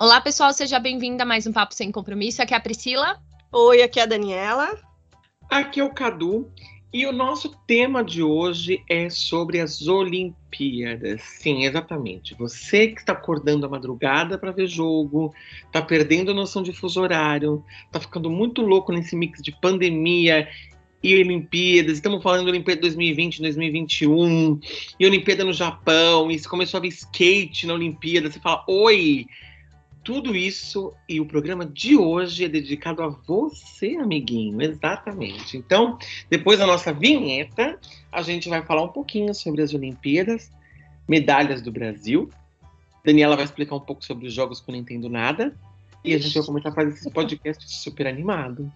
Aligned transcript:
Olá, 0.00 0.20
pessoal, 0.20 0.52
seja 0.52 0.78
bem-vinda 0.78 1.24
a 1.24 1.26
mais 1.26 1.44
um 1.44 1.52
Papo 1.52 1.74
Sem 1.74 1.90
Compromisso. 1.90 2.40
Aqui 2.40 2.54
é 2.54 2.56
a 2.56 2.60
Priscila. 2.60 3.20
Oi, 3.50 3.82
aqui 3.82 3.98
é 3.98 4.04
a 4.04 4.06
Daniela. 4.06 4.78
Aqui 5.50 5.80
é 5.80 5.84
o 5.84 5.92
Cadu. 5.92 6.48
E 6.92 7.04
o 7.04 7.10
nosso 7.10 7.56
tema 7.66 8.04
de 8.04 8.22
hoje 8.22 8.80
é 8.88 9.10
sobre 9.10 9.58
as 9.58 9.88
Olimpíadas. 9.88 11.20
Sim, 11.22 11.64
exatamente. 11.64 12.32
Você 12.36 12.86
que 12.86 13.00
está 13.00 13.12
acordando 13.12 13.66
à 13.66 13.68
madrugada 13.68 14.38
para 14.38 14.52
ver 14.52 14.68
jogo, 14.68 15.34
está 15.66 15.82
perdendo 15.82 16.30
a 16.30 16.34
noção 16.34 16.62
de 16.62 16.72
fuso 16.72 17.00
horário, 17.00 17.64
está 17.86 17.98
ficando 17.98 18.30
muito 18.30 18.62
louco 18.62 18.92
nesse 18.92 19.16
mix 19.16 19.42
de 19.42 19.50
pandemia 19.50 20.48
e 21.02 21.20
Olimpíadas. 21.20 21.94
Estamos 21.94 22.22
falando 22.22 22.44
de 22.44 22.50
Olimpíada 22.50 22.82
2020, 22.82 23.42
2021, 23.42 24.60
e 25.00 25.04
Olimpíada 25.04 25.44
no 25.44 25.52
Japão, 25.52 26.30
e 26.30 26.38
você 26.38 26.48
começou 26.48 26.78
a 26.78 26.82
ver 26.82 26.88
skate 26.88 27.66
na 27.66 27.74
Olimpíada. 27.74 28.30
Você 28.30 28.38
fala, 28.38 28.64
oi! 28.68 29.26
Tudo 30.08 30.34
isso 30.34 30.94
e 31.06 31.20
o 31.20 31.26
programa 31.26 31.66
de 31.66 31.94
hoje 31.94 32.46
é 32.46 32.48
dedicado 32.48 33.02
a 33.02 33.08
você, 33.08 33.94
amiguinho, 33.96 34.62
exatamente. 34.62 35.58
Então, 35.58 35.98
depois 36.30 36.58
da 36.58 36.66
nossa 36.66 36.94
vinheta, 36.94 37.78
a 38.10 38.22
gente 38.22 38.48
vai 38.48 38.64
falar 38.64 38.84
um 38.84 38.88
pouquinho 38.88 39.34
sobre 39.34 39.60
as 39.60 39.74
Olimpíadas, 39.74 40.50
medalhas 41.06 41.60
do 41.60 41.70
Brasil. 41.70 42.30
Daniela 43.04 43.36
vai 43.36 43.44
explicar 43.44 43.76
um 43.76 43.80
pouco 43.80 44.02
sobre 44.02 44.26
os 44.26 44.32
jogos 44.32 44.62
que 44.62 44.70
eu 44.70 44.72
não 44.72 44.80
entendo 44.80 45.10
nada. 45.10 45.54
E 46.02 46.14
a 46.14 46.18
gente 46.18 46.32
vai 46.38 46.46
começar 46.46 46.70
a 46.70 46.72
fazer 46.72 46.88
esse 46.88 47.10
podcast 47.10 47.70
super 47.70 48.06
animado. 48.06 48.72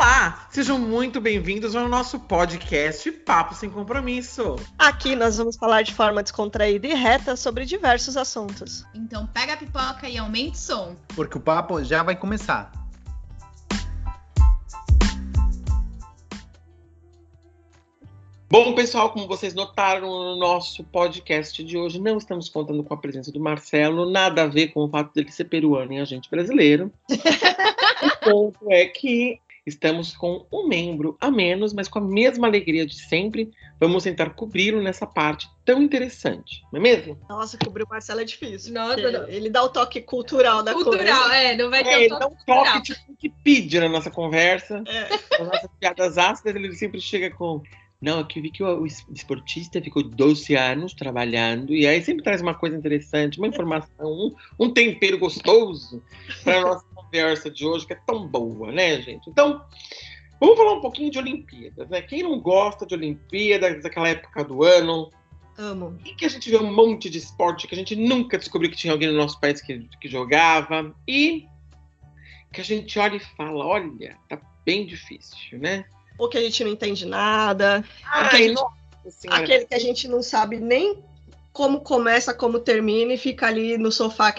Olá, 0.00 0.48
sejam 0.50 0.78
muito 0.78 1.20
bem-vindos 1.20 1.76
ao 1.76 1.86
nosso 1.86 2.18
podcast 2.20 3.12
Papo 3.12 3.54
Sem 3.54 3.68
Compromisso. 3.68 4.56
Aqui 4.78 5.14
nós 5.14 5.36
vamos 5.36 5.58
falar 5.58 5.82
de 5.82 5.92
forma 5.92 6.22
descontraída 6.22 6.86
e 6.86 6.94
reta 6.94 7.36
sobre 7.36 7.66
diversos 7.66 8.16
assuntos. 8.16 8.82
Então 8.94 9.26
pega 9.26 9.52
a 9.52 9.56
pipoca 9.58 10.08
e 10.08 10.16
aumente 10.16 10.54
o 10.54 10.58
som. 10.58 10.96
Porque 11.14 11.36
o 11.36 11.40
papo 11.40 11.84
já 11.84 12.02
vai 12.02 12.16
começar. 12.16 12.72
Bom, 18.48 18.74
pessoal, 18.74 19.10
como 19.10 19.28
vocês 19.28 19.52
notaram 19.52 20.08
no 20.08 20.36
nosso 20.38 20.82
podcast 20.82 21.62
de 21.62 21.76
hoje, 21.76 22.00
não 22.00 22.16
estamos 22.16 22.48
contando 22.48 22.82
com 22.82 22.94
a 22.94 22.96
presença 22.96 23.30
do 23.30 23.38
Marcelo, 23.38 24.10
nada 24.10 24.44
a 24.44 24.46
ver 24.46 24.68
com 24.68 24.80
o 24.80 24.88
fato 24.88 25.12
dele 25.12 25.30
ser 25.30 25.44
peruano 25.44 25.92
e 25.92 25.98
a 25.98 26.06
gente 26.06 26.30
brasileiro. 26.30 26.90
o 27.10 28.24
ponto 28.24 28.72
é 28.72 28.86
que 28.86 29.38
Estamos 29.66 30.16
com 30.16 30.46
um 30.52 30.66
membro 30.66 31.16
a 31.20 31.30
menos, 31.30 31.72
mas 31.72 31.88
com 31.88 31.98
a 31.98 32.02
mesma 32.02 32.46
alegria 32.46 32.86
de 32.86 32.94
sempre. 32.94 33.50
Vamos 33.78 34.04
tentar 34.04 34.30
cobri-lo 34.30 34.82
nessa 34.82 35.06
parte 35.06 35.48
tão 35.64 35.82
interessante, 35.82 36.62
não 36.72 36.80
é 36.80 36.82
mesmo? 36.82 37.18
Nossa, 37.28 37.56
cobrir 37.56 37.84
o 37.84 37.88
Marcelo 37.88 38.20
é 38.20 38.24
difícil. 38.24 38.72
Nossa, 38.74 39.00
ele 39.28 39.48
dá 39.48 39.62
o 39.62 39.68
toque 39.68 40.00
cultural 40.00 40.62
da 40.62 40.72
cultural, 40.72 40.98
coisa. 40.98 41.12
Cultural, 41.12 41.32
é, 41.32 41.56
não 41.56 41.70
vai 41.70 41.84
ter 41.84 41.90
é, 41.90 42.00
ele 42.00 42.08
toque 42.08 42.20
dá 42.20 42.26
um 42.26 42.34
cultural. 42.34 42.64
toque 42.64 42.82
tipo 42.82 43.00
Wikipedia 43.10 43.80
na 43.80 43.88
nossa 43.88 44.10
conversa. 44.10 44.82
É. 44.86 45.38
Nas 45.38 45.48
nossas 45.48 45.70
piadas 45.78 46.18
ácidas, 46.18 46.54
ele 46.54 46.74
sempre 46.74 47.00
chega 47.00 47.30
com. 47.30 47.62
Não, 48.00 48.20
aqui 48.20 48.38
eu 48.38 48.42
vi 48.42 48.50
que 48.50 48.62
o, 48.62 48.82
o 48.82 48.86
esportista 48.86 49.80
ficou 49.80 50.02
12 50.02 50.56
anos 50.56 50.94
trabalhando, 50.94 51.74
e 51.74 51.86
aí 51.86 52.02
sempre 52.02 52.24
traz 52.24 52.40
uma 52.40 52.54
coisa 52.54 52.74
interessante, 52.74 53.38
uma 53.38 53.48
informação, 53.48 54.06
um, 54.06 54.34
um 54.58 54.72
tempero 54.72 55.18
gostoso 55.18 56.02
para 56.42 56.58
a 56.58 56.62
nossa 56.62 56.84
conversa 56.94 57.50
de 57.50 57.66
hoje, 57.66 57.86
que 57.86 57.92
é 57.92 58.00
tão 58.06 58.26
boa, 58.26 58.72
né, 58.72 59.02
gente? 59.02 59.28
Então, 59.28 59.62
vamos 60.40 60.56
falar 60.56 60.72
um 60.74 60.80
pouquinho 60.80 61.10
de 61.10 61.18
Olimpíadas, 61.18 61.90
né? 61.90 62.00
Quem 62.00 62.22
não 62.22 62.40
gosta 62.40 62.86
de 62.86 62.94
Olimpíadas, 62.94 63.82
daquela 63.82 64.08
época 64.08 64.44
do 64.44 64.64
ano, 64.64 65.10
Amo. 65.58 65.98
e 66.02 66.14
que 66.14 66.24
a 66.24 66.30
gente 66.30 66.48
vê 66.48 66.56
um 66.56 66.72
monte 66.72 67.10
de 67.10 67.18
esporte 67.18 67.68
que 67.68 67.74
a 67.74 67.78
gente 67.78 67.94
nunca 67.94 68.38
descobriu 68.38 68.70
que 68.70 68.78
tinha 68.78 68.94
alguém 68.94 69.08
no 69.08 69.18
nosso 69.18 69.38
país 69.38 69.60
que, 69.60 69.78
que 70.00 70.08
jogava, 70.08 70.94
e 71.06 71.46
que 72.50 72.62
a 72.62 72.64
gente 72.64 72.98
olha 72.98 73.16
e 73.16 73.20
fala, 73.20 73.62
olha, 73.62 74.16
tá 74.26 74.40
bem 74.64 74.86
difícil, 74.86 75.58
né? 75.58 75.84
Ou 76.20 76.28
que 76.28 76.36
a 76.36 76.42
gente 76.42 76.62
não 76.62 76.70
entende 76.70 77.06
nada. 77.06 77.82
Ai, 78.04 78.48
gente-. 78.48 78.62
Aquele 79.28 79.64
que 79.64 79.74
a 79.74 79.78
gente 79.78 80.06
não 80.06 80.22
sabe 80.22 80.60
nem 80.60 81.02
como 81.52 81.80
começa, 81.80 82.32
como 82.32 82.60
termina 82.60 83.12
e 83.12 83.18
fica 83.18 83.46
ali 83.46 83.76
no 83.76 83.90
sofá 83.90 84.32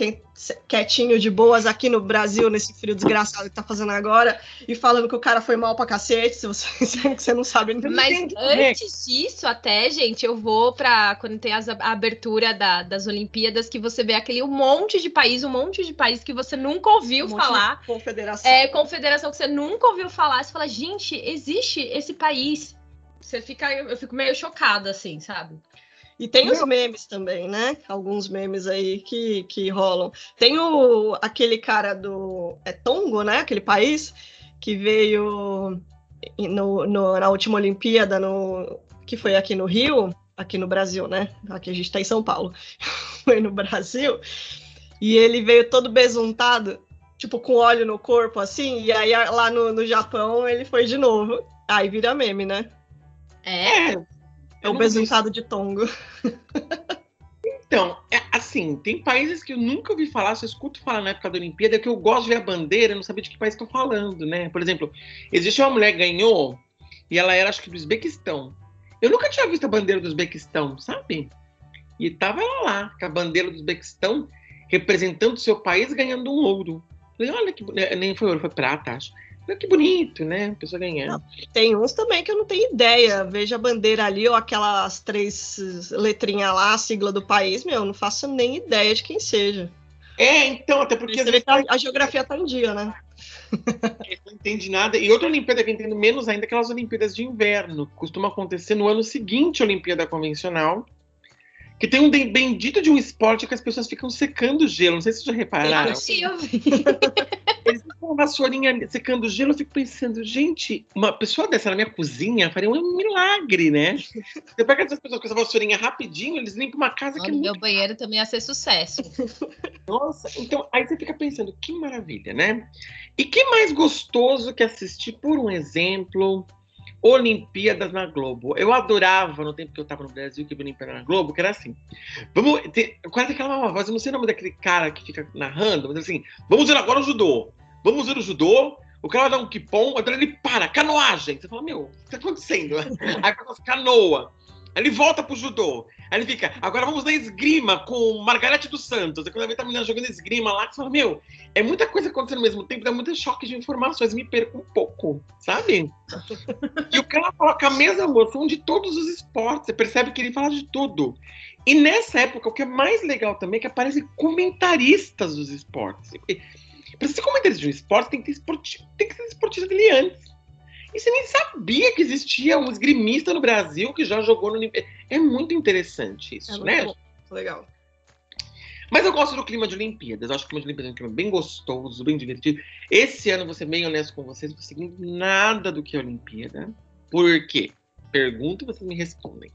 quietinho, 0.67 1.19
de 1.19 1.29
boas, 1.29 1.65
aqui 1.65 1.89
no 1.89 1.99
Brasil, 1.99 2.49
nesse 2.49 2.73
frio 2.73 2.95
desgraçado 2.95 3.49
que 3.49 3.55
tá 3.55 3.61
fazendo 3.61 3.91
agora, 3.91 4.39
e 4.67 4.73
falando 4.75 5.07
que 5.09 5.15
o 5.15 5.19
cara 5.19 5.41
foi 5.41 5.55
mal 5.55 5.75
pra 5.75 5.85
cacete, 5.85 6.35
se 6.35 6.47
você, 6.47 6.67
você 7.17 7.33
não 7.33 7.43
sabe 7.43 7.73
nem 7.73 7.91
Mas 7.91 8.17
antes 8.37 9.05
disso, 9.05 9.45
até, 9.45 9.89
gente, 9.89 10.25
eu 10.25 10.37
vou 10.37 10.73
pra. 10.73 11.15
Quando 11.15 11.37
tem 11.37 11.53
as- 11.53 11.67
a 11.67 11.75
abertura 11.91 12.53
da- 12.53 12.83
das 12.83 13.07
Olimpíadas, 13.07 13.67
que 13.67 13.77
você 13.77 14.03
vê 14.03 14.13
aquele 14.13 14.41
um 14.41 14.47
monte 14.47 15.01
de 15.01 15.09
país, 15.09 15.43
um 15.43 15.49
monte 15.49 15.83
de 15.83 15.93
país 15.93 16.23
que 16.23 16.33
você 16.33 16.55
nunca 16.55 16.89
ouviu 16.89 17.25
um 17.25 17.29
falar. 17.29 17.85
Confederação. 17.85 18.49
É, 18.49 18.67
confederação 18.67 19.29
que 19.29 19.37
você 19.37 19.47
nunca 19.47 19.85
ouviu 19.87 20.09
falar. 20.09 20.43
Você 20.43 20.51
fala, 20.51 20.67
gente, 20.67 21.15
existe 21.15 21.81
esse 21.81 22.13
país. 22.13 22.75
Você 23.19 23.41
fica. 23.41 23.71
Eu 23.71 23.97
fico 23.97 24.15
meio 24.15 24.33
chocada, 24.33 24.89
assim, 24.91 25.19
sabe? 25.19 25.59
E 26.19 26.27
tem 26.27 26.51
os 26.51 26.63
memes 26.65 27.05
também, 27.05 27.47
né? 27.47 27.77
Alguns 27.87 28.27
memes 28.29 28.67
aí 28.67 28.99
que, 28.99 29.43
que 29.43 29.69
rolam. 29.69 30.11
Tem 30.37 30.57
o, 30.59 31.17
aquele 31.21 31.57
cara 31.57 31.93
do. 31.93 32.57
É 32.63 32.71
Tongo, 32.71 33.23
né? 33.23 33.39
Aquele 33.39 33.61
país 33.61 34.13
que 34.59 34.75
veio 34.75 35.81
no, 36.37 36.85
no- 36.85 37.19
na 37.19 37.29
última 37.29 37.55
Olimpíada, 37.55 38.19
no, 38.19 38.79
que 39.05 39.17
foi 39.17 39.35
aqui 39.35 39.55
no 39.55 39.65
Rio, 39.65 40.13
aqui 40.37 40.57
no 40.57 40.67
Brasil, 40.67 41.07
né? 41.07 41.29
Aqui 41.49 41.69
a 41.71 41.73
gente 41.73 41.91
tá 41.91 41.99
em 41.99 42.03
São 42.03 42.21
Paulo. 42.21 42.53
foi 43.25 43.39
no 43.39 43.51
Brasil. 43.51 44.19
E 45.01 45.17
ele 45.17 45.41
veio 45.41 45.67
todo 45.69 45.89
besuntado, 45.89 46.79
tipo 47.17 47.39
com 47.39 47.55
óleo 47.55 47.85
no 47.85 47.97
corpo, 47.97 48.39
assim. 48.39 48.83
E 48.83 48.91
aí 48.91 49.11
lá 49.31 49.49
no, 49.49 49.73
no 49.73 49.85
Japão 49.85 50.47
ele 50.47 50.65
foi 50.65 50.85
de 50.85 50.97
novo. 50.97 51.43
Aí 51.67 51.89
vira 51.89 52.13
meme, 52.13 52.45
né? 52.45 52.69
É. 53.43 53.95
É, 54.61 54.69
o 54.69 54.73
besuntado 54.73 55.29
de 55.29 55.41
Tongo. 55.41 55.87
Então, 57.71 57.97
é, 58.11 58.21
assim, 58.33 58.75
tem 58.75 59.01
países 59.01 59.41
que 59.41 59.53
eu 59.53 59.57
nunca 59.57 59.93
ouvi 59.93 60.05
falar, 60.05 60.35
só 60.35 60.45
escuto 60.45 60.81
falar 60.81 61.01
na 61.01 61.11
época 61.11 61.29
da 61.29 61.37
Olimpíada, 61.37 61.79
que 61.79 61.87
eu 61.87 61.95
gosto 61.95 62.23
de 62.23 62.29
ver 62.29 62.35
a 62.35 62.41
bandeira, 62.41 62.93
não 62.93 63.01
sabia 63.01 63.23
de 63.23 63.29
que 63.29 63.37
país 63.37 63.53
estou 63.53 63.65
falando, 63.65 64.25
né? 64.25 64.49
Por 64.49 64.61
exemplo, 64.61 64.91
existe 65.31 65.61
uma 65.61 65.69
mulher 65.69 65.93
que 65.93 65.99
ganhou 65.99 66.59
e 67.09 67.17
ela 67.17 67.33
era, 67.33 67.49
acho 67.49 67.61
que 67.61 67.69
do 67.69 67.77
Uzbequistão. 67.77 68.53
Eu 69.01 69.09
nunca 69.09 69.29
tinha 69.29 69.47
visto 69.47 69.63
a 69.63 69.69
bandeira 69.69 70.01
do 70.01 70.07
Uzbequistão, 70.07 70.77
sabe? 70.77 71.29
E 71.97 72.09
tava 72.09 72.41
ela 72.41 72.61
lá, 72.63 72.95
com 72.99 73.05
a 73.05 73.09
bandeira 73.09 73.49
do 73.49 73.55
Uzbequistão, 73.55 74.27
representando 74.67 75.35
o 75.35 75.39
seu 75.39 75.57
país, 75.61 75.93
ganhando 75.93 76.29
um 76.29 76.43
ouro. 76.43 76.83
Falei, 77.17 77.31
olha 77.31 77.53
que. 77.53 77.63
Nem 77.95 78.15
foi 78.15 78.27
ouro, 78.27 78.39
foi 78.41 78.49
prata, 78.49 78.91
acho. 78.91 79.13
Que 79.55 79.67
bonito, 79.67 80.25
né? 80.25 80.47
A 80.47 80.55
pessoa 80.55 80.79
ganhando. 80.79 81.23
Tem 81.53 81.75
uns 81.75 81.93
também 81.93 82.23
que 82.23 82.31
eu 82.31 82.37
não 82.37 82.45
tenho 82.45 82.73
ideia. 82.73 83.23
Veja 83.23 83.55
a 83.55 83.59
bandeira 83.59 84.05
ali, 84.05 84.27
ou 84.27 84.35
aquelas 84.35 84.99
três 84.99 85.91
letrinhas 85.91 86.53
lá, 86.53 86.73
a 86.73 86.77
sigla 86.77 87.11
do 87.11 87.25
país, 87.25 87.63
meu, 87.63 87.75
eu 87.75 87.85
não 87.85 87.93
faço 87.93 88.27
nem 88.27 88.57
ideia 88.57 88.93
de 88.93 89.03
quem 89.03 89.19
seja. 89.19 89.71
É, 90.17 90.47
então, 90.47 90.81
até 90.81 90.95
porque 90.95 91.23
vezes 91.23 91.43
a, 91.47 91.73
a 91.73 91.77
geografia 91.77 92.23
tá 92.23 92.37
em 92.37 92.45
dia, 92.45 92.73
né? 92.73 92.93
não 94.25 94.33
entende 94.33 94.69
nada. 94.69 94.97
E 94.97 95.11
outra 95.11 95.27
Olimpíada 95.27 95.63
que 95.63 95.69
eu 95.69 95.73
entendo 95.73 95.95
menos 95.95 96.27
ainda, 96.27 96.45
é 96.45 96.47
aquelas 96.47 96.69
Olimpíadas 96.69 97.15
de 97.15 97.23
inverno. 97.23 97.87
Costuma 97.95 98.27
acontecer 98.27 98.75
no 98.75 98.87
ano 98.87 99.03
seguinte 99.03 99.61
à 99.61 99.65
Olimpíada 99.65 100.05
Convencional. 100.05 100.85
Que 101.81 101.87
tem 101.87 101.99
um 101.99 102.11
bendito 102.11 102.79
de 102.79 102.91
um 102.91 102.97
esporte 102.97 103.47
que 103.47 103.55
as 103.55 103.59
pessoas 103.59 103.87
ficam 103.87 104.07
secando 104.07 104.67
gelo. 104.67 104.97
Não 104.97 105.01
sei 105.01 105.13
se 105.13 105.23
vocês 105.23 105.35
já 105.35 105.39
repararam. 105.39 105.89
Impossível. 105.89 106.37
Eles 107.65 107.81
ficam 107.81 107.97
com 107.99 108.05
uma 108.05 108.15
vassourinha 108.15 108.87
secando 108.87 109.27
gelo. 109.27 109.51
Eu 109.51 109.57
fico 109.57 109.73
pensando, 109.73 110.23
gente, 110.23 110.85
uma 110.95 111.11
pessoa 111.11 111.47
dessa 111.47 111.71
na 111.71 111.75
minha 111.75 111.89
cozinha 111.89 112.51
faria 112.51 112.69
um 112.69 112.95
milagre, 112.95 113.71
né? 113.71 113.97
Você 113.97 114.63
pega 114.63 114.83
essas 114.83 114.99
pessoas 114.99 115.21
com 115.21 115.25
essa 115.25 115.33
vassourinha 115.33 115.75
rapidinho, 115.75 116.37
eles 116.37 116.53
limpam 116.53 116.77
uma 116.77 116.91
casa 116.91 117.19
que 117.19 117.25
é 117.25 117.31
No 117.31 117.39
muito 117.39 117.51
meu 117.51 117.59
banheiro 117.59 117.95
também 117.95 118.19
ia 118.19 118.25
ser 118.25 118.41
sucesso. 118.41 119.01
Nossa, 119.89 120.29
então 120.39 120.69
aí 120.71 120.87
você 120.87 120.95
fica 120.95 121.15
pensando, 121.15 121.51
que 121.59 121.73
maravilha, 121.73 122.31
né? 122.31 122.69
E 123.17 123.25
que 123.25 123.43
mais 123.45 123.71
gostoso 123.71 124.53
que 124.53 124.61
assistir, 124.61 125.13
por 125.13 125.39
um 125.39 125.49
exemplo, 125.49 126.45
Olimpíadas 127.01 127.91
na 127.91 128.05
Globo. 128.05 128.55
Eu 128.57 128.71
adorava, 128.71 129.43
no 129.43 129.53
tempo 129.53 129.73
que 129.73 129.79
eu 129.79 129.85
tava 129.85 130.03
no 130.03 130.09
Brasil, 130.09 130.45
que 130.45 130.53
vi 130.53 130.63
Olimpíada 130.63 130.93
na 130.93 131.03
Globo, 131.03 131.33
que 131.33 131.41
era 131.41 131.49
assim. 131.49 131.75
Vamos 132.33 132.61
ter, 132.71 132.99
quase 133.09 133.33
aquela 133.33 133.71
voz, 133.71 133.87
eu 133.87 133.93
não 133.93 133.99
sei 133.99 134.11
o 134.11 134.13
nome 134.13 134.27
daquele 134.27 134.51
cara 134.51 134.91
que 134.91 135.05
fica 135.05 135.27
narrando, 135.33 135.87
mas 135.87 135.97
assim, 135.97 136.23
vamos 136.49 136.67
ver 136.67 136.77
agora 136.77 136.99
o 136.99 137.03
judô. 137.03 137.51
Vamos 137.83 138.05
ver 138.05 138.17
o 138.17 138.21
judô. 138.21 138.77
O 139.03 139.09
cara 139.09 139.29
dar 139.29 139.39
um 139.39 139.47
aí 139.97 140.03
ele 140.13 140.27
para, 140.43 140.67
canoagem. 140.67 141.39
Você 141.41 141.47
fala, 141.47 141.63
meu, 141.63 141.81
o 141.81 141.89
que 142.05 142.11
tá 142.11 142.17
acontecendo? 142.17 142.75
Aí 143.23 143.33
faz 143.33 143.59
canoa. 143.65 144.31
Ele 144.75 144.89
volta 144.89 145.21
pro 145.21 145.35
judô. 145.35 145.87
Aí 146.09 146.19
ele 146.19 146.25
fica, 146.25 146.53
agora 146.61 146.85
vamos 146.85 147.03
na 147.03 147.11
esgrima 147.11 147.85
com 147.85 148.21
Margarete 148.23 148.67
dos 148.67 148.85
Santos. 148.85 149.25
Aí 149.25 149.31
quando 149.31 149.45
ele 149.45 149.55
tá 149.55 149.63
menina 149.63 149.83
jogando 149.83 150.09
esgrima 150.09 150.51
lá, 150.51 150.67
que 150.67 150.75
fala, 150.75 150.89
meu, 150.89 151.21
é 151.53 151.61
muita 151.61 151.87
coisa 151.87 152.09
acontecendo 152.09 152.39
ao 152.39 152.43
mesmo 152.43 152.63
tempo, 152.63 152.83
dá 152.83 152.91
muito 152.91 153.15
choque 153.15 153.47
de 153.47 153.55
informações, 153.55 154.13
me 154.13 154.25
perco 154.25 154.59
um 154.59 154.73
pouco, 154.73 155.23
sabe? 155.39 155.91
e 156.91 156.99
o 156.99 157.03
cara 157.03 157.31
coloca 157.33 157.67
a 157.67 157.71
mesma 157.71 158.03
emoção 158.03 158.47
de 158.47 158.57
todos 158.57 158.95
os 158.97 159.07
esportes, 159.07 159.65
você 159.65 159.73
percebe 159.73 160.11
que 160.11 160.21
ele 160.21 160.33
fala 160.33 160.49
de 160.49 160.63
tudo. 160.63 161.15
E 161.65 161.75
nessa 161.75 162.21
época, 162.21 162.49
o 162.49 162.53
que 162.53 162.63
é 162.63 162.65
mais 162.65 163.03
legal 163.03 163.35
também 163.35 163.57
é 163.57 163.61
que 163.61 163.67
aparecem 163.67 164.07
comentaristas 164.15 165.35
dos 165.35 165.49
esportes. 165.49 166.11
Para 166.97 167.07
ser 167.07 167.21
comentarista 167.21 167.61
de 167.61 167.67
um 167.67 167.71
esporte, 167.71 168.09
tem 168.11 168.21
que 168.21 168.33
tem 168.97 169.07
que 169.07 169.15
ser 169.15 169.23
esportista 169.23 169.67
dele 169.67 169.91
antes. 169.91 170.30
E 170.93 170.99
você 170.99 171.09
nem 171.09 171.25
sabia 171.25 171.93
que 171.93 172.01
existia 172.01 172.57
um 172.57 172.69
esgrimista 172.69 173.33
no 173.33 173.41
Brasil 173.41 173.93
que 173.93 174.03
já 174.03 174.21
jogou 174.21 174.51
no 174.51 174.71
É 175.09 175.17
muito 175.17 175.53
interessante 175.53 176.37
isso, 176.37 176.61
é 176.61 176.63
né? 176.63 176.85
Bom. 176.85 176.95
Legal. 177.31 177.65
Mas 178.91 179.05
eu 179.05 179.13
gosto 179.13 179.37
do 179.37 179.45
clima 179.45 179.65
de 179.65 179.75
Olimpíadas. 179.75 180.29
Eu 180.29 180.35
acho 180.35 180.45
que 180.45 180.47
o 180.47 180.49
clima 180.49 180.61
de 180.61 180.67
Olimpíadas 180.67 180.89
é 180.89 180.91
um 180.91 180.95
clima 180.95 181.13
bem 181.13 181.29
gostoso, 181.29 182.03
bem 182.03 182.17
divertido. 182.17 182.61
Esse 182.89 183.29
ano, 183.29 183.45
vou 183.45 183.53
ser 183.53 183.65
bem 183.65 183.85
honesto 183.85 184.13
com 184.13 184.23
vocês, 184.23 184.53
não 184.53 184.61
seguindo 184.61 184.95
nada 184.99 185.71
do 185.71 185.81
que 185.81 185.95
é 185.95 185.99
Olimpíada. 185.99 186.69
Por 187.09 187.47
quê? 187.47 187.71
Pergunto 188.11 188.65
e 188.65 188.67
vocês 188.67 188.85
me 188.85 188.95
respondem. 188.95 189.49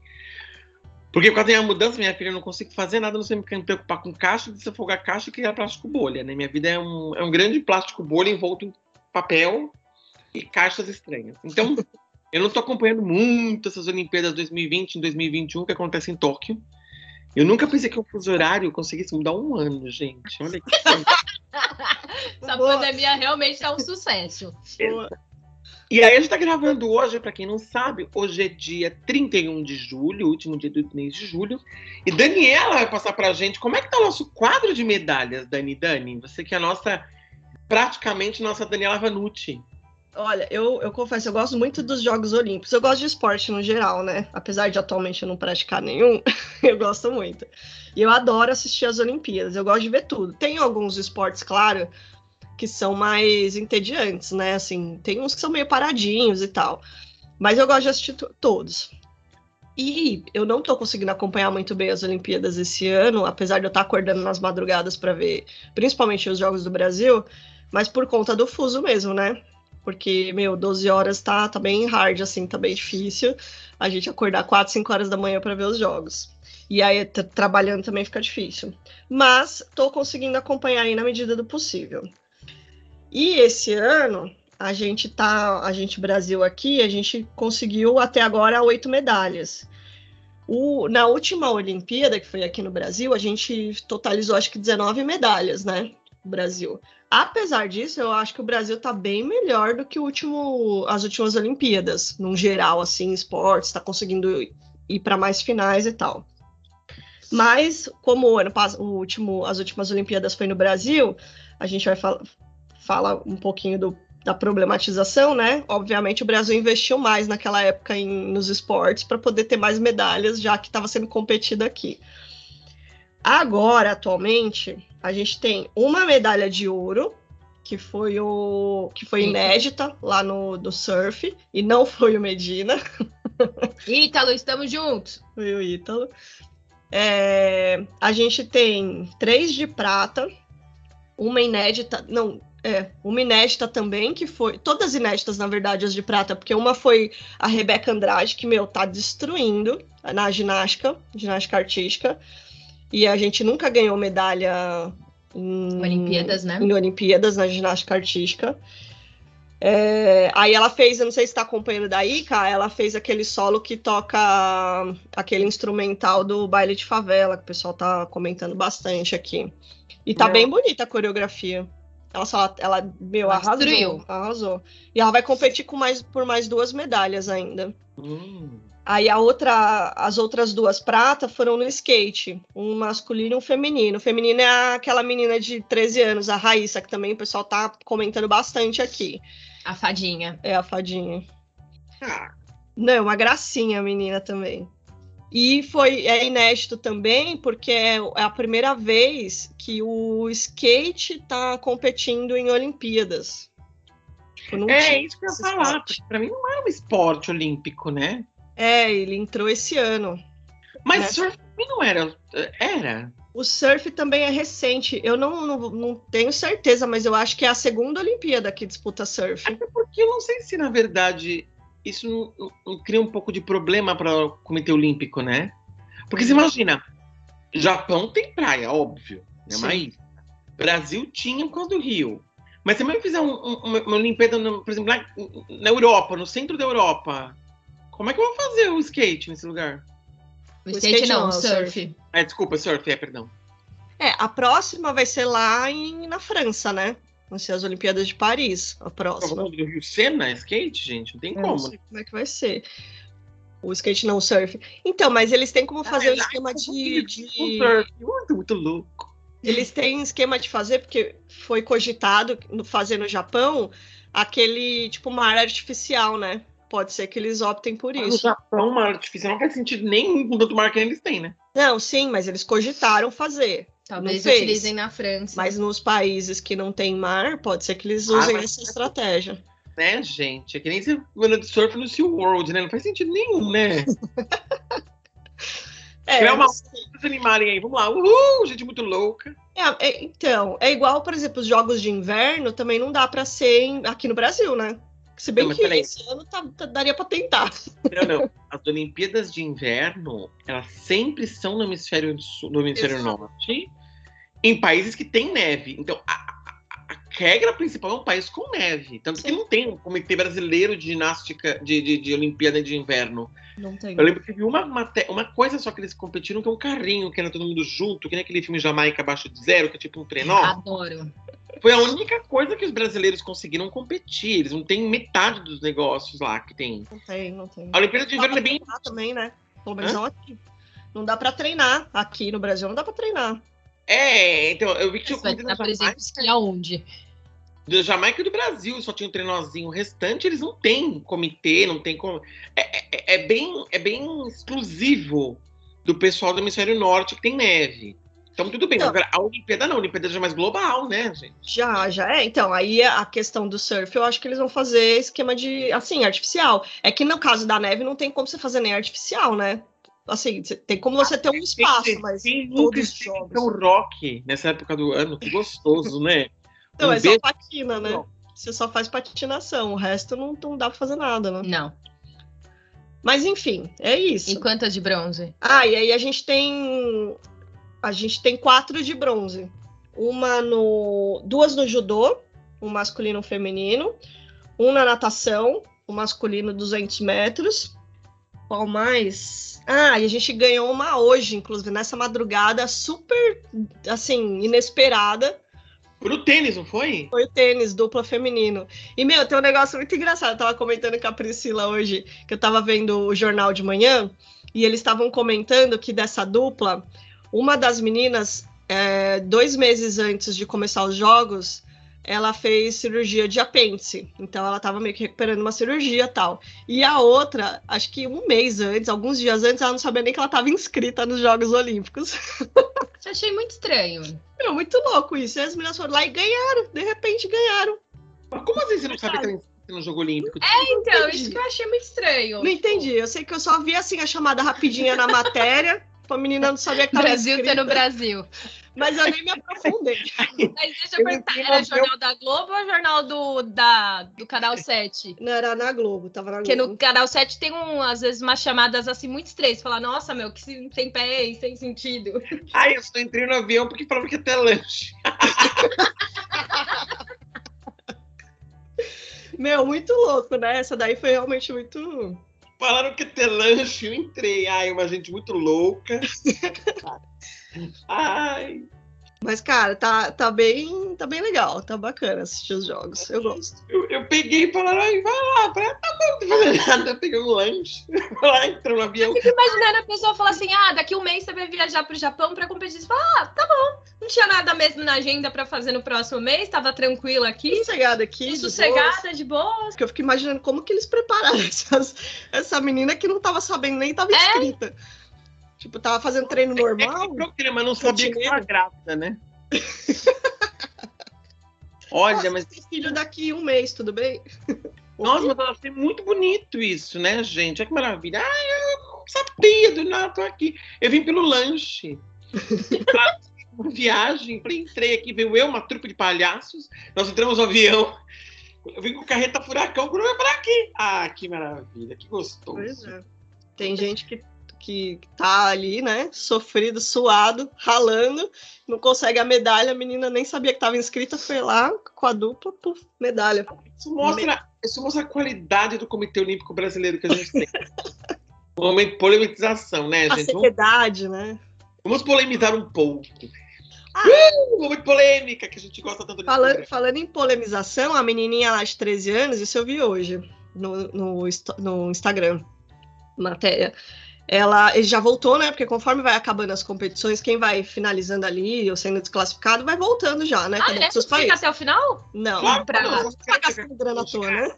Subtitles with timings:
[1.13, 3.37] Porque por causa da minha mudança, minha filha, eu não consigo fazer nada, não sei
[3.37, 6.33] me preocupar com caixa, desafogar caixa e criar plástico bolha, né?
[6.35, 8.73] Minha vida é um, é um grande plástico bolha envolto em
[9.13, 9.71] papel
[10.33, 11.37] e caixas estranhas.
[11.43, 11.75] Então,
[12.31, 16.61] eu não estou acompanhando muito essas Olimpíadas 2020 e 2021 que acontecem em Tóquio.
[17.35, 20.41] Eu nunca pensei que o fuso horário conseguisse mudar um ano, gente.
[20.41, 20.75] Olha que
[22.41, 24.53] Essa pandemia realmente está um sucesso.
[25.89, 29.63] E aí a gente está gravando hoje, para quem não sabe, hoje é dia 31
[29.63, 31.59] de julho, último dia do mês de julho.
[32.05, 34.83] E Daniela vai passar para a gente como é que tá o nosso quadro de
[34.83, 36.19] medalhas, Dani Dani.
[36.19, 37.05] Você que é a nossa,
[37.69, 39.61] praticamente nossa Daniela Vanucci.
[40.17, 42.71] Olha, eu, eu confesso, eu gosto muito dos Jogos Olímpicos.
[42.71, 44.27] Eu gosto de esporte no geral, né?
[44.33, 46.21] Apesar de atualmente eu não praticar nenhum,
[46.63, 47.45] eu gosto muito.
[47.95, 50.33] E eu adoro assistir as Olimpíadas, eu gosto de ver tudo.
[50.33, 51.87] Tem alguns esportes, claro,
[52.57, 54.55] que são mais entediantes, né?
[54.55, 56.81] Assim, tem uns que são meio paradinhos e tal.
[57.37, 58.89] Mas eu gosto de assistir todos.
[59.77, 63.69] E eu não tô conseguindo acompanhar muito bem as Olimpíadas esse ano, apesar de eu
[63.69, 67.23] estar acordando nas madrugadas para ver, principalmente os Jogos do Brasil,
[67.71, 69.43] mas por conta do fuso mesmo, né?
[69.87, 73.33] Porque, meu, 12 horas tá, tá bem hard, assim, tá bem difícil
[73.79, 76.29] a gente acordar 4, 5 horas da manhã para ver os jogos.
[76.69, 78.73] E aí, trabalhando também fica difícil.
[79.09, 82.03] Mas tô conseguindo acompanhar aí na medida do possível.
[83.09, 84.29] E esse ano,
[84.59, 89.65] a gente tá, a gente Brasil aqui, a gente conseguiu até agora oito medalhas.
[90.45, 95.05] O, na última Olimpíada, que foi aqui no Brasil, a gente totalizou acho que 19
[95.05, 95.91] medalhas, né?
[96.25, 96.77] Brasil.
[97.09, 101.35] Apesar disso, eu acho que o Brasil está bem melhor do que último, as últimas
[101.35, 104.41] Olimpíadas, num geral, assim, esportes, está conseguindo
[104.89, 106.25] ir para mais finais e tal.
[107.31, 111.15] Mas, como o ano o último, as últimas Olimpíadas foi no Brasil,
[111.59, 112.21] a gente vai fal
[112.79, 115.63] falar um pouquinho do, da problematização, né?
[115.67, 120.41] Obviamente, o Brasil investiu mais naquela época em, nos esportes para poder ter mais medalhas,
[120.41, 121.99] já que estava sendo competido aqui.
[123.23, 127.13] Agora, atualmente, a gente tem uma medalha de ouro,
[127.63, 132.79] que foi o que foi inédita lá no do surf, e não foi o Medina.
[133.87, 135.21] Ítalo, estamos juntos.
[135.35, 136.09] Foi o Ítalo.
[136.91, 140.29] É, a gente tem três de prata,
[141.17, 144.57] uma inédita, não, é, uma inédita também, que foi.
[144.57, 148.65] Todas inéditas, na verdade, as de prata, porque uma foi a Rebeca Andrade, que, meu,
[148.65, 149.81] tá destruindo
[150.13, 152.19] na ginástica, ginástica artística.
[152.91, 154.93] E a gente nunca ganhou medalha
[155.35, 156.59] em Olimpíadas, né?
[156.61, 158.57] Em Olimpíadas, na ginástica artística.
[159.59, 163.25] É, aí ela fez, eu não sei se está acompanhando daí, cara, ela fez aquele
[163.25, 164.17] solo que toca
[165.15, 169.51] aquele instrumental do baile de favela, que o pessoal tá comentando bastante aqui.
[170.05, 171.67] E tá bem bonita a coreografia.
[172.13, 174.61] Ela só, ela, meu, ela arrasou, arrasou.
[174.95, 177.75] E ela vai competir com mais, por mais duas medalhas ainda.
[177.97, 178.59] Hum.
[178.89, 183.97] Aí a outra, as outras duas pratas foram no skate, um masculino e um feminino.
[183.97, 187.69] O feminino é aquela menina de 13 anos, a Raíssa, que também o pessoal tá
[187.83, 189.19] comentando bastante aqui.
[189.65, 190.39] A fadinha.
[190.41, 191.21] É, a fadinha.
[192.01, 192.31] Ah.
[192.77, 194.65] Não, uma gracinha a menina também.
[195.29, 201.57] E foi é inédito também, porque é, é a primeira vez que o skate está
[201.57, 203.51] competindo em Olimpíadas.
[204.33, 205.83] Tipo, é isso que eu ia falar.
[206.07, 208.23] Para mim não era um esporte olímpico, né?
[208.57, 210.19] É, ele entrou esse ano.
[210.83, 211.07] Mas né?
[211.09, 212.15] surf não era.
[212.59, 213.13] Era.
[213.33, 214.99] O surf também é recente.
[215.03, 218.65] Eu não, não, não, tenho certeza, mas eu acho que é a segunda Olimpíada que
[218.65, 219.47] disputa surf.
[219.47, 221.47] Até porque eu não sei se, na verdade,
[221.85, 225.51] isso não, não, cria um pouco de problema para o Comitê Olímpico, né?
[226.09, 226.83] Porque você imagina,
[227.53, 229.57] Japão tem praia, óbvio, né?
[229.59, 229.97] Mas
[230.55, 232.23] Brasil tinha por causa do Rio.
[232.63, 235.05] Mas se também fizer um, um, uma, uma Olimpíada, por exemplo, na,
[235.61, 237.35] na Europa, no centro da Europa,
[237.97, 239.83] como é que eu vou fazer o skate nesse lugar?
[240.65, 241.71] O, o skate, skate, não, não o surf.
[241.71, 241.95] surf.
[242.13, 243.29] É, desculpa, surf, é, perdão.
[243.99, 246.95] É, a próxima vai ser lá em, na França, né?
[247.29, 249.43] Vão ser as Olimpíadas de Paris, a próxima.
[249.43, 251.13] O Rio Sena skate, gente?
[251.15, 251.47] Não tem como.
[251.47, 252.63] Não sei como é que vai ser.
[253.61, 254.57] O skate não, o surf.
[254.85, 258.53] Então, mas eles têm como fazer Ah, um esquema de, de- Um surf, Muito, muito
[258.53, 259.17] louco.
[259.43, 263.71] Eles têm esquema de fazer, porque foi cogitado no- fazer no Japão
[264.13, 266.43] aquele tipo mar artificial, né?
[266.69, 268.23] Pode ser que eles optem por Mas No isso.
[268.23, 271.33] Japão, mar artificial não faz sentido nenhum com o tanto mar que eles têm, né?
[271.55, 273.67] Não, sim, mas eles cogitaram fazer.
[273.87, 275.33] Talvez utilizem na França.
[275.37, 278.61] Mas nos países que não tem mar, pode ser que eles Ah, usem mas- essa
[278.63, 279.41] estratégia.
[279.77, 280.57] Né, gente?
[280.57, 282.61] É que nem você anda de surf no Sea World, né?
[282.63, 283.85] Não faz sentido nenhum, né?
[286.09, 287.89] É, Criar uma mas- Vocês animarem aí, vamos lá.
[287.89, 289.35] Uhul, gente muito louca.
[289.53, 293.25] é, é, então, é igual, por exemplo, os jogos de inverno também não dá para
[293.25, 294.79] ser em- aqui no Brasil, né?
[295.17, 295.79] Se bem Não, que peraí.
[295.79, 297.51] esse ano tá- tá- daria para tentar.
[297.91, 298.31] Não, não.
[298.51, 303.17] As Olimpíadas de Inverno, elas sempre são no hemisfério, sul, no hemisfério Exato.
[303.19, 303.67] norte,
[304.43, 305.75] em países que tem neve.
[305.79, 306.36] Então, a
[307.17, 308.99] regra principal é um país com neve.
[308.99, 309.35] Tanto que Sim.
[309.35, 313.29] não tem um comitê brasileiro de ginástica, de, de, de Olimpíada de Inverno.
[313.57, 313.97] Não tem.
[313.97, 314.63] Eu lembro que teve uma,
[315.09, 318.07] uma coisa só que eles competiram, que é um carrinho, que era todo mundo junto,
[318.07, 320.37] que nem aquele filme Jamaica Abaixo de Zero, que é tipo um trenó.
[320.37, 321.11] Adoro.
[321.61, 324.41] Foi a única coisa que os brasileiros conseguiram competir.
[324.41, 326.83] Eles não têm metade dos negócios lá que tem.
[326.91, 327.69] Não tem, não tem.
[327.73, 329.31] A Olimpíada de Inverno é bem também, né?
[329.63, 330.37] Pelo menos não aqui.
[330.93, 331.89] Não dá pra treinar.
[331.93, 333.41] Aqui no Brasil não dá pra treinar.
[333.87, 336.85] É, então, eu vi que tinha Vai comida estar da Jamaica, presente esqui aonde?
[337.67, 339.67] Da Jamaica e do Brasil, só tinha um trenozinho.
[339.67, 342.21] O restante, eles não têm comitê, não tem como.
[342.55, 342.61] É,
[342.95, 345.37] é- é bem, é bem exclusivo
[345.83, 347.97] do pessoal do hemisfério norte que tem neve.
[348.33, 348.77] Então, tudo bem.
[348.77, 348.89] Não.
[348.89, 351.33] Agora, a Olimpíada não, a Olimpíada já é mais global, né, gente?
[351.41, 352.23] Já, já é.
[352.23, 356.05] Então, aí a questão do surf, eu acho que eles vão fazer esquema de, assim,
[356.05, 356.63] artificial.
[356.83, 359.63] É que no caso da neve não tem como você fazer nem artificial, né?
[360.07, 363.31] Assim, tem como você ter um espaço, Quem- mas quem todos os jogos.
[363.33, 365.17] São Rock nessa época do ano?
[365.19, 366.27] Que gostoso, né?
[366.79, 367.89] Não, Um é só beijo- patina, né?
[367.91, 368.05] Não.
[368.35, 371.41] Você só faz patinação, o resto não, não dá pra fazer nada, né?
[371.43, 371.73] Não.
[373.01, 374.31] Mas enfim, é isso.
[374.31, 375.33] E quantas de bronze?
[375.39, 377.15] Ah, e aí a gente tem.
[377.81, 379.51] A gente tem quatro de bronze.
[379.95, 381.21] Uma no.
[381.25, 382.17] Duas no judô,
[382.61, 383.95] um masculino e um feminino.
[384.59, 387.75] Um na natação, o masculino 200 metros.
[388.47, 389.61] Qual mais?
[389.65, 393.41] Ah, e a gente ganhou uma hoje, inclusive, nessa madrugada, super,
[393.87, 395.39] assim, inesperada.
[395.99, 397.07] Pro tênis, não foi?
[397.09, 398.67] Foi o tênis, dupla feminino.
[398.95, 400.31] E, meu, tem um negócio muito engraçado.
[400.33, 404.09] Eu tava comentando com a Priscila hoje, que eu tava vendo o jornal de manhã,
[404.53, 406.85] e eles estavam comentando que dessa dupla,
[407.31, 411.63] uma das meninas, é, dois meses antes de começar os jogos,
[412.03, 414.07] ela fez cirurgia de apêndice.
[414.17, 416.39] Então ela tava meio que recuperando uma cirurgia e tal.
[416.67, 420.13] E a outra, acho que um mês antes, alguns dias antes, ela não sabia nem
[420.13, 422.13] que ela tava inscrita nos Jogos Olímpicos.
[423.05, 424.19] Eu achei muito estranho.
[424.39, 425.39] Meu, muito louco isso.
[425.39, 427.77] E as meninas foram lá e ganharam, de repente ganharam.
[428.29, 430.37] Mas como assim você não sabe que no jogo olímpico?
[430.37, 431.17] Então, entendi.
[431.17, 432.43] isso que eu achei muito estranho.
[432.43, 432.91] Não entendi.
[432.91, 435.85] Eu sei que eu só vi assim a chamada rapidinha na matéria.
[436.09, 438.25] A menina não sabia que tava Brasil inscrita, tá no Brasil.
[438.75, 439.97] Mas eu nem me aprofundei.
[440.27, 444.55] Mas deixa eu Eu perguntar, era jornal da Globo ou jornal do, da, do Canal
[444.55, 445.15] 7?
[445.19, 446.73] Não era na Globo, tava na Porque Globo.
[446.73, 449.61] no Canal 7 tem, um, às vezes, umas chamadas assim muito estranhas.
[449.61, 452.21] Falar, nossa, meu, que sem, pé e sem sentido.
[452.53, 454.93] Ai, eu só entrei no avião porque falaram que ia ter lanche.
[459.37, 460.59] Meu, muito louco, né?
[460.59, 462.17] Essa daí foi realmente muito.
[462.57, 464.47] Falaram que ter lanche, eu entrei.
[464.47, 465.99] Ai, uma gente muito louca.
[467.87, 468.63] Ai,
[469.23, 471.61] Mas, cara, tá, tá, bem, tá bem legal.
[471.61, 473.09] Tá bacana assistir os jogos.
[473.09, 473.61] Eu gosto.
[473.67, 475.53] eu, eu peguei e falaram, ai, vai lá.
[475.55, 476.89] Eu ah, tá bom, não fazendo nada.
[476.91, 477.83] Eu peguei um lanche.
[478.21, 479.13] Lá, entrou no avião.
[479.13, 482.33] Fico imaginando a pessoa falar assim: ah, daqui um mês você vai viajar pro Japão
[482.33, 482.81] pra competir.
[482.81, 483.87] Você fala, ah, tá bom.
[484.01, 487.57] Não tinha nada mesmo na agenda pra fazer no próximo mês, tava tranquila aqui.
[487.57, 488.25] Sossegada aqui.
[488.25, 488.41] De boas.
[488.41, 489.65] sossegada, de boa.
[489.69, 491.95] Porque eu fico imaginando como que eles prepararam essas,
[492.31, 494.37] essa menina que não tava sabendo nem tava É?
[494.37, 494.75] inscrita.
[495.57, 497.05] Tipo, tava fazendo treino normal.
[497.05, 499.17] É programa, não sabia que tava grávida, né?
[501.91, 504.21] Olha, mas Tem filho daqui um mês, tudo bem?
[504.99, 507.61] Nossa, mas eu achei muito bonito isso, né, gente?
[507.61, 508.19] Olha que maravilha.
[508.19, 510.55] Ai, eu não sabia do nada, tô aqui.
[510.81, 511.99] Eu vim pelo lanche.
[512.85, 513.19] Pra
[513.53, 514.41] uma viagem.
[514.43, 516.67] Entrei aqui, veio eu, uma trupe de palhaços.
[516.95, 517.95] Nós entramos no avião.
[518.65, 520.71] Eu vim com carreta furacão, para aqui.
[520.75, 522.57] Ah, que maravilha, que gostoso.
[522.57, 523.03] Pois é.
[523.55, 524.23] Tem gente que,
[524.59, 526.09] que tá ali, né?
[526.11, 528.29] Sofrido, suado, ralando,
[528.67, 529.71] não consegue a medalha.
[529.71, 533.45] A menina nem sabia que tava inscrita, foi lá com a dupla, puf, medalha.
[533.77, 537.47] Isso mostra, isso mostra a qualidade do Comitê Olímpico Brasileiro que a gente tem.
[538.59, 540.33] Um momento de polemização, né, A gente?
[540.33, 541.39] Vamos, seriedade, né?
[541.83, 543.03] vamos polemizar um pouco.
[543.93, 544.03] Ah.
[544.03, 548.51] Uh, momento polêmica, que a gente gosta tanto de Falando, falando em polemização, a menininha
[548.51, 552.41] lá de 13 anos, isso eu vi hoje no, no, no Instagram.
[553.17, 553.73] matéria.
[554.27, 555.51] Ela ele já voltou, né?
[555.51, 560.25] Porque conforme vai acabando as competições, quem vai finalizando ali ou sendo desclassificado vai voltando
[560.25, 560.59] já, né?
[560.61, 560.91] Ah, é?
[560.91, 561.37] seus Fica países.
[561.37, 562.09] até o final?
[562.13, 564.55] Não, Claro, pra não, não gastando grana à toa, né?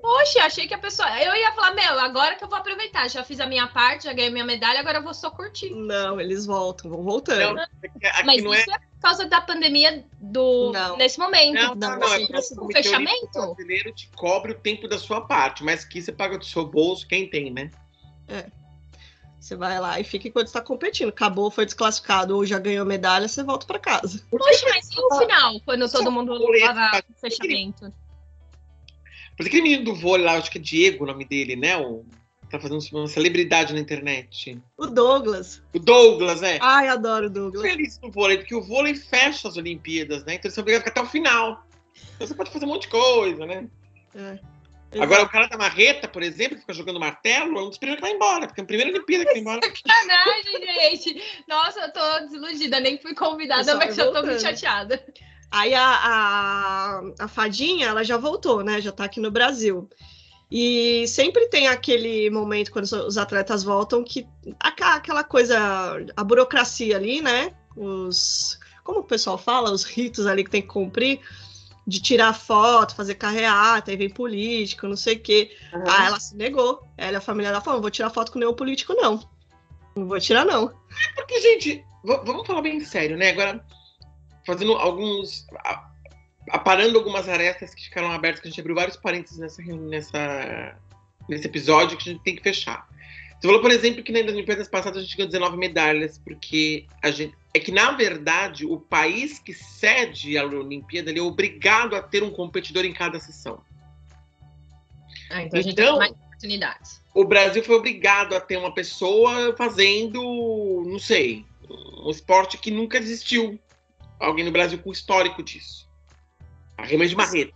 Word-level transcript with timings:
Poxa, 0.00 0.40
achei 0.44 0.66
que 0.66 0.74
a 0.74 0.78
pessoa. 0.78 1.08
Eu 1.22 1.34
ia 1.34 1.52
falar, 1.52 1.74
meu, 1.74 1.98
agora 1.98 2.34
que 2.34 2.44
eu 2.44 2.48
vou 2.48 2.58
aproveitar. 2.58 3.08
Já 3.08 3.22
fiz 3.24 3.40
a 3.40 3.46
minha 3.46 3.66
parte, 3.68 4.04
já 4.04 4.12
ganhei 4.12 4.30
minha 4.30 4.44
medalha, 4.44 4.80
agora 4.80 4.98
eu 4.98 5.02
vou 5.02 5.14
só 5.14 5.30
curtir. 5.30 5.70
Não, 5.70 6.20
eles 6.20 6.46
voltam, 6.46 6.90
vão 6.90 7.02
voltando. 7.02 7.56
Não, 7.56 7.62
aqui, 7.62 8.06
aqui 8.06 8.26
Mas 8.26 8.42
não 8.42 8.52
isso 8.54 8.70
é. 8.70 8.74
é 8.74 8.78
por 8.78 9.00
causa 9.02 9.26
da 9.26 9.40
pandemia 9.40 10.04
do 10.20 10.72
Não. 10.72 10.96
nesse 10.96 11.18
momento. 11.18 11.54
Não, 11.54 11.74
Não, 11.74 11.90
não, 11.90 11.98
não, 12.00 12.08
é 12.08 12.16
assim, 12.16 12.26
porque 12.26 12.38
assim, 12.38 12.54
o 12.58 12.64
o 12.64 12.72
fechamento? 12.72 13.30
brasileiro 13.32 13.92
te 13.92 14.10
cobre 14.14 14.52
o 14.52 14.58
tempo 14.58 14.86
da 14.88 14.98
sua 14.98 15.22
parte, 15.22 15.64
mas 15.64 15.84
que 15.84 16.02
você 16.02 16.12
paga 16.12 16.36
do 16.36 16.44
seu 16.44 16.66
bolso, 16.66 17.06
quem 17.06 17.28
tem, 17.28 17.50
né? 17.50 17.70
Você 19.40 19.56
vai 19.56 19.80
lá 19.80 19.98
e 19.98 20.04
fica 20.04 20.28
enquanto 20.28 20.48
está 20.48 20.60
competindo. 20.60 21.08
Acabou, 21.08 21.50
foi 21.50 21.64
desclassificado 21.64 22.36
ou 22.36 22.44
já 22.44 22.58
ganhou 22.58 22.84
medalha, 22.84 23.26
você 23.26 23.42
volta 23.42 23.66
para 23.66 23.78
casa. 23.78 24.22
Poxa, 24.30 24.66
mas 24.68 24.90
e 24.90 25.00
o 25.00 25.18
final, 25.18 25.60
quando 25.60 25.88
Só 25.88 25.98
todo 25.98 26.12
mundo 26.12 26.38
tá? 26.60 27.02
o 27.08 27.20
fechamento? 27.20 27.92
Mas 29.38 29.46
aquele 29.46 29.62
menino 29.62 29.84
do 29.84 29.94
vôlei 29.94 30.26
lá, 30.26 30.34
acho 30.34 30.50
que 30.50 30.58
é 30.58 30.60
Diego 30.60 31.04
o 31.04 31.06
nome 31.06 31.24
dele, 31.24 31.56
né? 31.56 31.74
O, 31.78 32.04
tá 32.50 32.60
fazendo 32.60 32.80
uma 32.92 33.06
celebridade 33.06 33.72
na 33.72 33.80
internet. 33.80 34.60
O 34.76 34.86
Douglas. 34.86 35.62
O 35.72 35.78
Douglas, 35.78 36.42
é. 36.42 36.58
Ai, 36.60 36.88
adoro 36.88 37.26
o 37.26 37.30
Douglas. 37.30 37.62
feliz 37.62 37.98
no 38.02 38.10
vôlei, 38.10 38.36
porque 38.36 38.54
o 38.54 38.62
vôlei 38.62 38.94
fecha 38.94 39.48
as 39.48 39.56
Olimpíadas, 39.56 40.22
né? 40.24 40.34
Então 40.34 40.48
eles 40.48 40.54
são 40.54 40.62
obrigados 40.62 40.86
a 40.86 40.90
ficar 40.90 41.00
até 41.00 41.08
o 41.08 41.10
final. 41.10 41.64
Então 42.16 42.26
você 42.26 42.34
pode 42.34 42.50
fazer 42.50 42.66
um 42.66 42.68
monte 42.68 42.82
de 42.82 42.88
coisa, 42.88 43.46
né? 43.46 43.66
É. 44.14 44.38
Agora, 44.98 45.22
o 45.22 45.28
cara 45.28 45.46
da 45.46 45.56
marreta, 45.56 46.08
por 46.08 46.22
exemplo, 46.22 46.56
que 46.56 46.62
fica 46.62 46.74
jogando 46.74 46.98
martelo, 46.98 47.58
é 47.58 47.62
um 47.62 47.68
dos 47.68 47.78
primeiros 47.78 48.02
que 48.02 48.08
vai 48.08 48.16
embora, 48.16 48.46
porque 48.46 48.60
é 48.60 48.64
a 48.64 48.66
primeira 48.66 48.90
Olimpíada 48.90 49.24
que 49.24 49.32
vai 49.32 49.40
embora. 49.40 49.60
Sacanagem, 49.86 50.64
gente. 50.64 51.42
Nossa, 51.46 51.80
eu 51.80 51.92
tô 51.92 52.20
desiludida, 52.24 52.80
nem 52.80 52.98
fui 52.98 53.14
convidada, 53.14 53.76
mas 53.76 53.96
eu 53.96 54.12
tô 54.12 54.22
muito 54.22 54.40
chateada. 54.40 55.04
Aí 55.50 55.74
a, 55.74 55.84
a, 55.84 57.02
a 57.20 57.28
fadinha, 57.28 57.88
ela 57.88 58.04
já 58.04 58.16
voltou, 58.16 58.64
né? 58.64 58.80
Já 58.80 58.90
tá 58.90 59.04
aqui 59.04 59.20
no 59.20 59.30
Brasil. 59.30 59.88
E 60.50 61.06
sempre 61.06 61.46
tem 61.46 61.68
aquele 61.68 62.28
momento 62.28 62.72
quando 62.72 62.84
os 62.84 63.16
atletas 63.16 63.62
voltam 63.62 64.02
que 64.02 64.26
aquela 64.58 65.22
coisa, 65.22 65.56
a 66.16 66.24
burocracia 66.24 66.96
ali, 66.96 67.20
né? 67.20 67.54
Os, 67.76 68.58
como 68.82 69.00
o 69.00 69.04
pessoal 69.04 69.38
fala, 69.38 69.70
os 69.70 69.84
ritos 69.84 70.26
ali 70.26 70.42
que 70.42 70.50
tem 70.50 70.62
que 70.62 70.68
cumprir, 70.68 71.20
de 71.90 72.00
tirar 72.00 72.32
foto, 72.32 72.94
fazer 72.94 73.16
carreata, 73.16 73.90
aí 73.90 73.96
vem 73.96 74.08
político, 74.08 74.86
não 74.86 74.96
sei 74.96 75.16
o 75.16 75.20
quê. 75.20 75.50
Ah, 75.72 76.06
ela 76.06 76.20
se 76.20 76.36
negou. 76.36 76.86
Ela 76.96 77.18
a 77.18 77.20
família 77.20 77.50
dela 77.50 77.60
falou: 77.60 77.78
não 77.78 77.82
vou 77.82 77.90
tirar 77.90 78.10
foto 78.10 78.30
com 78.30 78.38
nenhum 78.38 78.54
político, 78.54 78.94
não. 78.94 79.28
Não 79.96 80.06
vou 80.06 80.20
tirar, 80.20 80.44
não. 80.44 80.72
Porque, 81.16 81.40
gente, 81.40 81.84
vamos 82.04 82.46
falar 82.46 82.62
bem 82.62 82.78
sério, 82.78 83.16
né? 83.16 83.30
Agora, 83.30 83.64
fazendo 84.46 84.74
alguns. 84.74 85.44
aparando 86.50 86.96
algumas 86.96 87.28
arestas 87.28 87.74
que 87.74 87.82
ficaram 87.82 88.12
abertas, 88.12 88.40
que 88.40 88.46
a 88.46 88.50
gente 88.50 88.60
abriu 88.60 88.76
vários 88.76 88.96
parênteses 88.96 89.38
nessa, 89.38 89.60
nessa, 89.62 90.78
nesse 91.28 91.46
episódio 91.46 91.98
que 91.98 92.08
a 92.08 92.12
gente 92.12 92.22
tem 92.22 92.36
que 92.36 92.42
fechar. 92.42 92.86
Você 93.40 93.48
falou, 93.48 93.60
por 93.60 93.72
exemplo, 93.72 94.04
que 94.04 94.12
nas 94.12 94.30
Olimpíadas 94.30 94.68
passadas 94.68 94.98
a 94.98 95.02
gente 95.02 95.16
ganhou 95.16 95.28
19 95.28 95.56
medalhas, 95.56 96.18
porque 96.18 96.86
a 97.02 97.10
gente. 97.10 97.34
É 97.52 97.58
que, 97.58 97.72
na 97.72 97.90
verdade, 97.92 98.64
o 98.64 98.78
país 98.78 99.38
que 99.38 99.52
cede 99.52 100.38
a 100.38 100.44
Olimpíada 100.46 101.10
é 101.12 101.20
obrigado 101.20 101.96
a 101.96 102.02
ter 102.02 102.22
um 102.22 102.30
competidor 102.30 102.84
em 102.84 102.92
cada 102.92 103.18
sessão. 103.18 103.60
Ah, 105.30 105.42
então 105.42 105.58
a 105.58 105.62
gente 105.62 105.72
Então- 105.72 105.98
tem 105.98 105.98
mais 105.98 106.12
oportunidades. 106.12 107.02
o 107.14 107.24
Brasil 107.24 107.62
foi 107.64 107.74
obrigado 107.74 108.34
a 108.36 108.40
ter 108.40 108.56
uma 108.56 108.72
pessoa 108.72 109.54
fazendo, 109.56 110.84
não 110.86 110.98
sei, 110.98 111.44
um 112.04 112.10
esporte 112.10 112.56
que 112.56 112.70
nunca 112.70 112.98
existiu. 112.98 113.58
Alguém 114.18 114.44
no 114.44 114.50
Brasil 114.52 114.78
com 114.78 114.92
histórico 114.92 115.42
disso. 115.42 115.88
Arremesso 116.76 117.10
de 117.10 117.16
marreta. 117.16 117.52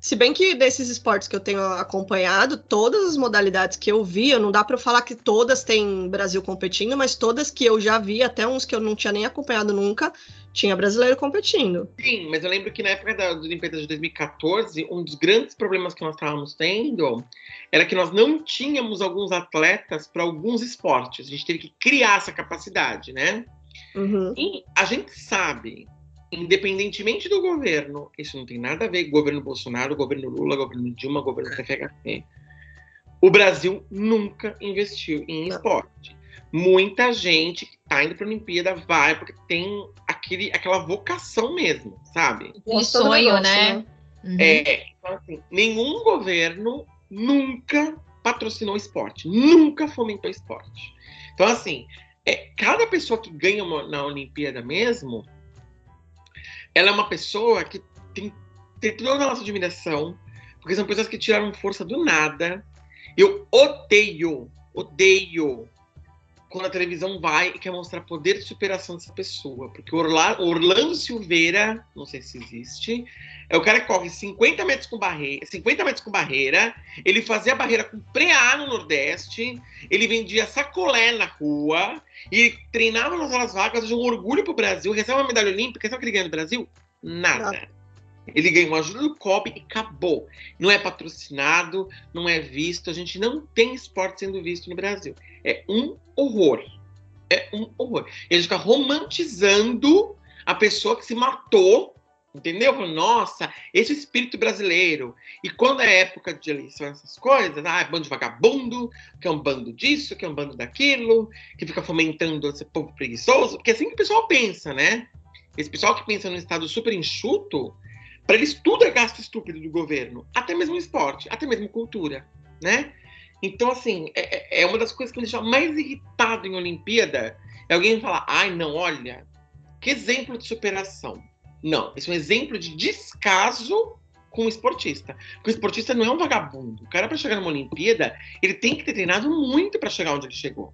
Se 0.00 0.14
bem 0.14 0.32
que 0.32 0.54
desses 0.54 0.88
esportes 0.88 1.26
que 1.26 1.34
eu 1.34 1.40
tenho 1.40 1.60
acompanhado, 1.60 2.56
todas 2.56 3.04
as 3.04 3.16
modalidades 3.16 3.76
que 3.76 3.90
eu 3.90 4.04
vi, 4.04 4.30
eu 4.30 4.38
não 4.38 4.52
dá 4.52 4.62
para 4.62 4.78
falar 4.78 5.02
que 5.02 5.14
todas 5.14 5.64
têm 5.64 6.08
Brasil 6.08 6.40
competindo, 6.40 6.96
mas 6.96 7.16
todas 7.16 7.50
que 7.50 7.64
eu 7.64 7.80
já 7.80 7.98
vi, 7.98 8.22
até 8.22 8.46
uns 8.46 8.64
que 8.64 8.74
eu 8.74 8.80
não 8.80 8.94
tinha 8.94 9.12
nem 9.12 9.26
acompanhado 9.26 9.72
nunca, 9.72 10.12
tinha 10.52 10.76
brasileiro 10.76 11.16
competindo. 11.16 11.88
Sim, 12.00 12.28
mas 12.30 12.44
eu 12.44 12.50
lembro 12.50 12.72
que 12.72 12.82
na 12.82 12.90
época 12.90 13.14
da 13.14 13.28
das 13.34 13.44
Olimpíadas 13.44 13.80
de 13.80 13.88
2014, 13.88 14.86
um 14.90 15.02
dos 15.02 15.16
grandes 15.16 15.54
problemas 15.54 15.94
que 15.94 16.02
nós 16.02 16.14
estávamos 16.14 16.54
tendo 16.54 17.24
era 17.70 17.84
que 17.84 17.94
nós 17.94 18.12
não 18.12 18.42
tínhamos 18.42 19.00
alguns 19.00 19.32
atletas 19.32 20.06
para 20.06 20.22
alguns 20.22 20.62
esportes. 20.62 21.26
A 21.26 21.30
gente 21.30 21.44
teve 21.44 21.58
que 21.58 21.74
criar 21.80 22.18
essa 22.18 22.32
capacidade, 22.32 23.12
né? 23.12 23.44
Uhum. 23.94 24.32
E 24.36 24.64
a 24.76 24.84
gente 24.84 25.12
sabe, 25.18 25.86
independentemente 26.30 27.28
do 27.28 27.40
governo, 27.40 28.10
isso 28.18 28.36
não 28.36 28.44
tem 28.44 28.58
nada 28.58 28.84
a 28.84 28.88
ver 28.88 29.04
com 29.04 29.10
o 29.10 29.20
governo 29.20 29.40
Bolsonaro, 29.40 29.96
governo 29.96 30.28
Lula, 30.28 30.56
governo 30.56 30.90
Dilma, 30.94 31.20
governo 31.20 31.50
TFHC. 31.56 32.24
O 33.20 33.30
Brasil 33.30 33.84
nunca 33.90 34.56
investiu 34.60 35.24
em 35.26 35.48
esporte. 35.48 36.16
Muita 36.52 37.12
gente 37.12 37.66
que 37.66 37.76
está 37.76 38.04
indo 38.04 38.14
para 38.14 38.24
a 38.24 38.28
Olimpíada 38.28 38.74
vai 38.74 39.18
porque 39.18 39.34
tem 39.48 39.66
aquele, 40.06 40.50
aquela 40.52 40.78
vocação 40.78 41.54
mesmo, 41.54 41.98
sabe? 42.14 42.54
Um 42.66 42.82
sonho, 42.82 43.34
negócio, 43.34 43.42
né? 43.42 43.86
Uhum. 44.24 44.36
É, 44.40 44.86
então, 44.98 45.14
assim, 45.14 45.42
nenhum 45.50 46.02
governo 46.04 46.86
nunca 47.10 47.96
patrocinou 48.22 48.76
esporte, 48.76 49.28
nunca 49.28 49.88
fomentou 49.88 50.30
esporte. 50.30 50.94
Então, 51.34 51.46
assim, 51.46 51.86
é, 52.24 52.50
cada 52.56 52.86
pessoa 52.86 53.20
que 53.20 53.30
ganha 53.30 53.64
uma- 53.64 53.86
na 53.88 54.04
Olimpíada 54.04 54.62
mesmo, 54.62 55.24
ela 56.74 56.88
é 56.88 56.92
uma 56.92 57.08
pessoa 57.08 57.64
que 57.64 57.82
tem, 58.14 58.32
tem 58.80 58.96
toda 58.96 59.24
a 59.24 59.28
nossa 59.28 59.42
admiração, 59.42 60.18
porque 60.60 60.74
são 60.74 60.86
pessoas 60.86 61.08
que 61.08 61.18
tiraram 61.18 61.52
força 61.52 61.84
do 61.84 62.04
nada. 62.04 62.64
Eu 63.16 63.46
odeio, 63.50 64.50
odeio 64.74 65.68
quando 66.48 66.66
a 66.66 66.70
televisão 66.70 67.20
vai 67.20 67.48
e 67.48 67.58
quer 67.58 67.70
mostrar 67.70 68.00
poder 68.02 68.34
de 68.34 68.42
superação 68.42 68.96
dessa 68.96 69.12
pessoa. 69.12 69.70
Porque 69.70 69.94
o 69.94 69.98
Orla- 69.98 70.40
Orlando 70.40 70.94
Silveira, 70.94 71.84
não 71.94 72.06
sei 72.06 72.22
se 72.22 72.38
existe, 72.38 73.04
é 73.48 73.56
o 73.56 73.62
cara 73.62 73.80
que 73.80 73.86
corre 73.86 74.08
50 74.08 74.64
metros 74.64 74.88
com 74.88 74.98
barreira, 74.98 75.44
50 75.46 75.84
metros 75.84 76.04
com 76.04 76.10
barreira, 76.10 76.74
ele 77.04 77.22
fazia 77.22 77.54
barreira 77.54 77.84
com 77.84 78.00
pré-A 78.12 78.56
no 78.56 78.66
Nordeste, 78.66 79.60
ele 79.90 80.06
vendia 80.06 80.46
sacolé 80.46 81.12
na 81.12 81.26
rua, 81.26 82.02
e 82.32 82.54
treinava 82.72 83.16
nas 83.16 83.32
horas 83.32 83.52
vagas, 83.52 83.90
é 83.90 83.94
um 83.94 83.98
orgulho 83.98 84.44
pro 84.44 84.54
Brasil, 84.54 84.92
recebe 84.92 85.20
uma 85.20 85.28
medalha 85.28 85.52
olímpica, 85.52 85.88
sabe 85.88 85.96
o 85.96 86.00
que 86.00 86.04
ele 86.06 86.12
ganha 86.12 86.24
no 86.24 86.30
Brasil? 86.30 86.68
Nada. 87.02 87.52
Nada. 87.52 87.78
Ele 88.34 88.50
ganha 88.50 88.66
uma 88.66 88.80
ajuda 88.80 89.00
do 89.00 89.16
COB 89.16 89.52
e 89.56 89.60
acabou. 89.60 90.28
Não 90.58 90.70
é 90.70 90.78
patrocinado, 90.78 91.88
não 92.12 92.28
é 92.28 92.38
visto, 92.38 92.90
a 92.90 92.92
gente 92.92 93.18
não 93.18 93.40
tem 93.40 93.74
esporte 93.74 94.20
sendo 94.20 94.42
visto 94.42 94.68
no 94.68 94.76
Brasil. 94.76 95.14
É 95.48 95.64
um 95.68 95.96
horror. 96.14 96.62
É 97.30 97.48
um 97.52 97.70
horror. 97.78 98.06
E 98.30 98.34
gente 98.34 98.44
fica 98.44 98.56
romantizando 98.56 100.16
a 100.44 100.54
pessoa 100.54 100.96
que 100.96 101.04
se 101.04 101.14
matou 101.14 101.94
Entendeu? 102.34 102.86
Nossa, 102.86 103.52
esse 103.72 103.92
espírito 103.92 104.36
brasileiro. 104.36 105.14
E 105.42 105.48
quando 105.48 105.80
é 105.80 106.00
época 106.00 106.34
de 106.34 106.50
eleição, 106.50 106.88
essas 106.88 107.18
coisas, 107.18 107.64
ah, 107.64 107.80
é 107.80 107.84
bando 107.84 108.02
de 108.02 108.10
vagabundo, 108.10 108.90
que 109.20 109.26
é 109.26 109.30
um 109.30 109.38
bando 109.38 109.72
disso, 109.72 110.14
que 110.14 110.24
é 110.24 110.28
um 110.28 110.34
bando 110.34 110.56
daquilo, 110.56 111.30
que 111.56 111.66
fica 111.66 111.82
fomentando 111.82 112.48
esse 112.48 112.64
povo 112.66 112.94
preguiçoso, 112.94 113.56
porque 113.56 113.70
é 113.70 113.74
assim 113.74 113.86
que 113.86 113.94
o 113.94 113.96
pessoal 113.96 114.28
pensa, 114.28 114.74
né? 114.74 115.08
Esse 115.56 115.70
pessoal 115.70 115.96
que 115.96 116.06
pensa 116.06 116.28
num 116.28 116.36
estado 116.36 116.68
super 116.68 116.92
enxuto, 116.92 117.74
para 118.26 118.36
eles 118.36 118.54
tudo 118.54 118.84
é 118.84 118.90
gasto 118.90 119.20
estúpido 119.20 119.58
do 119.58 119.70
governo, 119.70 120.26
até 120.34 120.54
mesmo 120.54 120.76
esporte, 120.76 121.28
até 121.30 121.46
mesmo 121.46 121.68
cultura, 121.68 122.26
né? 122.62 122.92
Então, 123.42 123.70
assim, 123.70 124.10
é, 124.14 124.62
é 124.62 124.66
uma 124.66 124.78
das 124.78 124.92
coisas 124.92 125.12
que 125.12 125.20
me 125.20 125.24
deixa 125.24 125.40
mais 125.40 125.76
irritado 125.76 126.46
em 126.46 126.54
Olimpíada, 126.54 127.36
é 127.68 127.74
alguém 127.74 128.00
falar, 128.00 128.24
ai, 128.28 128.50
não, 128.50 128.74
olha, 128.74 129.26
que 129.80 129.90
exemplo 129.90 130.36
de 130.36 130.46
superação. 130.46 131.22
Não, 131.62 131.92
esse 131.96 132.08
é 132.08 132.12
um 132.12 132.16
exemplo 132.16 132.58
de 132.58 132.74
descaso 132.76 133.96
com 134.30 134.44
o 134.44 134.48
esportista. 134.48 135.16
Porque 135.36 135.50
o 135.50 135.54
esportista 135.54 135.94
não 135.94 136.04
é 136.04 136.10
um 136.10 136.18
vagabundo. 136.18 136.84
O 136.84 136.88
cara, 136.88 137.08
para 137.08 137.16
chegar 137.16 137.36
numa 137.36 137.48
Olimpíada, 137.48 138.16
ele 138.42 138.54
tem 138.54 138.74
que 138.76 138.84
ter 138.84 138.92
treinado 138.92 139.28
muito 139.30 139.78
para 139.78 139.90
chegar 139.90 140.14
onde 140.14 140.26
ele 140.26 140.34
chegou. 140.34 140.72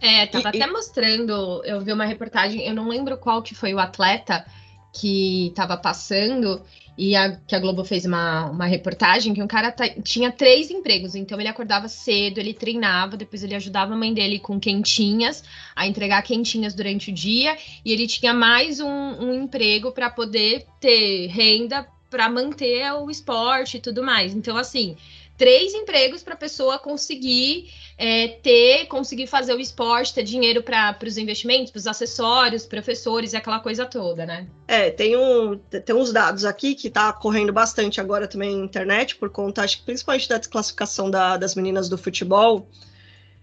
É, 0.00 0.26
tava 0.26 0.48
E- 0.48 0.48
até 0.48 0.66
mostrando, 0.66 1.62
eu 1.64 1.80
vi 1.80 1.92
uma 1.92 2.06
reportagem, 2.06 2.66
eu 2.66 2.74
não 2.74 2.88
lembro 2.88 3.18
qual 3.18 3.42
que 3.42 3.54
foi 3.54 3.74
o 3.74 3.78
atleta 3.78 4.46
que 4.92 5.52
tava 5.54 5.76
passando, 5.76 6.62
e 7.00 7.16
a, 7.16 7.34
que 7.34 7.56
a 7.56 7.58
Globo 7.58 7.82
fez 7.82 8.04
uma, 8.04 8.50
uma 8.50 8.66
reportagem 8.66 9.32
que 9.32 9.42
um 9.42 9.46
cara 9.46 9.74
tinha 10.04 10.30
três 10.30 10.70
empregos, 10.70 11.14
então 11.14 11.40
ele 11.40 11.48
acordava 11.48 11.88
cedo, 11.88 12.36
ele 12.36 12.52
treinava, 12.52 13.16
depois 13.16 13.42
ele 13.42 13.54
ajudava 13.54 13.94
a 13.94 13.96
mãe 13.96 14.12
dele 14.12 14.38
com 14.38 14.60
quentinhas, 14.60 15.42
a 15.74 15.86
entregar 15.86 16.20
quentinhas 16.20 16.74
durante 16.74 17.10
o 17.10 17.14
dia, 17.14 17.56
e 17.82 17.90
ele 17.90 18.06
tinha 18.06 18.34
mais 18.34 18.80
um, 18.80 18.86
um 18.86 19.32
emprego 19.32 19.92
para 19.92 20.10
poder 20.10 20.66
ter 20.78 21.28
renda 21.28 21.86
para 22.10 22.28
manter 22.28 22.92
o 22.92 23.08
esporte 23.08 23.78
e 23.78 23.80
tudo 23.80 24.02
mais. 24.02 24.34
Então, 24.34 24.58
assim, 24.58 24.94
três 25.40 25.72
empregos 25.72 26.22
para 26.22 26.34
a 26.34 26.36
pessoa 26.36 26.78
conseguir 26.78 27.70
é, 27.96 28.28
ter, 28.28 28.84
conseguir 28.88 29.26
fazer 29.26 29.54
o 29.54 29.58
esporte, 29.58 30.12
ter 30.12 30.22
dinheiro 30.22 30.62
para 30.62 30.94
os 31.02 31.16
investimentos, 31.16 31.70
para 31.70 31.78
os 31.78 31.86
acessórios, 31.86 32.66
professores 32.66 33.32
aquela 33.32 33.58
coisa 33.58 33.86
toda, 33.86 34.26
né? 34.26 34.46
É, 34.68 34.90
tem, 34.90 35.16
um, 35.16 35.56
tem 35.56 35.96
uns 35.96 36.12
dados 36.12 36.44
aqui 36.44 36.74
que 36.74 36.88
está 36.88 37.10
correndo 37.10 37.54
bastante 37.54 38.02
agora 38.02 38.28
também 38.28 38.54
na 38.54 38.66
internet, 38.66 39.16
por 39.16 39.30
conta, 39.30 39.62
acho 39.62 39.78
que 39.78 39.84
principalmente 39.84 40.28
da 40.28 40.36
desclassificação 40.36 41.10
da, 41.10 41.38
das 41.38 41.54
meninas 41.54 41.88
do 41.88 41.96
futebol 41.96 42.68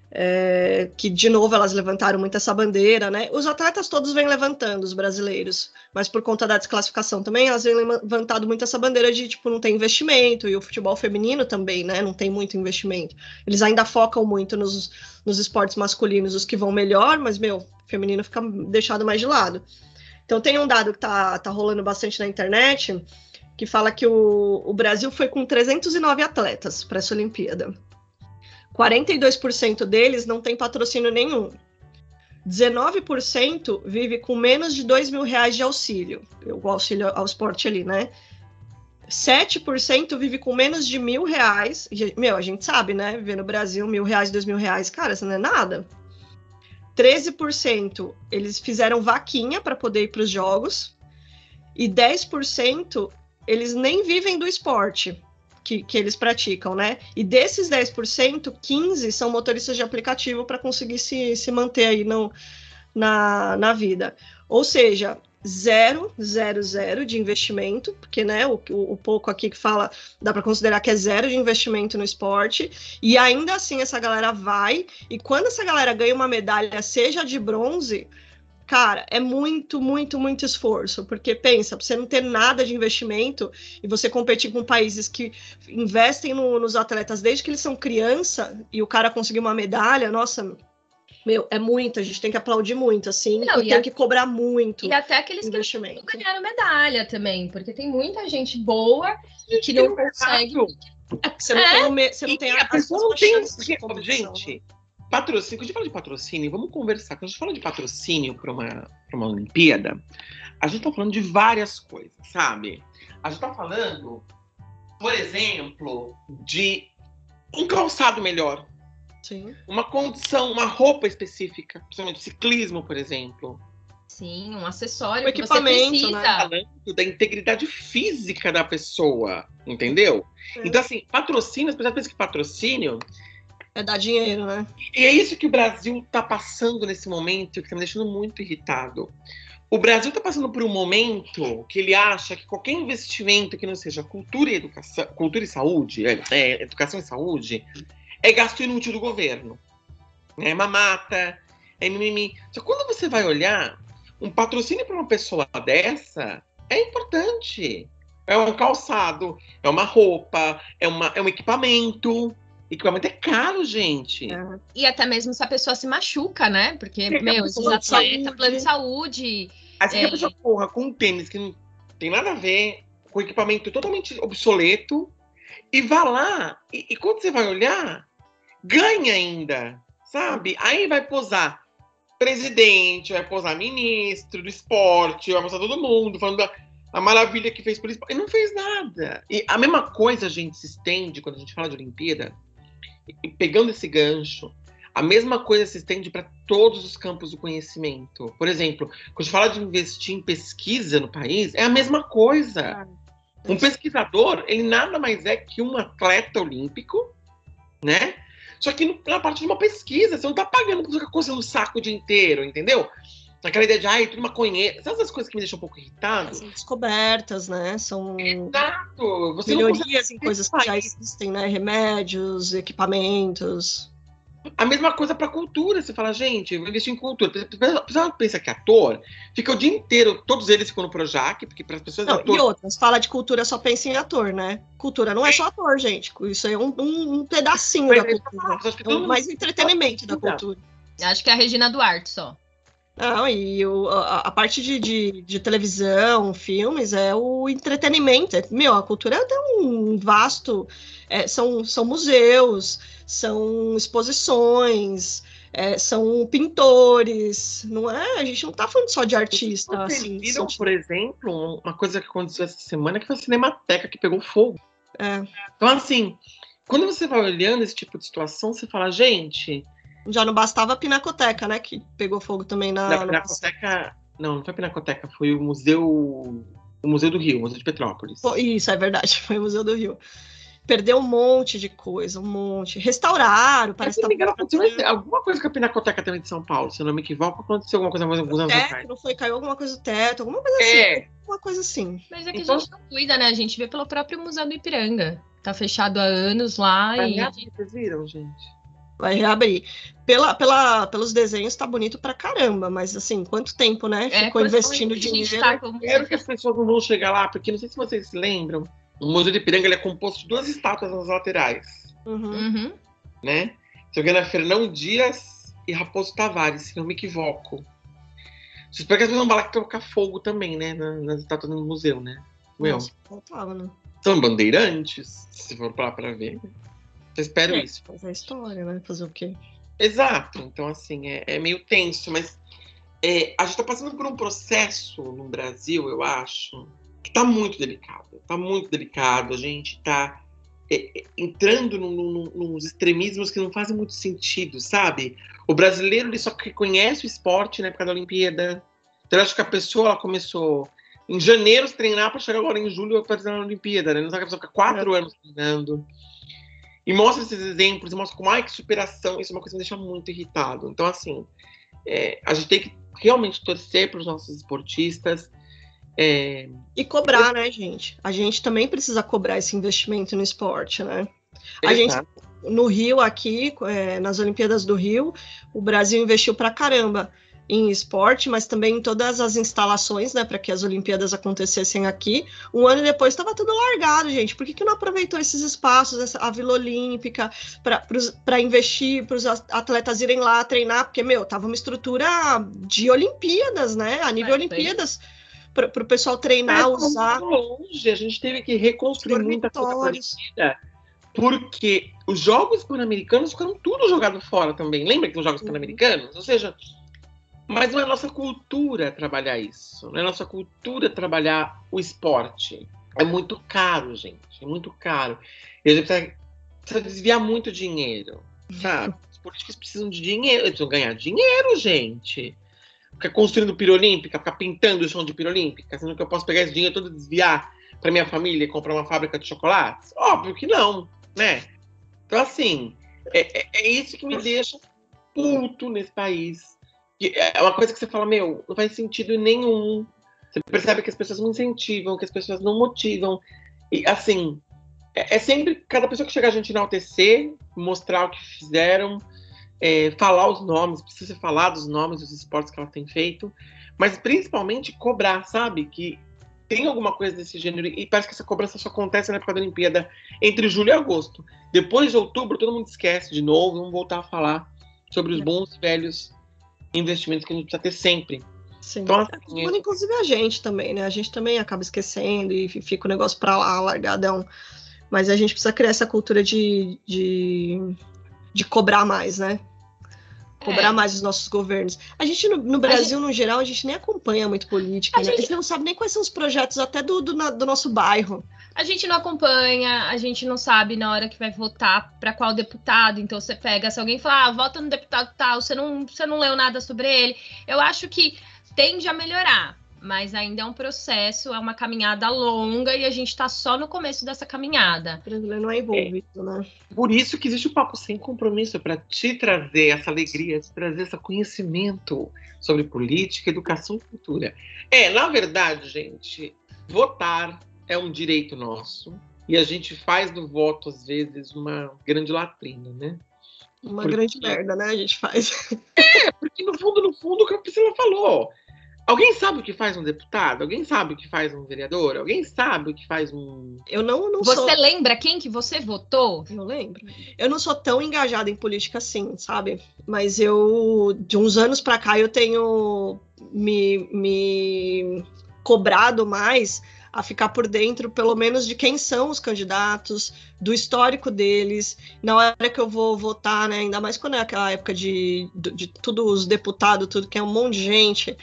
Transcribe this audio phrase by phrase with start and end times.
[0.09, 3.29] é, que de novo elas levantaram muito essa bandeira, né?
[3.31, 7.75] Os atletas todos vêm levantando, os brasileiros, mas por conta da desclassificação também, elas vêm
[7.75, 12.01] levantando muito essa bandeira de tipo não tem investimento e o futebol feminino também, né?
[12.01, 13.15] Não tem muito investimento.
[13.45, 14.91] Eles ainda focam muito nos,
[15.25, 19.61] nos esportes masculinos, os que vão melhor, mas meu, feminino fica deixado mais de lado.
[20.25, 23.03] Então tem um dado que tá, tá rolando bastante na internet
[23.57, 27.73] que fala que o, o Brasil foi com 309 atletas para essa Olimpíada.
[28.77, 31.49] 42% deles não tem patrocínio nenhum.
[32.47, 37.83] 19% vive com menos de 2 mil reais de auxílio, o auxílio ao esporte ali,
[37.83, 38.09] né?
[39.09, 41.89] 7% vive com menos de mil reais.
[42.15, 43.17] Meu, a gente sabe, né?
[43.17, 45.85] Viver no Brasil, mil reais, dois mil reais, cara, isso não é nada.
[46.95, 50.95] 13% eles fizeram vaquinha para poder ir para os jogos.
[51.75, 53.11] E 10%
[53.45, 55.21] eles nem vivem do esporte
[55.67, 56.97] que, que eles praticam, né?
[57.13, 62.31] E desses 10%, 15% são motoristas de aplicativo para conseguir se, se manter aí no,
[62.95, 64.15] na, na vida.
[64.47, 69.91] Ou seja, zero, zero, zero de investimento, porque né, o, o, pouco aqui que fala,
[70.21, 74.31] dá para considerar que é zero de investimento no esporte, e ainda assim essa galera
[74.31, 78.07] vai, e quando essa galera ganha uma medalha, seja de bronze,
[78.67, 83.49] cara, é muito, muito, muito esforço, porque pensa, você não ter nada de investimento
[83.81, 85.31] e você competir com países que
[85.69, 90.11] investem no, nos atletas desde que eles são criança e o cara conseguir uma medalha,
[90.11, 90.55] nossa,
[91.25, 93.81] meu, é muito, a gente tem que aplaudir muito, assim, não, e tem a...
[93.81, 94.85] que cobrar muito.
[94.85, 96.05] E até aqueles investimento.
[96.05, 99.15] que ganharam medalha também, porque tem muita gente boa
[99.49, 100.53] e que não consegue.
[101.39, 101.71] Você não é.
[101.71, 103.45] tem, você não tem a, a pessoa não tem.
[104.01, 104.61] Gente,
[105.09, 107.15] Patrocínio, quando a gente fala de patrocínio, vamos conversar.
[107.15, 110.01] Quando a gente fala de patrocínio para uma, uma Olimpíada,
[110.59, 112.83] a gente está falando de várias coisas, sabe?
[113.23, 114.23] A gente está falando,
[114.99, 116.15] por exemplo,
[116.45, 116.87] de
[117.55, 118.67] um calçado melhor.
[119.23, 119.55] Sim.
[119.67, 123.59] Uma condição, uma roupa específica, principalmente ciclismo, por exemplo.
[124.07, 126.23] Sim, um acessório um equipamento, né?
[126.23, 130.25] Falando da integridade física da pessoa, entendeu?
[130.55, 130.67] É.
[130.67, 132.99] Então, assim, patrocínio, as pessoas pensam que patrocínio
[133.79, 134.65] é dar dinheiro, né?
[134.95, 138.41] E é isso que o Brasil está passando nesse momento, que está me deixando muito
[138.41, 139.11] irritado.
[139.69, 143.75] O Brasil está passando por um momento que ele acha que qualquer investimento que não
[143.75, 147.65] seja cultura e educação, cultura e saúde, é, é, educação e saúde,
[148.23, 149.59] é gasto inútil do governo.
[150.39, 151.37] É mamata,
[151.81, 152.35] é mimimi.
[152.51, 153.77] Só quando você vai olhar,
[154.21, 157.89] um patrocínio para uma pessoa dessa é importante.
[158.25, 162.35] É um calçado, é uma roupa, é, uma, é um equipamento.
[162.69, 164.31] Equipamento é caro, gente.
[164.31, 164.59] É.
[164.75, 166.75] E até mesmo se a pessoa se machuca, né?
[166.77, 169.51] Porque, meu, esses atletas, plano de saúde.
[169.79, 169.99] Assim é...
[170.01, 171.55] que a pessoa porra com um tênis que não
[171.97, 175.09] tem nada a ver, com equipamento totalmente obsoleto,
[175.71, 178.07] e vá lá, e, e quando você vai olhar,
[178.63, 180.55] ganha ainda, sabe?
[180.59, 181.61] Aí vai posar
[182.19, 186.51] presidente, vai posar ministro do esporte, vai mostrar todo mundo, falando da
[186.93, 187.99] a maravilha que fez por isso.
[188.09, 189.23] E não fez nada.
[189.29, 192.33] E a mesma coisa, gente, se estende quando a gente fala de Olimpíada
[193.23, 194.51] e pegando esse gancho,
[194.93, 198.33] a mesma coisa se estende para todos os campos do conhecimento.
[198.39, 202.03] Por exemplo, quando a gente fala de investir em pesquisa no país, é a mesma
[202.03, 202.87] coisa.
[203.47, 207.13] Um pesquisador, ele nada mais é que um atleta olímpico,
[207.83, 208.15] né?
[208.59, 211.43] Só que na parte de uma pesquisa, você não está pagando para ficar coçando o
[211.43, 212.89] saco o dia inteiro, entendeu?
[213.43, 214.83] Aquela ideia de, ai, tudo maconheiro.
[214.83, 216.35] Sabe essas coisas que me deixam um pouco irritado?
[216.35, 217.77] São descobertas, né?
[217.77, 219.35] São Exato.
[219.35, 221.47] Você melhorias em coisas que já existem, né?
[221.47, 223.91] Remédios, equipamentos.
[224.57, 225.81] A mesma coisa para cultura.
[225.81, 227.31] Você fala, gente, vou investir em cultura.
[227.75, 229.01] A pessoa pensa que ator
[229.35, 232.07] fica o dia inteiro, todos eles ficam no Projac, porque para as pessoas.
[232.07, 232.35] Não, ator...
[232.35, 234.61] E outras, fala de cultura, só pensa em ator, né?
[234.77, 236.11] Cultura não é só ator, gente.
[236.21, 238.95] Isso é um, um, um pedacinho da cultura.
[238.95, 240.57] É mais entretenimento da cultura.
[241.01, 242.35] Acho que é a Regina Duarte só.
[242.97, 248.35] Não, e o, a, a, parte de, de, de, televisão, filmes, é o entretenimento.
[248.35, 250.67] É, meu, a cultura é um vasto.
[251.07, 255.21] É, são, são museus, são exposições,
[255.53, 258.19] é, são pintores, não é?
[258.19, 259.77] A gente não está falando só de artista.
[259.85, 263.87] Vocês assim, viram, por exemplo, uma coisa que aconteceu essa semana que foi a Cinemateca
[263.87, 264.59] que pegou fogo.
[264.97, 265.23] É.
[265.55, 266.17] Então, assim,
[266.67, 269.63] quando você vai olhando esse tipo de situação, você fala, gente,
[270.09, 271.59] já não bastava a Pinacoteca, né?
[271.59, 272.89] Que pegou fogo também na.
[272.89, 273.95] Na Pinacoteca.
[274.19, 275.83] Não, não foi a Pinacoteca, foi o Museu.
[275.83, 278.21] O Museu do Rio, o Museu de Petrópolis.
[278.37, 279.97] Isso, é verdade, foi o Museu do Rio.
[280.65, 282.79] perdeu um monte de coisa, um monte.
[282.79, 286.81] Restauraram, parece que tá aconteceu alguma coisa com a Pinacoteca também de São Paulo, se
[286.81, 288.87] eu não me equivoco, aconteceu alguma coisa mais alguns anos atrás.
[288.87, 290.93] Não foi, caiu alguma coisa do teto, alguma coisa é.
[290.93, 291.07] assim.
[291.21, 292.01] Alguma coisa assim.
[292.11, 292.55] Mas é que então...
[292.55, 293.25] a gente não cuida, né?
[293.25, 295.21] A gente vê pelo próprio Museu do Ipiranga.
[295.47, 297.49] Tá fechado há anos lá Mas e.
[297.49, 298.57] Vocês viram, gente?
[298.99, 299.63] Vai reabrir.
[300.07, 304.07] Pela, pela, pelos desenhos tá bonito pra caramba, mas assim, quanto tempo, né?
[304.09, 305.37] É, Ficou investindo dinheiro.
[305.37, 308.17] Tá Quero que as pessoas não vão chegar lá, porque não sei se vocês se
[308.17, 308.63] lembram,
[309.01, 311.67] o Museu de Ipiranga é composto de duas estátuas nas laterais.
[312.05, 312.31] Uhum.
[312.31, 312.73] uhum.
[313.21, 313.53] Né?
[313.91, 317.65] Se eu na Fernão Dias e Raposo Tavares, se não me equivoco.
[318.71, 320.73] Espero que as pessoas não falar que colocar fogo também, né?
[320.73, 322.23] Nas estátuas do museu, né?
[322.57, 322.75] Meu.
[322.75, 323.69] Nossa, faltava, né?
[324.01, 326.39] São bandeirantes, se for lá para ver.
[327.17, 327.83] Eu espero é, isso.
[327.83, 328.81] Fazer a história, né?
[328.85, 329.35] Fazer o quê?
[329.79, 330.39] Exato.
[330.39, 332.37] Então, assim, é, é meio tenso, mas
[333.01, 336.67] é, a gente está passando por um processo no Brasil, eu acho,
[337.03, 338.05] que está muito delicado.
[338.13, 339.33] Está muito delicado.
[339.33, 340.21] A gente está
[340.69, 345.15] é, é, entrando num, num, nos extremismos que não fazem muito sentido, sabe?
[345.47, 348.63] O brasileiro ele só reconhece o esporte na época da Olimpíada.
[349.05, 350.67] Então, eu acho que a pessoa ela começou
[351.07, 354.01] em janeiro treinar para chegar agora em julho para na Olimpíada, né?
[354.01, 354.97] Não sabe que a pessoa fica quatro é.
[354.97, 355.85] anos treinando.
[356.87, 359.19] E mostra esses exemplos, e mostra como, ai, que superação.
[359.19, 360.69] Isso é uma coisa que me deixa muito irritado.
[360.69, 361.27] Então, assim,
[361.85, 365.29] é, a gente tem que realmente torcer para os nossos esportistas.
[365.99, 366.47] É...
[366.77, 367.97] E cobrar, né, gente?
[368.01, 371.05] A gente também precisa cobrar esse investimento no esporte, né?
[371.65, 372.07] A Exato.
[372.41, 375.13] gente, no Rio, aqui, é, nas Olimpíadas do Rio,
[375.53, 377.11] o Brasil investiu pra caramba
[377.49, 382.25] em esporte, mas também em todas as instalações, né, para que as Olimpíadas acontecessem aqui.
[382.53, 384.35] Um ano depois estava tudo largado, gente.
[384.35, 387.31] Por que, que não aproveitou esses espaços, essa, a Vila Olímpica,
[388.25, 390.85] para investir, para os atletas irem lá treinar?
[390.85, 392.07] Porque, meu, tava uma estrutura
[392.67, 394.99] de Olimpíadas, né, a nível é, Olimpíadas.
[395.53, 397.19] Para o pessoal treinar, é, usar.
[397.19, 399.91] Longe, a gente teve que reconstruir muita coisa
[401.17, 404.87] porque os Jogos Pan-Americanos ficaram tudo jogado fora também.
[404.87, 405.47] Lembra que os Jogos uhum.
[405.47, 406.15] Pan-Americanos?
[406.15, 406.55] Ou seja,
[407.47, 409.89] mas não é nossa cultura trabalhar isso.
[409.89, 412.67] Não é nossa cultura trabalhar o esporte.
[412.97, 414.19] É muito caro, gente.
[414.41, 415.17] É muito caro.
[415.63, 416.13] E a gente precisa,
[416.61, 418.21] precisa desviar muito dinheiro,
[418.61, 418.93] sabe?
[419.09, 420.43] Os políticos precisam de dinheiro.
[420.43, 422.35] Eles precisam ganhar dinheiro, gente.
[422.93, 426.53] Ficar construindo pirolímpica, ficar pintando o chão de pirolímpica, sendo que eu posso pegar esse
[426.53, 429.93] dinheiro todo e desviar para minha família e comprar uma fábrica de chocolates?
[429.95, 431.43] Óbvio que não, né?
[432.05, 432.75] Então, assim,
[433.13, 434.59] é, é, é isso que me deixa
[435.13, 436.56] puto nesse país
[436.99, 439.85] é uma coisa que você fala, meu, não faz sentido nenhum.
[440.31, 443.19] Você percebe que as pessoas não incentivam, que as pessoas não motivam.
[443.71, 444.41] E assim,
[444.95, 448.97] é, é sempre cada pessoa que chega a gente enaltecer, mostrar o que fizeram,
[449.61, 453.31] é, falar os nomes, precisa falar dos nomes dos esportes que ela tem feito,
[453.77, 455.65] mas principalmente cobrar, sabe?
[455.65, 455.99] Que
[456.47, 459.41] tem alguma coisa desse gênero, e parece que essa cobrança só acontece na época da
[459.41, 459.89] Olimpíada,
[460.21, 461.23] entre julho e agosto.
[461.51, 464.49] Depois de outubro, todo mundo esquece de novo, vamos voltar a falar
[464.89, 465.23] sobre os é.
[465.23, 466.16] bons velhos
[466.77, 468.23] investimentos que a gente precisa ter sempre.
[468.61, 468.81] Sim.
[468.81, 469.57] Então, assim, é...
[469.57, 470.83] inclusive a gente também, né?
[470.83, 474.25] A gente também acaba esquecendo e fica o negócio para lá, largadão.
[474.89, 477.59] Mas a gente precisa criar essa cultura de, de,
[478.33, 479.39] de cobrar mais, né?
[480.47, 480.71] Cobrar é.
[480.71, 481.77] mais os nossos governos.
[481.99, 483.07] A gente, no, no Brasil, gente...
[483.07, 485.05] no geral, a gente nem acompanha muito política, a, né?
[485.05, 485.17] gente...
[485.17, 488.23] a gente não sabe nem quais são os projetos até do, do, do nosso bairro
[488.57, 492.33] a gente não acompanha, a gente não sabe na hora que vai votar para qual
[492.33, 492.99] deputado.
[492.99, 496.17] Então você pega, se alguém falar, ah, vota no deputado tal, você não, você não
[496.17, 497.15] leu nada sobre ele.
[497.45, 498.17] Eu acho que
[498.55, 503.09] tende a melhorar, mas ainda é um processo, é uma caminhada longa e a gente
[503.09, 505.01] está só no começo dessa caminhada.
[505.01, 506.21] O brasileiro não é envolvido, é.
[506.21, 506.45] né?
[506.75, 510.83] Por isso que existe o Papo Sem Compromisso, para te trazer essa alegria, te trazer
[510.83, 514.33] esse conhecimento sobre política, educação e cultura.
[514.69, 516.35] É, na verdade, gente,
[516.67, 518.93] votar é um direito nosso.
[519.27, 522.97] E a gente faz do voto, às vezes, uma grande latrina, né?
[523.61, 523.97] Uma porque...
[523.97, 524.65] grande merda, né?
[524.65, 525.51] A gente faz.
[525.75, 528.31] É, porque no fundo, no fundo, o que a Priscila falou.
[528.87, 530.43] Alguém sabe o que faz um deputado?
[530.43, 531.97] Alguém sabe o que faz um vereador?
[531.97, 533.57] Alguém sabe o que faz um.
[533.67, 534.45] Eu não, não Você sou...
[534.45, 536.23] lembra quem que você votou?
[536.29, 536.81] Eu lembro.
[537.17, 539.61] Eu não sou tão engajada em política assim, sabe?
[539.85, 542.97] Mas eu, de uns anos para cá, eu tenho
[543.29, 545.03] me, me
[545.43, 546.61] cobrado mais
[546.93, 551.77] a ficar por dentro, pelo menos, de quem são os candidatos, do histórico deles.
[552.01, 555.51] Na hora que eu vou votar, né, ainda mais quando é aquela época de, de,
[555.51, 558.17] de todos os deputados, tudo que é um monte de gente.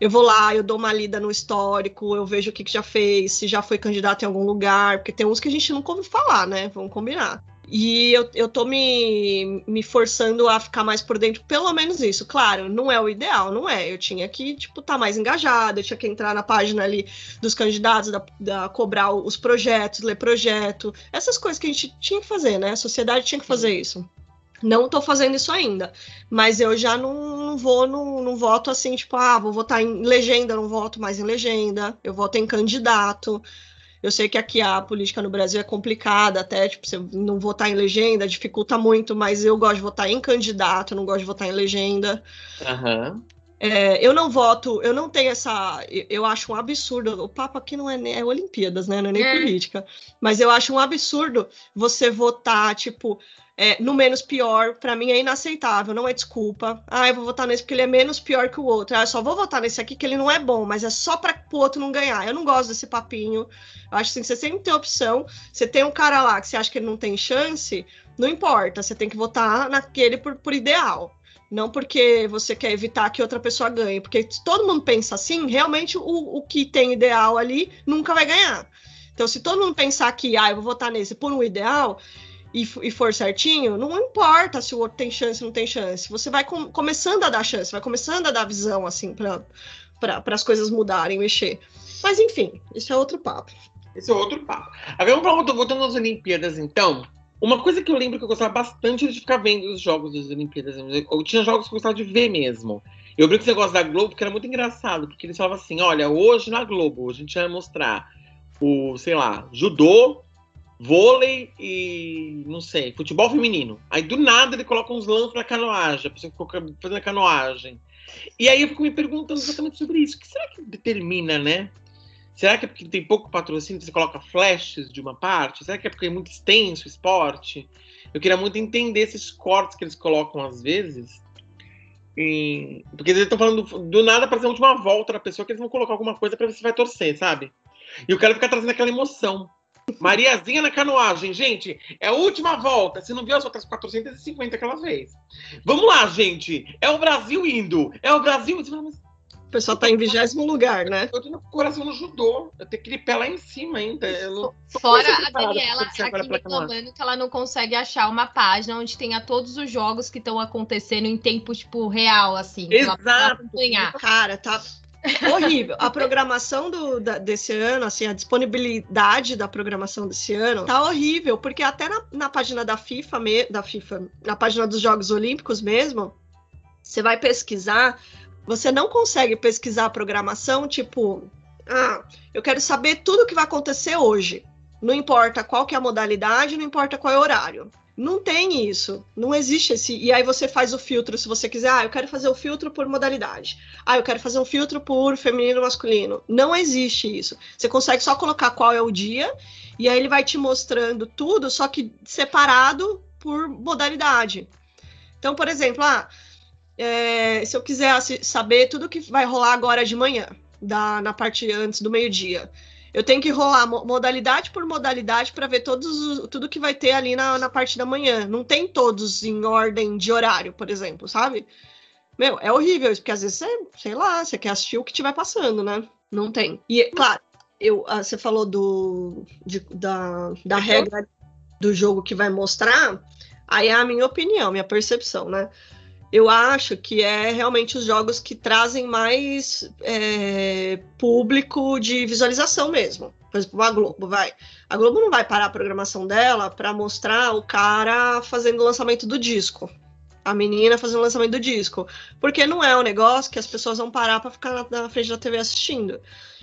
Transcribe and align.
Eu 0.00 0.10
vou 0.10 0.22
lá, 0.22 0.54
eu 0.54 0.62
dou 0.62 0.76
uma 0.76 0.92
lida 0.92 1.18
no 1.18 1.30
histórico, 1.30 2.14
eu 2.14 2.26
vejo 2.26 2.50
o 2.50 2.52
que, 2.52 2.62
que 2.62 2.72
já 2.72 2.82
fez, 2.82 3.32
se 3.32 3.48
já 3.48 3.62
foi 3.62 3.78
candidato 3.78 4.22
em 4.22 4.26
algum 4.26 4.44
lugar, 4.44 4.98
porque 4.98 5.12
tem 5.12 5.26
uns 5.26 5.40
que 5.40 5.48
a 5.48 5.50
gente 5.50 5.72
nunca 5.72 5.90
ouviu 5.90 6.04
falar, 6.04 6.46
né? 6.46 6.68
Vamos 6.68 6.92
combinar. 6.92 7.42
E 7.68 8.12
eu, 8.12 8.30
eu 8.34 8.48
tô 8.48 8.64
me, 8.64 9.64
me 9.66 9.82
forçando 9.82 10.48
a 10.48 10.60
ficar 10.60 10.84
mais 10.84 11.02
por 11.02 11.18
dentro, 11.18 11.42
pelo 11.44 11.72
menos 11.72 12.00
isso. 12.00 12.24
Claro, 12.24 12.68
não 12.68 12.92
é 12.92 13.00
o 13.00 13.08
ideal, 13.08 13.50
não 13.52 13.68
é. 13.68 13.90
Eu 13.90 13.98
tinha 13.98 14.28
que, 14.28 14.54
tipo, 14.54 14.80
estar 14.80 14.94
tá 14.94 14.98
mais 14.98 15.16
engajada, 15.16 15.80
eu 15.80 15.84
tinha 15.84 15.96
que 15.96 16.06
entrar 16.06 16.34
na 16.34 16.42
página 16.42 16.84
ali 16.84 17.06
dos 17.40 17.54
candidatos, 17.54 18.10
da, 18.10 18.24
da, 18.38 18.68
cobrar 18.68 19.12
os 19.12 19.36
projetos, 19.36 20.00
ler 20.00 20.16
projeto, 20.16 20.94
essas 21.12 21.36
coisas 21.36 21.58
que 21.58 21.66
a 21.66 21.72
gente 21.72 21.98
tinha 21.98 22.20
que 22.20 22.26
fazer, 22.26 22.58
né? 22.58 22.70
A 22.70 22.76
sociedade 22.76 23.26
tinha 23.26 23.40
que 23.40 23.46
fazer 23.46 23.78
isso. 23.78 24.08
Não 24.62 24.86
estou 24.86 25.02
fazendo 25.02 25.34
isso 25.34 25.52
ainda, 25.52 25.92
mas 26.30 26.60
eu 26.60 26.76
já 26.76 26.96
não, 26.96 27.36
não 27.36 27.56
vou, 27.56 27.86
não, 27.86 28.22
não 28.22 28.36
voto 28.36 28.70
assim, 28.70 28.96
tipo, 28.96 29.16
ah, 29.16 29.38
vou 29.38 29.52
votar 29.52 29.82
em 29.82 30.02
legenda, 30.02 30.56
não 30.56 30.68
voto 30.68 31.00
mais 31.00 31.18
em 31.18 31.24
legenda, 31.24 31.96
eu 32.02 32.14
voto 32.14 32.36
em 32.38 32.46
candidato. 32.46 33.42
Eu 34.02 34.10
sei 34.10 34.28
que 34.28 34.38
aqui 34.38 34.60
a 34.60 34.80
política 34.80 35.20
no 35.20 35.30
Brasil 35.30 35.60
é 35.60 35.64
complicada, 35.64 36.40
até, 36.40 36.68
tipo, 36.68 36.86
você 36.86 36.98
não 37.12 37.38
votar 37.38 37.68
em 37.68 37.74
legenda 37.74 38.28
dificulta 38.28 38.78
muito, 38.78 39.16
mas 39.16 39.44
eu 39.44 39.56
gosto 39.56 39.76
de 39.76 39.82
votar 39.82 40.08
em 40.08 40.20
candidato, 40.20 40.94
não 40.94 41.04
gosto 41.04 41.20
de 41.20 41.24
votar 41.24 41.48
em 41.48 41.52
legenda. 41.52 42.22
Uhum. 42.60 43.22
É, 43.58 44.04
eu 44.06 44.12
não 44.12 44.30
voto, 44.30 44.82
eu 44.82 44.92
não 44.92 45.08
tenho 45.08 45.30
essa. 45.30 45.84
Eu 45.88 46.26
acho 46.26 46.52
um 46.52 46.54
absurdo. 46.54 47.24
O 47.24 47.28
papo 47.28 47.56
aqui 47.56 47.76
não 47.76 47.88
é, 47.88 47.98
é 48.12 48.24
Olimpíadas, 48.24 48.86
né? 48.86 49.00
Não 49.00 49.08
é 49.08 49.12
nem 49.12 49.22
é. 49.22 49.38
política. 49.38 49.86
Mas 50.20 50.40
eu 50.40 50.50
acho 50.50 50.74
um 50.74 50.78
absurdo 50.78 51.48
você 51.74 52.10
votar, 52.10 52.74
tipo, 52.74 53.18
é, 53.56 53.82
no 53.82 53.94
menos 53.94 54.20
pior, 54.20 54.74
para 54.74 54.94
mim 54.94 55.10
é 55.10 55.18
inaceitável, 55.18 55.94
não 55.94 56.06
é 56.06 56.12
desculpa. 56.12 56.84
Ah, 56.86 57.08
eu 57.08 57.14
vou 57.14 57.24
votar 57.24 57.46
nesse 57.46 57.62
porque 57.62 57.72
ele 57.72 57.82
é 57.82 57.86
menos 57.86 58.20
pior 58.20 58.50
que 58.50 58.60
o 58.60 58.64
outro. 58.64 58.96
Ah, 58.96 59.02
eu 59.02 59.06
só 59.06 59.22
vou 59.22 59.34
votar 59.34 59.62
nesse 59.62 59.80
aqui 59.80 59.96
que 59.96 60.04
ele 60.04 60.16
não 60.16 60.30
é 60.30 60.38
bom, 60.38 60.66
mas 60.66 60.84
é 60.84 60.90
só 60.90 61.16
para 61.16 61.42
o 61.50 61.56
outro 61.56 61.80
não 61.80 61.90
ganhar. 61.90 62.26
Eu 62.26 62.34
não 62.34 62.44
gosto 62.44 62.68
desse 62.68 62.86
papinho. 62.86 63.48
Eu 63.90 63.98
acho 63.98 64.10
assim, 64.10 64.20
que 64.20 64.26
você 64.26 64.36
sempre 64.36 64.58
tem 64.58 64.74
opção. 64.74 65.24
Você 65.50 65.66
tem 65.66 65.84
um 65.84 65.90
cara 65.90 66.22
lá 66.22 66.38
que 66.38 66.48
você 66.48 66.56
acha 66.56 66.70
que 66.70 66.78
ele 66.78 66.86
não 66.86 66.98
tem 66.98 67.16
chance, 67.16 67.86
não 68.18 68.28
importa, 68.28 68.82
você 68.82 68.94
tem 68.94 69.08
que 69.08 69.16
votar 69.16 69.70
naquele 69.70 70.18
por, 70.18 70.36
por 70.36 70.52
ideal. 70.52 71.16
Não 71.50 71.70
porque 71.70 72.26
você 72.28 72.54
quer 72.54 72.72
evitar 72.72 73.08
que 73.08 73.22
outra 73.22 73.40
pessoa 73.40 73.70
ganhe, 73.70 74.00
porque 74.00 74.26
se 74.28 74.42
todo 74.44 74.66
mundo 74.66 74.82
pensa 74.82 75.14
assim, 75.14 75.46
realmente 75.46 75.96
o, 75.96 76.02
o 76.02 76.42
que 76.42 76.66
tem 76.66 76.92
ideal 76.92 77.38
ali 77.38 77.72
nunca 77.86 78.12
vai 78.12 78.26
ganhar. 78.26 78.68
Então, 79.14 79.26
se 79.26 79.40
todo 79.40 79.60
mundo 79.60 79.74
pensar 79.74 80.12
que, 80.12 80.36
ah, 80.36 80.50
eu 80.50 80.56
vou 80.56 80.64
votar 80.64 80.90
nesse 80.90 81.14
por 81.14 81.32
um 81.32 81.42
ideal, 81.42 81.98
e, 82.56 82.66
e, 82.82 82.90
for 82.90 83.12
certinho, 83.12 83.76
não 83.76 83.98
importa 83.98 84.62
se 84.62 84.74
o 84.74 84.78
outro 84.78 84.96
tem 84.96 85.10
chance 85.10 85.44
ou 85.44 85.48
não 85.48 85.52
tem 85.52 85.66
chance. 85.66 86.08
Você 86.08 86.30
vai 86.30 86.42
com, 86.42 86.72
começando 86.72 87.22
a 87.24 87.28
dar 87.28 87.44
chance, 87.44 87.70
vai 87.70 87.82
começando 87.82 88.28
a 88.28 88.30
dar 88.30 88.46
visão, 88.46 88.86
assim, 88.86 89.14
para 89.14 89.44
as 90.24 90.42
coisas 90.42 90.70
mudarem, 90.70 91.18
mexer. 91.18 91.60
Mas, 92.02 92.18
enfim, 92.18 92.58
isso 92.74 92.94
é 92.94 92.96
outro 92.96 93.18
papo. 93.18 93.52
Esse 93.94 94.10
é 94.10 94.14
outro 94.14 94.42
papo. 94.46 94.70
Agora, 94.96 95.20
vamos 95.20 95.54
voltando 95.54 95.84
às 95.84 95.94
Olimpíadas, 95.94 96.58
então. 96.58 97.06
Uma 97.38 97.62
coisa 97.62 97.82
que 97.82 97.92
eu 97.92 97.98
lembro 97.98 98.18
que 98.18 98.24
eu 98.24 98.28
gostava 98.28 98.54
bastante 98.54 99.06
de 99.06 99.20
ficar 99.20 99.36
vendo 99.36 99.70
os 99.74 99.80
jogos 99.82 100.14
das 100.14 100.30
Olimpíadas. 100.30 100.76
Eu 100.78 101.22
tinha 101.22 101.44
jogos 101.44 101.68
que 101.68 101.74
eu 101.74 101.76
gostava 101.76 101.94
de 101.94 102.04
ver 102.04 102.30
mesmo. 102.30 102.82
Eu 103.18 103.28
com 103.28 103.34
esse 103.34 103.46
negócio 103.46 103.74
da 103.74 103.82
Globo, 103.82 104.08
porque 104.08 104.24
era 104.24 104.30
muito 104.30 104.46
engraçado, 104.46 105.08
porque 105.08 105.26
eles 105.26 105.36
falavam 105.36 105.58
assim: 105.58 105.82
olha, 105.82 106.08
hoje 106.08 106.50
na 106.50 106.64
Globo, 106.64 107.10
a 107.10 107.12
gente 107.12 107.34
vai 107.34 107.48
mostrar 107.48 108.08
o, 108.58 108.96
sei 108.96 109.14
lá, 109.14 109.46
judô 109.52 110.22
vôlei 110.78 111.50
e, 111.58 112.44
não 112.46 112.60
sei, 112.60 112.92
futebol 112.92 113.30
feminino. 113.30 113.80
Aí 113.90 114.02
do 114.02 114.16
nada 114.16 114.56
ele 114.56 114.64
coloca 114.64 114.92
uns 114.92 115.06
lances 115.06 115.34
na 115.34 115.44
canoagem, 115.44 116.08
a 116.08 116.10
pessoa 116.10 116.30
ficou 116.30 116.48
fazendo 116.80 117.00
canoagem. 117.00 117.80
E 118.38 118.48
aí 118.48 118.62
eu 118.62 118.68
fico 118.68 118.82
me 118.82 118.90
perguntando 118.90 119.40
exatamente 119.40 119.78
sobre 119.78 119.98
isso. 119.98 120.16
O 120.16 120.20
que 120.20 120.28
será 120.28 120.46
que 120.48 120.62
determina, 120.62 121.38
né? 121.38 121.70
Será 122.34 122.58
que 122.58 122.66
é 122.66 122.68
porque 122.68 122.84
tem 122.84 123.02
pouco 123.02 123.30
patrocínio, 123.30 123.80
você 123.80 123.90
coloca 123.90 124.20
flashes 124.20 124.92
de 124.92 125.00
uma 125.00 125.14
parte? 125.14 125.64
Será 125.64 125.78
que 125.78 125.86
é 125.86 125.90
porque 125.90 126.06
é 126.06 126.10
muito 126.10 126.30
extenso 126.30 126.84
o 126.84 126.88
esporte? 126.88 127.66
Eu 128.12 128.20
queria 128.20 128.36
muito 128.36 128.58
entender 128.58 129.00
esses 129.00 129.30
cortes 129.30 129.76
que 129.76 129.84
eles 129.84 129.94
colocam 129.94 130.44
às 130.44 130.62
vezes. 130.62 131.22
E... 132.14 132.84
Porque 132.94 133.10
eles 133.10 133.22
estão 133.22 133.38
falando 133.38 133.62
do, 133.62 134.02
nada 134.02 134.28
para 134.28 134.38
a 134.38 134.48
última 134.48 134.74
volta 134.74 135.14
da 135.14 135.20
pessoa 135.20 135.44
que 135.46 135.52
eles 135.52 135.60
vão 135.60 135.68
colocar 135.68 135.94
alguma 135.94 136.14
coisa 136.14 136.36
para 136.36 136.46
ver 136.46 136.52
se 136.52 136.62
vai 136.62 136.74
torcer, 136.74 137.16
sabe? 137.16 137.50
E 138.06 138.12
o 138.12 138.18
cara 138.18 138.34
fica 138.34 138.48
trazendo 138.48 138.70
aquela 138.70 138.90
emoção. 138.90 139.48
Mariazinha 140.00 140.62
na 140.62 140.70
canoagem, 140.70 141.32
gente, 141.32 141.78
é 142.00 142.08
a 142.08 142.12
última 142.12 142.56
volta. 142.56 143.00
Você 143.00 143.14
não 143.14 143.24
viu 143.24 143.36
as 143.36 143.44
outras 143.44 143.64
450 143.64 144.58
que 144.58 144.64
ela 144.64 144.76
fez. 144.78 145.12
Vamos 145.64 145.86
lá, 145.86 146.06
gente. 146.08 146.76
É 146.80 146.90
o 146.90 146.98
Brasil 146.98 147.46
indo. 147.46 147.92
É 148.02 148.12
o 148.12 148.20
Brasil. 148.20 148.58
O 148.58 149.48
pessoal 149.48 149.76
tá 149.76 149.88
em 149.88 149.96
vigésimo 149.96 150.44
lugar, 150.44 150.86
né? 150.86 151.08
Eu 151.12 151.22
tenho 151.22 151.40
coração 151.52 151.84
no 151.84 151.92
judô. 151.92 152.52
Eu 152.58 152.66
tenho 152.66 152.80
aquele 152.80 152.98
pé 152.98 153.16
lá 153.16 153.28
em 153.28 153.38
cima 153.38 153.78
ainda. 153.78 154.08
Fora 154.80 155.08
a 155.08 155.30
Daniela 155.30 155.82
aqui 155.82 156.02
reclamando 156.02 156.92
que 156.92 157.00
ela 157.00 157.16
não 157.16 157.28
consegue 157.28 157.76
achar 157.76 158.08
uma 158.08 158.26
página 158.26 158.76
onde 158.76 158.98
tenha 158.98 159.20
todos 159.20 159.56
os 159.56 159.70
jogos 159.70 160.10
que 160.10 160.18
estão 160.18 160.40
acontecendo 160.40 161.06
em 161.06 161.16
tempo, 161.16 161.54
tipo, 161.54 161.86
real, 161.86 162.34
assim. 162.34 162.68
Exato. 162.72 163.48
Cara, 164.00 164.36
tá 164.36 164.60
horrível. 165.32 165.76
A 165.78 165.90
programação 165.90 166.70
do, 166.70 167.00
da, 167.00 167.18
desse 167.18 167.52
ano, 167.52 167.84
assim, 167.84 168.06
a 168.06 168.12
disponibilidade 168.12 169.36
da 169.36 169.46
programação 169.46 170.08
desse 170.08 170.34
ano 170.34 170.64
tá 170.64 170.82
horrível, 170.82 171.38
porque 171.38 171.62
até 171.62 171.88
na, 171.88 172.02
na 172.12 172.28
página 172.28 172.64
da 172.64 172.76
FIFA, 172.76 173.20
me, 173.20 173.44
da 173.46 173.62
FIFA, 173.62 174.02
na 174.24 174.36
página 174.36 174.66
dos 174.66 174.80
Jogos 174.80 175.10
Olímpicos 175.10 175.60
mesmo, 175.60 176.14
você 176.82 177.02
vai 177.02 177.18
pesquisar, 177.18 178.00
você 178.46 178.70
não 178.70 178.88
consegue 178.88 179.36
pesquisar 179.36 179.86
a 179.86 179.90
programação, 179.90 180.68
tipo, 180.68 181.30
ah, 181.68 182.04
eu 182.32 182.42
quero 182.42 182.60
saber 182.60 182.96
tudo 182.96 183.22
o 183.22 183.26
que 183.26 183.34
vai 183.34 183.44
acontecer 183.44 183.96
hoje. 183.96 184.44
Não 184.80 184.94
importa 184.94 185.42
qual 185.42 185.66
que 185.66 185.74
é 185.74 185.78
a 185.78 185.80
modalidade, 185.80 186.56
não 186.56 186.64
importa 186.64 186.98
qual 186.98 187.12
é 187.12 187.18
o 187.18 187.20
horário. 187.20 187.70
Não 187.96 188.22
tem 188.22 188.68
isso. 188.68 189.04
Não 189.16 189.34
existe 189.34 189.72
esse. 189.72 189.96
E 189.96 190.12
aí 190.12 190.22
você 190.22 190.46
faz 190.46 190.74
o 190.74 190.78
filtro 190.78 191.16
se 191.16 191.26
você 191.26 191.48
quiser. 191.48 191.70
Ah, 191.70 191.84
eu 191.84 191.90
quero 191.90 192.06
fazer 192.06 192.28
o 192.28 192.34
filtro 192.34 192.70
por 192.70 192.86
modalidade. 192.86 193.58
Ah, 193.86 193.96
eu 193.96 194.02
quero 194.02 194.20
fazer 194.20 194.38
um 194.38 194.44
filtro 194.44 194.80
por 194.80 195.16
feminino 195.16 195.62
masculino. 195.62 196.22
Não 196.28 196.54
existe 196.54 197.18
isso. 197.18 197.38
Você 197.56 197.68
consegue 197.68 198.02
só 198.02 198.14
colocar 198.14 198.50
qual 198.50 198.70
é 198.72 198.82
o 198.82 198.90
dia 198.90 199.32
e 199.78 199.88
aí 199.88 199.98
ele 199.98 200.08
vai 200.08 200.22
te 200.22 200.36
mostrando 200.36 201.06
tudo, 201.06 201.50
só 201.50 201.66
que 201.68 201.90
separado 202.04 203.02
por 203.18 203.48
modalidade. 203.48 204.46
Então, 205.18 205.34
por 205.34 205.48
exemplo, 205.48 205.82
ah, 205.82 206.06
é, 206.76 207.44
se 207.46 207.56
eu 207.56 207.62
quiser 207.62 207.98
saber 208.00 208.68
tudo 208.68 208.88
que 208.88 209.00
vai 209.00 209.24
rolar 209.24 209.54
agora 209.54 209.84
de 209.84 209.96
manhã, 209.96 210.28
da, 210.60 211.00
na 211.00 211.12
parte 211.12 211.50
antes 211.50 211.80
do 211.80 211.90
meio-dia 211.90 212.50
eu 212.96 213.04
tenho 213.04 213.20
que 213.20 213.28
rolar 213.28 213.66
modalidade 213.66 214.50
por 214.50 214.64
modalidade 214.64 215.30
para 215.30 215.46
ver 215.46 215.60
todos, 215.60 216.26
tudo 216.30 216.48
que 216.48 216.58
vai 216.58 216.72
ter 216.72 216.92
ali 216.92 217.14
na, 217.14 217.36
na 217.36 217.50
parte 217.50 217.76
da 217.76 217.84
manhã. 217.84 218.26
Não 218.26 218.42
tem 218.42 218.66
todos 218.66 219.22
em 219.22 219.44
ordem 219.44 219.98
de 219.98 220.10
horário, 220.10 220.50
por 220.54 220.70
exemplo, 220.70 221.06
sabe? 221.06 221.46
Meu, 222.18 222.38
é 222.40 222.50
horrível 222.50 222.90
isso, 222.90 223.02
porque 223.02 223.12
às 223.12 223.20
vezes 223.20 223.36
você, 223.36 223.66
sei 223.76 223.94
lá, 223.94 224.24
você 224.24 224.38
quer 224.38 224.48
assistir 224.48 224.78
o 224.78 224.82
que 224.82 224.92
estiver 224.92 225.12
passando, 225.12 225.62
né? 225.62 225.86
Não 226.10 226.32
tem. 226.32 226.58
E, 226.66 226.84
claro, 226.84 227.20
eu, 227.60 227.84
ah, 227.86 228.02
você 228.02 228.16
falou 228.16 228.46
do, 228.46 229.26
de, 229.44 229.60
da, 229.74 230.32
da 230.42 230.56
regra 230.56 231.06
do 231.60 231.74
jogo 231.74 232.02
que 232.02 232.14
vai 232.14 232.30
mostrar, 232.30 232.98
aí 233.46 233.68
é 233.68 233.74
a 233.74 233.84
minha 233.84 234.06
opinião, 234.06 234.50
minha 234.50 234.64
percepção, 234.64 235.28
né? 235.28 235.50
Eu 236.12 236.28
acho 236.28 236.76
que 236.76 237.02
é 237.02 237.32
realmente 237.32 237.76
os 237.76 237.84
jogos 237.84 238.20
que 238.20 238.34
trazem 238.34 238.86
mais 238.86 239.68
é, 239.80 240.80
público 240.98 241.78
de 241.80 242.06
visualização 242.06 242.70
mesmo. 242.70 243.12
Por 243.30 243.38
exemplo, 243.38 243.62
a 243.62 243.70
Globo 243.70 244.08
vai. 244.08 244.32
A 244.68 244.76
Globo 244.76 245.00
não 245.00 245.10
vai 245.10 245.24
parar 245.24 245.46
a 245.46 245.50
programação 245.50 246.06
dela 246.06 246.48
para 246.48 246.72
mostrar 246.72 247.32
o 247.32 247.42
cara 247.42 248.22
fazendo 248.22 248.60
o 248.60 248.64
lançamento 248.64 249.06
do 249.06 249.18
disco. 249.18 249.68
A 250.24 250.34
menina 250.34 250.78
fazendo 250.78 250.98
o 250.98 251.02
lançamento 251.02 251.32
do 251.32 251.40
disco. 251.40 251.86
Porque 252.20 252.46
não 252.46 252.62
é 252.62 252.76
um 252.76 252.82
negócio 252.82 253.30
que 253.30 253.38
as 253.38 253.46
pessoas 253.46 253.78
vão 253.78 253.90
parar 253.90 254.20
para 254.20 254.30
ficar 254.30 254.52
na, 254.52 254.82
na 254.82 254.88
frente 254.88 255.08
da 255.08 255.18
TV 255.18 255.38
assistindo. 255.38 256.00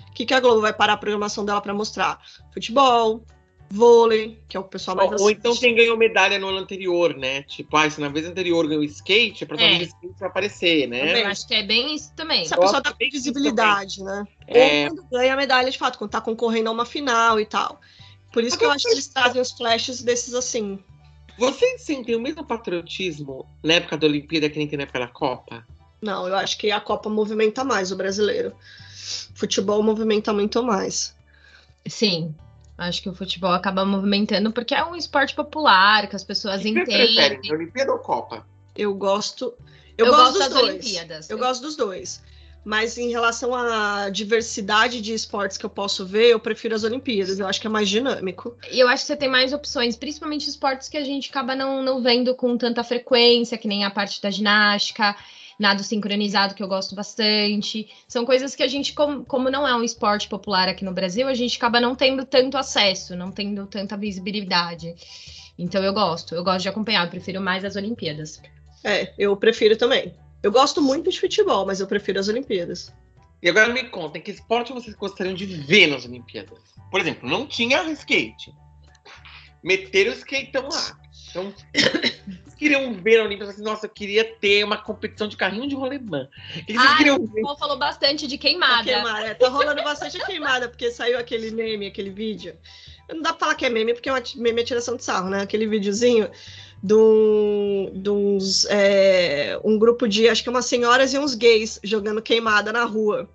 O 0.08 0.12
que, 0.14 0.26
que 0.26 0.34
a 0.34 0.40
Globo 0.40 0.60
vai 0.60 0.72
parar 0.72 0.92
a 0.92 0.98
programação 0.98 1.44
dela 1.44 1.60
para 1.60 1.74
mostrar? 1.74 2.20
Futebol, 2.52 3.24
vôlei, 3.70 4.38
que 4.48 4.56
é 4.56 4.60
o 4.60 4.64
pessoal 4.64 4.96
mais 4.96 5.12
Ou, 5.12 5.22
ou 5.22 5.30
então 5.30 5.54
quem 5.56 5.74
ganhou 5.74 5.96
medalha 5.96 6.38
no 6.38 6.48
ano 6.48 6.58
anterior, 6.58 7.16
né? 7.16 7.42
Tipo, 7.42 7.76
ah, 7.76 7.90
se 7.90 8.00
na 8.00 8.08
vez 8.08 8.26
anterior 8.26 8.66
ganhou 8.66 8.84
skate, 8.84 9.44
a 9.44 9.46
próxima 9.46 9.70
é. 9.70 9.82
skate 9.82 10.14
vai 10.18 10.28
aparecer, 10.28 10.88
né? 10.88 11.06
Também, 11.06 11.24
acho 11.24 11.48
que 11.48 11.54
é 11.54 11.62
bem 11.62 11.94
isso 11.94 12.12
também. 12.14 12.44
Se 12.44 12.54
a 12.54 12.58
pessoa 12.58 12.82
tá 12.82 12.92
com 12.92 12.98
visibilidade, 12.98 14.02
né? 14.02 14.24
É... 14.46 14.84
Ou 14.84 14.96
quando 14.96 15.08
ganha 15.10 15.34
a 15.34 15.36
medalha, 15.36 15.70
de 15.70 15.78
fato, 15.78 15.98
quando 15.98 16.10
tá 16.10 16.20
concorrendo 16.20 16.68
a 16.68 16.72
uma 16.72 16.86
final 16.86 17.40
e 17.40 17.46
tal. 17.46 17.80
Por 18.32 18.42
isso 18.42 18.56
Agora, 18.56 18.58
que 18.58 18.64
eu 18.64 18.70
acho 18.76 18.84
que 18.86 18.92
eles 18.92 19.08
trazem 19.08 19.40
os 19.40 19.52
flashes 19.52 20.02
desses 20.02 20.34
assim. 20.34 20.78
Vocês 21.38 21.82
sentem 21.82 22.14
o 22.14 22.20
mesmo 22.20 22.44
patriotismo 22.44 23.46
na 23.62 23.74
época 23.74 23.96
da 23.96 24.06
Olimpíada 24.06 24.48
que 24.48 24.58
nem 24.58 24.68
tem 24.68 24.76
na 24.76 24.84
época 24.84 25.00
da 25.00 25.08
Copa? 25.08 25.66
Não, 26.00 26.28
eu 26.28 26.36
acho 26.36 26.58
que 26.58 26.70
a 26.70 26.80
Copa 26.80 27.08
movimenta 27.08 27.64
mais 27.64 27.90
o 27.90 27.96
brasileiro. 27.96 28.54
Futebol 29.34 29.82
movimenta 29.82 30.32
muito 30.32 30.62
mais. 30.62 31.16
Sim, 31.86 32.34
Acho 32.76 33.02
que 33.02 33.08
o 33.08 33.14
futebol 33.14 33.52
acaba 33.52 33.84
movimentando 33.84 34.52
porque 34.52 34.74
é 34.74 34.84
um 34.84 34.96
esporte 34.96 35.34
popular, 35.34 36.08
que 36.08 36.16
as 36.16 36.24
pessoas 36.24 36.62
que 36.62 36.68
entendem. 36.68 37.14
Preferem, 37.14 37.52
Olimpíada 37.52 37.92
ou 37.92 37.98
Copa? 37.98 38.44
Eu 38.74 38.92
gosto. 38.94 39.54
Eu, 39.96 40.06
eu 40.06 40.12
gosto, 40.12 40.38
gosto, 40.38 40.38
das 40.38 40.48
dois. 40.52 40.68
Olimpíadas. 40.68 41.30
Eu, 41.30 41.36
eu 41.36 41.44
gosto 41.44 41.62
dos 41.62 41.76
dois. 41.76 42.22
Mas 42.64 42.96
em 42.96 43.10
relação 43.10 43.54
à 43.54 44.08
diversidade 44.08 45.00
de 45.00 45.12
esportes 45.12 45.58
que 45.58 45.66
eu 45.66 45.70
posso 45.70 46.06
ver, 46.06 46.30
eu 46.30 46.40
prefiro 46.40 46.74
as 46.74 46.82
Olimpíadas. 46.82 47.38
Eu 47.38 47.46
acho 47.46 47.60
que 47.60 47.66
é 47.66 47.70
mais 47.70 47.88
dinâmico. 47.88 48.56
E 48.72 48.80
eu 48.80 48.88
acho 48.88 49.02
que 49.02 49.06
você 49.08 49.16
tem 49.16 49.28
mais 49.28 49.52
opções, 49.52 49.96
principalmente 49.96 50.48
esportes 50.48 50.88
que 50.88 50.96
a 50.96 51.04
gente 51.04 51.28
acaba 51.30 51.54
não, 51.54 51.82
não 51.82 52.02
vendo 52.02 52.34
com 52.34 52.56
tanta 52.56 52.82
frequência, 52.82 53.58
que 53.58 53.68
nem 53.68 53.84
a 53.84 53.90
parte 53.90 54.20
da 54.20 54.30
ginástica, 54.30 55.14
nado 55.58 55.82
sincronizado, 55.82 56.54
que 56.54 56.62
eu 56.62 56.68
gosto 56.68 56.94
bastante. 56.94 57.88
São 58.08 58.24
coisas 58.24 58.54
que 58.54 58.62
a 58.62 58.68
gente, 58.68 58.92
como, 58.92 59.24
como 59.24 59.50
não 59.50 59.66
é 59.66 59.74
um 59.74 59.82
esporte 59.82 60.28
popular 60.28 60.68
aqui 60.68 60.84
no 60.84 60.92
Brasil, 60.92 61.28
a 61.28 61.34
gente 61.34 61.56
acaba 61.56 61.80
não 61.80 61.94
tendo 61.94 62.24
tanto 62.24 62.56
acesso, 62.56 63.16
não 63.16 63.30
tendo 63.30 63.66
tanta 63.66 63.96
visibilidade. 63.96 64.94
Então 65.58 65.82
eu 65.82 65.92
gosto, 65.92 66.34
eu 66.34 66.42
gosto 66.42 66.62
de 66.62 66.68
acompanhar, 66.68 67.04
eu 67.04 67.10
prefiro 67.10 67.40
mais 67.40 67.64
as 67.64 67.76
Olimpíadas. 67.76 68.40
É, 68.82 69.12
eu 69.18 69.36
prefiro 69.36 69.76
também. 69.76 70.14
Eu 70.42 70.52
gosto 70.52 70.82
muito 70.82 71.10
de 71.10 71.18
futebol, 71.18 71.64
mas 71.64 71.80
eu 71.80 71.86
prefiro 71.86 72.20
as 72.20 72.28
Olimpíadas. 72.28 72.92
E 73.42 73.48
agora 73.48 73.72
me 73.72 73.84
contem, 73.84 74.20
que 74.20 74.30
esporte 74.30 74.72
vocês 74.72 74.94
gostariam 74.96 75.34
de 75.34 75.46
ver 75.46 75.86
nas 75.86 76.04
Olimpíadas? 76.04 76.58
Por 76.90 77.00
exemplo, 77.00 77.28
não 77.28 77.46
tinha 77.46 77.82
skate. 77.92 78.52
Meteram 79.62 80.12
o 80.12 80.14
skateão 80.14 80.68
lá. 80.68 80.98
Então, 81.34 81.52
vocês 81.74 82.54
queriam 82.56 82.94
ver 82.94 83.18
na 83.18 83.24
Olimpíada, 83.24 83.50
assim, 83.50 83.62
nossa, 83.62 83.86
eu 83.86 83.90
queria 83.90 84.24
ter 84.24 84.62
uma 84.62 84.76
competição 84.76 85.26
de 85.26 85.36
carrinho 85.36 85.66
de 85.68 85.74
rolemã. 85.74 86.28
Vocês 86.54 86.78
Ah, 86.78 86.96
queriam 86.96 87.18
ver? 87.26 87.40
O 87.40 87.42
Paul 87.42 87.58
falou 87.58 87.76
bastante 87.76 88.28
de 88.28 88.36
A 88.36 88.38
queimada. 88.38 88.84
queimada, 88.84 89.26
é, 89.26 89.34
tá 89.34 89.48
rolando 89.48 89.82
bastante 89.82 90.20
a 90.22 90.24
queimada, 90.24 90.68
porque 90.68 90.90
saiu 90.92 91.18
aquele 91.18 91.50
meme, 91.50 91.86
aquele 91.88 92.10
vídeo. 92.10 92.54
Não 93.08 93.20
dá 93.20 93.30
pra 93.30 93.40
falar 93.40 93.54
que 93.56 93.66
é 93.66 93.68
meme, 93.68 93.94
porque 93.94 94.08
é 94.08 94.12
uma 94.12 94.22
meme 94.36 94.62
é 94.62 94.64
tiração 94.64 94.96
de 94.96 95.02
sarro, 95.04 95.28
né? 95.28 95.42
Aquele 95.42 95.66
videozinho 95.66 96.30
de, 96.82 96.94
um, 96.94 97.90
de 97.92 98.10
uns, 98.10 98.64
é, 98.66 99.58
um 99.64 99.76
grupo 99.78 100.06
de, 100.06 100.28
acho 100.28 100.42
que 100.42 100.48
umas 100.48 100.66
senhoras 100.66 101.12
e 101.12 101.18
uns 101.18 101.34
gays 101.34 101.80
jogando 101.82 102.22
queimada 102.22 102.72
na 102.72 102.84
rua. 102.84 103.28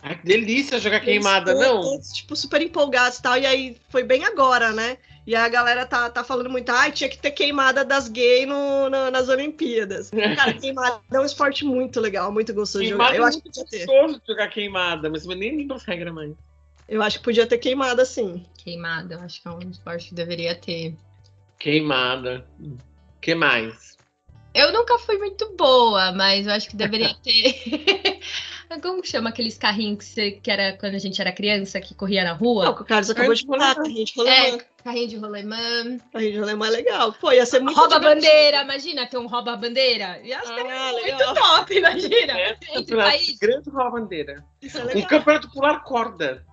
Ai, 0.00 0.16
que 0.16 0.24
delícia 0.24 0.78
jogar 0.78 1.00
queimada, 1.00 1.50
Eles 1.50 1.62
não? 1.62 1.80
todos, 1.80 2.12
tipo, 2.12 2.36
super 2.36 2.62
empolgados 2.62 3.18
e 3.18 3.22
tal. 3.22 3.36
E 3.36 3.44
aí 3.44 3.76
foi 3.88 4.04
bem 4.04 4.24
agora, 4.24 4.70
né? 4.72 4.98
E 5.26 5.34
a 5.34 5.48
galera 5.48 5.84
tá, 5.84 6.08
tá 6.08 6.22
falando 6.22 6.48
muito, 6.48 6.70
ai, 6.70 6.92
tinha 6.92 7.08
que 7.10 7.18
ter 7.18 7.32
queimada 7.32 7.84
das 7.84 8.08
gays 8.08 8.46
no, 8.46 8.88
no- 8.88 9.10
nas 9.10 9.28
Olimpíadas. 9.28 10.10
Cara, 10.36 10.52
queimada 10.54 11.00
é 11.12 11.18
um 11.20 11.24
esporte 11.24 11.64
muito 11.64 12.00
legal, 12.00 12.30
muito 12.30 12.54
gostoso 12.54 12.84
de 12.84 12.90
jogar. 12.90 13.06
Queimada 13.10 13.20
Eu 13.20 13.24
é 13.24 13.28
acho 13.28 13.38
que 13.38 13.44
podia 13.50 13.64
ter. 13.66 13.86
gostoso 13.86 14.20
de 14.20 14.26
jogar 14.32 14.48
queimada, 14.48 15.10
mas 15.10 15.26
nem 15.26 15.56
lembro 15.56 15.76
as 15.76 15.84
regras 15.84 16.14
mais. 16.14 16.32
Eu 16.88 17.02
acho 17.02 17.18
que 17.18 17.24
podia 17.24 17.44
ter 17.46 17.58
queimada, 17.58 18.04
sim. 18.04 18.46
Queimada, 18.58 19.14
eu 19.16 19.20
acho 19.20 19.42
que 19.42 19.48
é 19.48 19.50
um 19.50 19.58
esporte 19.68 20.08
que 20.10 20.14
deveria 20.14 20.54
ter. 20.54 20.94
Queimada. 21.58 22.46
que 23.20 23.34
mais? 23.34 23.96
Eu 24.54 24.72
nunca 24.72 24.96
fui 24.98 25.18
muito 25.18 25.54
boa, 25.56 26.12
mas 26.12 26.46
eu 26.46 26.52
acho 26.52 26.70
que 26.70 26.76
deveria 26.76 27.14
ter. 27.22 28.20
Como 28.82 29.04
chama 29.04 29.30
aqueles 29.30 29.56
carrinhos 29.56 29.98
que, 29.98 30.04
você- 30.04 30.30
que 30.32 30.50
era 30.50 30.76
quando 30.76 30.94
a 30.94 30.98
gente 30.98 31.20
era 31.20 31.30
criança, 31.32 31.80
que 31.80 31.94
corria 31.94 32.24
na 32.24 32.30
Não, 32.32 32.38
rua? 32.38 32.70
o 32.70 32.84
Carlos 32.84 33.08
acabou 33.10 33.32
de 33.34 33.46
falar, 33.46 33.74
carrinho 33.76 34.04
de 34.04 34.12
rolemã. 34.16 34.34
É, 34.36 34.58
carrinho 34.84 35.08
de 35.08 35.16
rolemã. 35.16 35.98
Carrinho 36.12 36.32
de 36.32 36.38
rolemã 36.40 36.66
é 36.66 36.70
legal. 36.70 37.12
Pô, 37.12 37.32
ia 37.32 37.46
ser 37.46 37.60
muito 37.60 37.76
Rouba 37.78 37.98
divertido. 38.00 38.26
bandeira, 38.26 38.62
imagina, 38.62 39.06
ter 39.06 39.18
um 39.18 39.26
rouba 39.26 39.56
bandeira. 39.56 40.20
Ia 40.24 40.40
ser 40.44 40.52
Ah, 40.66 40.90
muito 40.92 41.04
legal. 41.06 41.34
top, 41.34 41.74
imagina. 41.78 42.38
É, 42.40 42.56
Entre 42.74 42.96
países, 42.96 43.38
grande 43.38 43.70
rouba 43.70 43.90
bandeira. 44.00 44.44
Isso 44.60 44.78
é 44.78 44.96
Um 44.96 45.02
campeonato 45.02 45.50
pular 45.52 45.82
corda. 45.84 46.44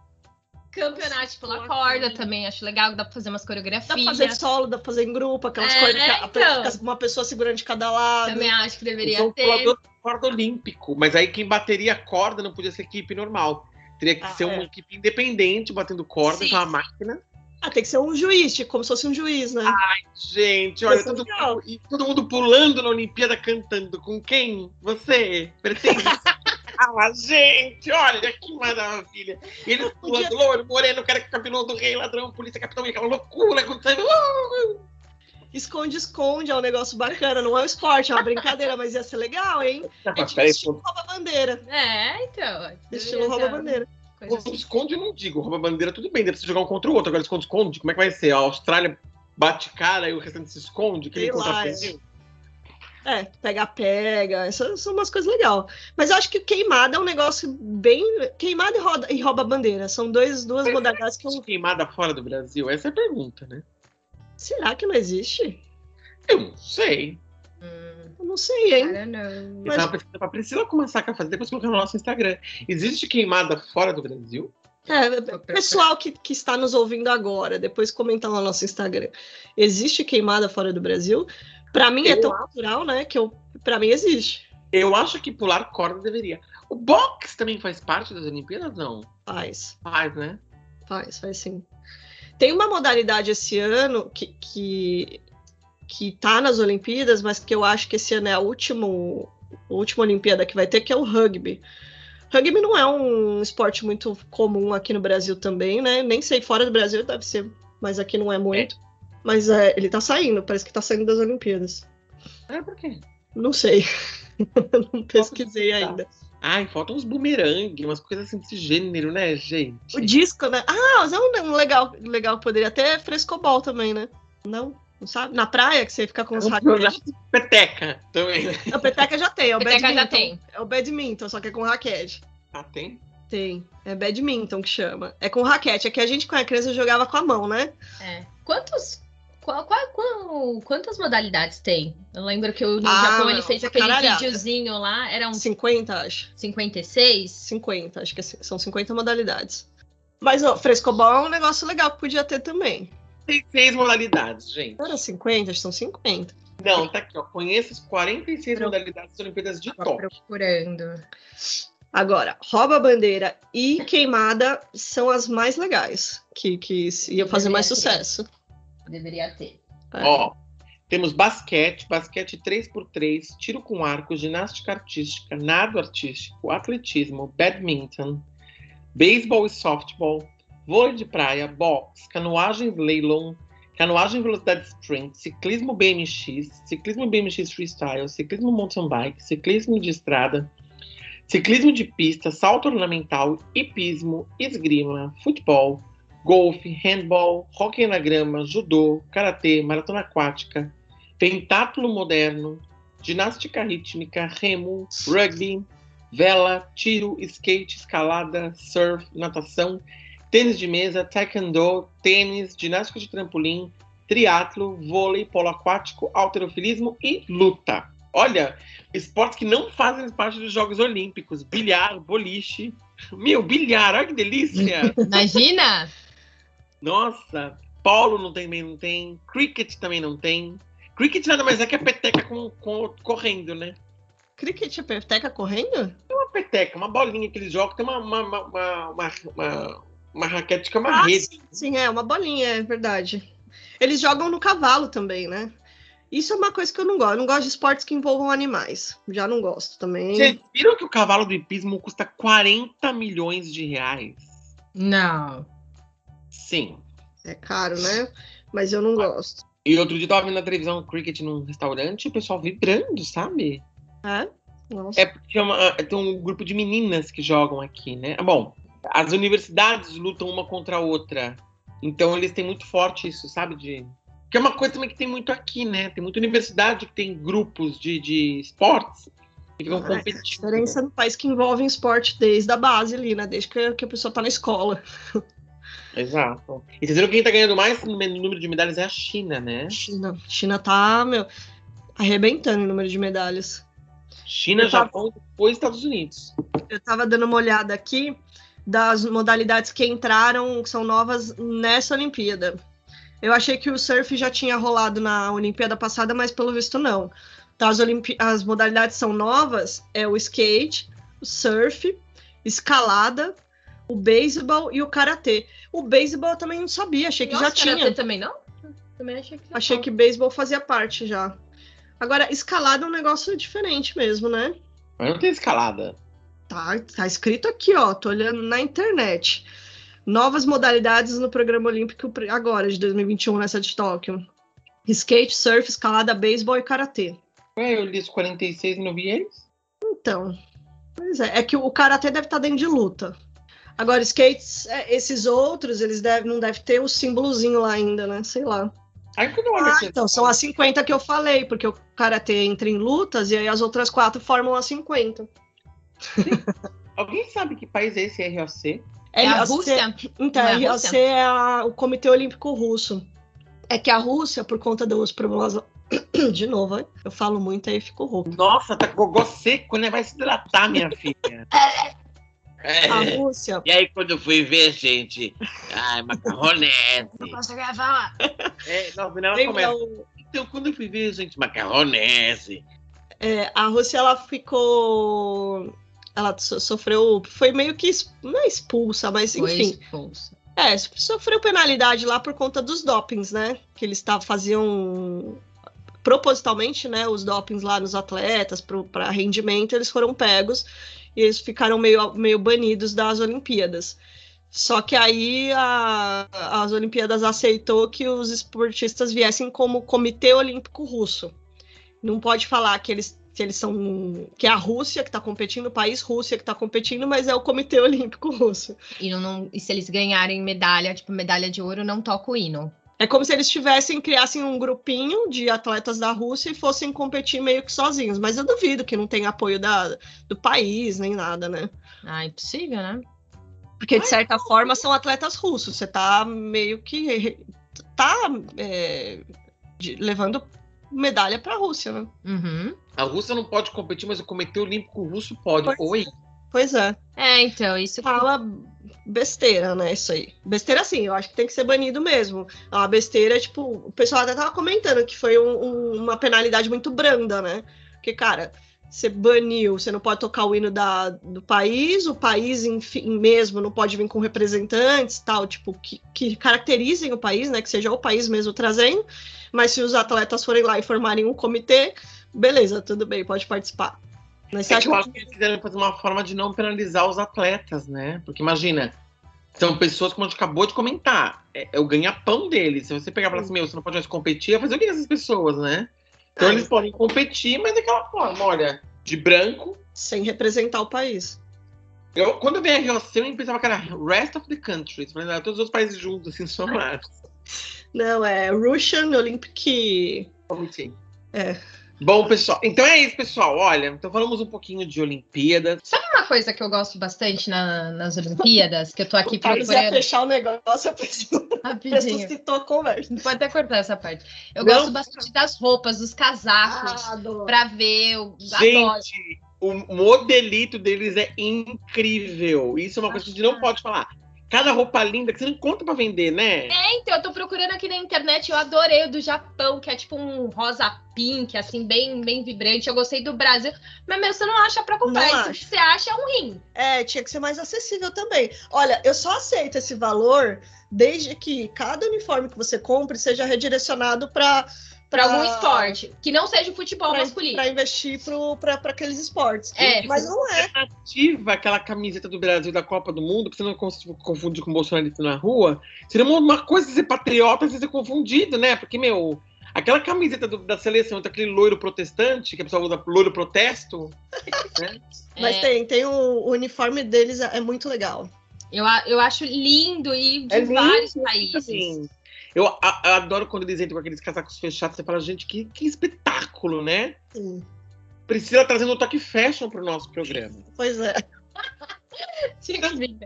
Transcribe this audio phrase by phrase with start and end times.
[0.72, 3.88] campeonato pela Pular corda também, acho legal, dá pra fazer umas coreografias.
[3.90, 6.82] Dá pra fazer solo, dá pra fazer em grupo, aquelas É, cordas, ca- então.
[6.82, 8.34] uma pessoa segurando de cada lado.
[8.34, 9.44] Também acho que deveria ter.
[9.44, 13.66] pulador corda olímpico, mas aí quem bateria a corda não podia ser equipe normal.
[13.98, 14.48] Teria que Ah, ser é.
[14.48, 16.50] uma equipe independente, batendo corda Sim.
[16.50, 17.22] com a máquina.
[17.62, 19.64] Ah, tem que ser um juiz, tipo, como se fosse um juiz, né?
[20.14, 21.26] Gente, olha, é todo,
[21.66, 24.02] e todo mundo pulando na Olimpíada cantando.
[24.02, 24.70] Com quem?
[24.82, 25.50] Você?
[25.62, 26.04] Pretende?
[26.78, 29.40] ah, gente, olha que maravilha.
[29.66, 33.62] E Podia- pulando, loiro, moreno, cara que capilão do rei, ladrão, polícia, capitão, aquela loucura
[33.62, 34.04] acontecendo.
[34.04, 34.93] Uh!
[35.54, 39.18] Esconde-esconde é um negócio bacana, não é um esporte, é uma brincadeira, mas ia ser
[39.18, 39.84] legal, hein?
[40.04, 41.64] É tipo peraí, estilo rouba-bandeira.
[41.68, 42.78] É, então.
[42.92, 43.88] Estilo rouba-bandeira.
[44.20, 44.54] assim.
[44.54, 45.42] Esconde, eu não digo.
[45.42, 47.10] Rouba bandeira, tudo bem, deve ser jogar um contra o outro.
[47.10, 48.32] Agora esconde-esconde, como é que vai ser?
[48.32, 48.98] A Austrália
[49.38, 51.12] bate cara e o restante se esconde?
[51.12, 51.64] Que ele contra é.
[51.64, 52.02] Brasil?
[53.06, 55.66] É, pega-pega, essas são umas coisas legais.
[55.96, 58.04] Mas eu acho que queimada é um negócio bem.
[58.38, 59.90] Queimada e, roda, e rouba-bandeira.
[59.90, 61.42] São dois, duas modalidades que eu.
[61.42, 62.70] Queimada fora do Brasil?
[62.70, 63.62] Essa é a pergunta, né?
[64.38, 65.60] Será que não existe?
[66.28, 67.20] Eu não sei.
[67.62, 68.86] Hum, Eu não sei, hein?
[68.90, 69.22] I don't know.
[69.22, 72.38] Eu Mas- tava pra Priscila começar a fazer, depois colocar no nosso Instagram.
[72.68, 74.54] Existe queimada fora do Brasil?
[74.88, 79.08] É, pessoal que, que está nos ouvindo agora, depois comenta lá no nosso Instagram.
[79.56, 81.26] Existe queimada fora do Brasil?
[81.72, 83.06] Pra mim é Eu tão natural, né?
[83.06, 84.46] Que eu, pra mim existe.
[84.72, 86.40] Eu acho que pular corda deveria.
[86.70, 88.76] O boxe também faz parte das Olimpíadas?
[88.76, 89.02] Não.
[89.26, 90.38] Faz, Faz, né?
[90.88, 91.64] faz, faz sim.
[92.38, 95.22] Tem uma modalidade esse ano que, que,
[95.88, 99.32] que tá nas Olimpíadas, mas que eu acho que esse ano é a, último,
[99.70, 101.62] a última Olimpíada que vai ter, que é o rugby.
[102.34, 106.02] Rugby não é um esporte muito comum aqui no Brasil também, né?
[106.02, 108.76] Nem sei, fora do Brasil deve ser, mas aqui não é muito.
[109.24, 111.88] Mas é, ele tá saindo, parece que tá saindo das Olimpíadas.
[112.50, 113.00] É, por quê?
[113.36, 113.86] Não sei.
[114.94, 116.08] não pesquisei ainda.
[116.46, 119.96] Ai, faltam uns bumerangue, umas coisas assim desse gênero, né, gente?
[119.96, 120.62] O disco, né?
[120.68, 122.38] Ah, mas é um, legal, legal.
[122.38, 124.10] Poderia até frescobol também, né?
[124.44, 124.76] Não?
[125.00, 125.34] Não sabe?
[125.34, 127.00] Na praia, que você fica com os raquetes.
[127.32, 128.48] peteca também.
[128.48, 128.54] né?
[128.74, 130.02] A peteca já tem, é o Peteca badminton.
[130.02, 130.40] já tem.
[130.52, 132.22] É o badminton, só que é com raquete.
[132.52, 133.00] Ah, tem?
[133.30, 133.66] Tem.
[133.86, 135.16] É badminton que chama.
[135.22, 135.88] É com raquete.
[135.88, 137.72] É que a gente, quando era criança, jogava com a mão, né?
[138.02, 138.26] É.
[138.44, 139.02] Quantos.
[139.44, 141.96] Qual, qual, qual- quantas modalidades tem?
[142.14, 144.18] Eu lembro que o no Ah, Japão ele fez aquele caralhada.
[144.20, 146.32] videozinho lá, eram 50, acho.
[146.36, 147.30] 56.
[147.32, 149.68] 50, acho que é- são 50 modalidades.
[150.22, 152.90] Mas, ó, frescobol é um negócio legal que podia ter também.
[153.26, 154.82] Tem seis modalidades, gente.
[154.82, 156.34] Era 50, acho que são 50.
[156.64, 157.24] Não, tá aqui, ó.
[157.24, 160.10] Conheça as 46 Pro- modalidades das Olimpíadas de Tava Tóquio.
[160.10, 161.04] procurando.
[161.92, 168.26] Agora, rouba-bandeira e queimada são as mais legais, que, que iam fazer mais sucesso.
[168.88, 169.62] Deveria ter.
[169.94, 170.04] É.
[170.04, 170.34] Ó,
[170.90, 178.22] temos basquete, basquete 3x3, tiro com arco, ginástica artística, nado artístico, atletismo, badminton,
[178.94, 180.28] beisebol e softball,
[180.68, 183.36] vôlei de praia, boxe, canoagem slalom,
[183.78, 190.52] canoagem velocidade sprint, ciclismo BMX, ciclismo BMX freestyle, ciclismo mountain bike, ciclismo de estrada,
[191.28, 195.82] ciclismo de pista, salto ornamental, hipismo, esgrima, futebol,
[196.24, 200.74] golfe, handball, hóquei na grama, judô, karatê, maratona aquática,
[201.20, 202.60] pentáculo moderno,
[203.02, 205.62] ginástica rítmica, remo, rugby,
[206.12, 209.82] vela, tiro, skate, escalada, surf, natação,
[210.32, 213.72] tênis de mesa, taekwondo, tênis, ginástica de trampolim,
[214.08, 217.90] triatlo, vôlei, polo aquático, alterofilismo e luta.
[218.14, 218.56] Olha,
[218.94, 221.42] esportes que não fazem parte dos Jogos Olímpicos.
[221.42, 222.72] Bilhar, boliche.
[223.12, 224.94] Meu, bilhar, olha que delícia!
[224.96, 225.90] Imagina!
[226.84, 229.18] Nossa, polo não tem, não tem.
[229.32, 230.60] Cricket também não tem.
[230.98, 233.74] Cricket nada mais é que a peteca com, com, correndo, né?
[234.36, 235.96] Cricket é peteca correndo?
[236.10, 238.42] É uma peteca, uma bolinha que eles jogam, tem uma, uma, uma,
[238.90, 241.26] uma, uma, uma raquete que é uma Ah, rede.
[241.28, 243.32] sim, sim, é uma bolinha, é verdade.
[243.80, 245.54] Eles jogam no cavalo também, né?
[246.12, 247.14] Isso é uma coisa que eu não gosto.
[247.14, 249.00] Eu não gosto de esportes que envolvam animais.
[249.08, 250.16] Já não gosto também.
[250.16, 254.16] Vocês viram que o cavalo do hipismo custa 40 milhões de reais?
[254.76, 255.53] Não.
[256.44, 256.78] Sim.
[257.24, 258.10] É caro, né?
[258.54, 259.44] Mas eu não gosto.
[259.66, 263.04] E outro dia eu tava vendo na televisão cricket num restaurante e o pessoal vibrando,
[263.06, 263.64] sabe?
[264.04, 264.28] É?
[264.70, 265.00] Nossa.
[265.00, 268.18] É porque é uma- tem um grupo de meninas que jogam aqui, né?
[268.18, 271.38] Bom, as universidades lutam uma contra a outra.
[271.82, 273.56] Então eles têm muito forte isso, sabe?
[273.56, 273.86] De...
[274.30, 275.90] Que é uma coisa também que tem muito aqui, né?
[275.90, 279.10] Tem muita universidade que tem grupos de, de esportes
[279.58, 280.20] que ficam Ah, competindo.
[280.20, 283.26] A diferença no país que envolve esporte desde a base ali, né?
[283.26, 284.84] Desde que, que a pessoa tá na escola.
[285.96, 286.64] Exato.
[286.82, 289.40] E vocês viram que quem tá ganhando mais no número de medalhas é a China,
[289.40, 289.70] né?
[289.70, 290.18] China.
[290.28, 291.26] China tá, meu,
[291.98, 293.64] arrebentando o número de medalhas.
[294.26, 296.34] China, tava- Japão depois Estados Unidos.
[296.70, 298.16] Eu tava dando uma olhada aqui
[298.66, 302.56] das modalidades que entraram, que são novas nessa Olimpíada.
[303.22, 307.12] Eu achei que o surf já tinha rolado na Olimpíada passada, mas pelo visto não.
[307.56, 310.90] Então, as, Olimpi- as modalidades são novas, é o skate,
[311.22, 311.96] o surf,
[312.44, 313.36] escalada,
[313.88, 315.48] o beisebol e o karatê.
[315.72, 317.76] O beisebol eu também não sabia, achei que já Nossa, tinha.
[317.76, 318.34] karatê também não?
[318.98, 319.84] Também achei que já Achei tava.
[319.84, 321.36] que beisebol fazia parte já.
[322.00, 324.56] Agora, escalada é um negócio diferente mesmo, né?
[324.98, 325.96] Mas não tem escalada.
[326.48, 327.94] Tá, tá escrito aqui, ó.
[327.94, 329.46] Tô olhando na internet.
[330.06, 334.26] Novas modalidades no programa olímpico agora, de 2021, nessa de Tóquio.
[334.88, 337.16] Skate, surf, escalada, beisebol e karatê.
[337.58, 339.48] Ué, eu li os 46 e não vi eles?
[339.84, 340.38] Então,
[340.94, 341.40] pois é.
[341.40, 343.16] É que o karatê deve estar dentro de luta.
[343.78, 348.24] Agora, skates, é, esses outros, eles devem, não devem ter o símbolozinho lá ainda, né?
[348.24, 348.72] Sei lá.
[349.16, 353.38] Ah, então, são as 50 que eu falei, porque o karatê entra em lutas e
[353.38, 355.28] aí as outras quatro formam as 50.
[356.98, 358.84] Alguém sabe que país é esse ROC?
[359.14, 359.96] É a ROC Rússia?
[360.20, 360.98] Então, é a a ROC Rússia?
[360.98, 363.06] é a- o Comitê Olímpico Russo.
[363.70, 365.58] É que a Rússia, por conta dos problemas.
[366.34, 366.86] De novo, hein?
[367.06, 368.32] eu falo muito aí fico rouco.
[368.36, 369.90] Nossa, tá gogó seco, né?
[369.92, 371.48] Vai se hidratar, minha filha.
[372.64, 372.88] É.
[372.90, 373.62] A Rússia.
[373.66, 375.36] E aí, quando eu fui ver, gente,
[375.74, 377.10] ai, macarronese.
[377.20, 378.16] Não posso gravar.
[378.66, 379.74] É, não, não, começa.
[379.74, 382.64] o- Então, quando eu fui ver, gente, Macarronese.
[383.20, 385.76] é, a Rússia, ela ficou.
[386.16, 387.22] Ela so- sofreu.
[387.28, 387.92] Foi meio que.
[388.24, 389.78] Não é expulsa, mas Foi enfim.
[389.82, 390.36] expulso.
[390.56, 393.58] É, sofreu penalidade lá por conta dos dopings, né?
[393.76, 395.38] Que eles tavam, faziam
[396.04, 397.08] propositalmente, né?
[397.08, 400.66] Os dopings lá nos atletas para rendimento, eles foram pegos
[401.16, 403.98] e eles ficaram meio, meio banidos das Olimpíadas.
[404.50, 406.28] Só que aí a-
[406.64, 411.34] as Olimpíadas aceitou que os esportistas viessem como Comitê Olímpico Russo.
[412.02, 414.28] Não pode falar que eles, que eles são.
[414.38, 417.34] que é a Rússia que está competindo, o país Rússia que está competindo, mas é
[417.34, 418.76] o Comitê Olímpico Russo.
[419.00, 422.72] E, não, e se eles ganharem medalha, tipo medalha de ouro, não toca o hino.
[423.00, 427.42] É como se eles tivessem, criassem um grupinho de atletas da Rússia e fossem competir
[427.42, 428.20] meio que sozinhos.
[428.20, 431.70] Mas eu duvido que não tenha apoio da, do país, nem nada, né?
[432.06, 433.02] Ah, impossível, né?
[433.78, 435.76] Porque, de certa forma, são atletas russos.
[435.76, 437.38] Você tá meio que.
[437.96, 438.16] tá
[438.56, 439.22] é,
[439.78, 440.42] de- levando
[440.90, 442.08] medalha para a Rússia, né?
[442.24, 442.76] Uhum.
[442.96, 445.66] A Rússia não pode competir, mas o Comitê Olímpico Russo pode.
[445.66, 446.06] Pois Oi.
[446.52, 446.96] Pois é.
[447.18, 448.40] É, então, isso Fala
[449.06, 449.94] besteira, né?
[449.94, 450.34] Isso aí.
[450.46, 452.48] Besteira, assim, eu acho que tem que ser banido mesmo.
[452.72, 456.70] É uma besteira, tipo, o pessoal até tava comentando que foi um- um- uma penalidade
[456.70, 457.64] muito branda, né?
[457.96, 458.52] Porque, cara,
[458.90, 463.60] você baniu, você não pode tocar o hino da, do país, o país enfim, mesmo
[463.60, 467.62] não pode vir com representantes, tal, tipo, que, que caracterizem o país, né?
[467.62, 469.06] Que seja o país mesmo trazendo.
[469.52, 471.94] Mas se os atletas forem lá e formarem um comitê,
[472.34, 474.00] beleza, tudo bem, pode participar.
[474.54, 477.18] Mas É que eu acho que eles quiseram fazer uma forma de não penalizar os
[477.18, 478.22] atletas, né?
[478.26, 478.94] Porque imagina,
[479.56, 482.88] são pessoas, como a gente acabou de comentar, é, é o ganha-pão deles.
[482.88, 484.80] Se você pegar e falar assim, meu, você não pode mais competir, vai fazer o
[484.80, 485.90] que essas pessoas, né?
[486.34, 489.78] Então Ah, eles podem competir, mas daquela forma, olha, de branco.
[489.94, 491.40] Sem representar o país.
[492.16, 495.28] Eu, quando eu vi a ROC, eu pensava que era Rest of the Countries, mas
[495.28, 497.10] era todos os países juntos, assim, somados.
[497.94, 500.28] Não, é Russian Olympic.
[500.48, 500.94] Committee.
[501.32, 501.60] É.
[502.02, 503.58] Bom, pessoal, então é isso, pessoal.
[503.58, 505.80] Olha, então falamos um pouquinho de Olimpíadas.
[505.84, 508.92] Sabe uma coisa que eu gosto bastante na- nas Olimpíadas?
[508.94, 512.28] Que eu tô aqui O procurando fechar o negócio, a pessoa rapidinho.
[512.48, 513.16] a conversa.
[513.22, 514.26] Pode até cortar essa parte.
[514.54, 514.74] Eu Não.
[514.74, 518.14] gosto bastante das roupas, dos casacos, Ah, pra ver.
[518.14, 519.02] Eu adoro.
[519.02, 522.78] Gente, o modelito deles é incrível.
[522.78, 524.08] Isso é uma coisa que a gente não pode falar.
[524.54, 526.68] Cada roupa linda que você não encontra pra vender, né?
[526.68, 529.96] É, então, eu tô procurando aqui na internet, eu adorei o do Japão, que é
[529.96, 532.88] tipo um rosa pink, assim, bem, bem vibrante.
[532.88, 533.74] Eu gostei do Brasil.
[534.08, 535.22] Mas, meu, você não acha pra comprar.
[535.22, 535.60] Não Isso acho.
[535.62, 536.62] que você acha é um rim.
[536.76, 538.52] É, tinha que ser mais acessível também.
[538.70, 544.30] Olha, eu só aceito esse valor desde que cada uniforme que você compre seja redirecionado
[544.30, 544.68] para
[545.14, 546.12] Pra algum esporte.
[546.22, 547.56] Que não seja o futebol masculino.
[547.56, 548.20] para investir
[548.60, 549.72] para aqueles esportes.
[549.78, 550.02] É.
[550.08, 550.70] Mas não é.
[550.74, 554.74] Ativa aquela camiseta do Brasil da Copa do Mundo, pra você não confundir com o
[554.74, 555.82] bolsonarista na rua.
[556.10, 558.76] Seria uma, uma coisa ser patriota e ser confundido, né?
[558.76, 559.40] Porque, meu,
[559.74, 564.10] aquela camiseta do- da seleção, daquele loiro protestante, que a pessoa usa loiro protesto,
[564.82, 565.00] né?
[565.40, 568.28] Mas É, tem, tem o, o uniforme deles é, é muito legal.
[568.72, 571.56] eu, a- eu acho lindo e de É lindo, vários países.
[571.56, 572.10] Assim,
[572.56, 574.96] eu, a- eu adoro quando eles entram com aqueles casacos fechados.
[574.96, 577.16] Você fala, gente, que, que espetáculo, né?
[577.34, 577.64] Sim.
[578.28, 580.58] Priscila trazendo o toque fashion pro nosso programa.
[580.76, 581.14] Pois é.
[582.62, 583.18] Tinha que vir.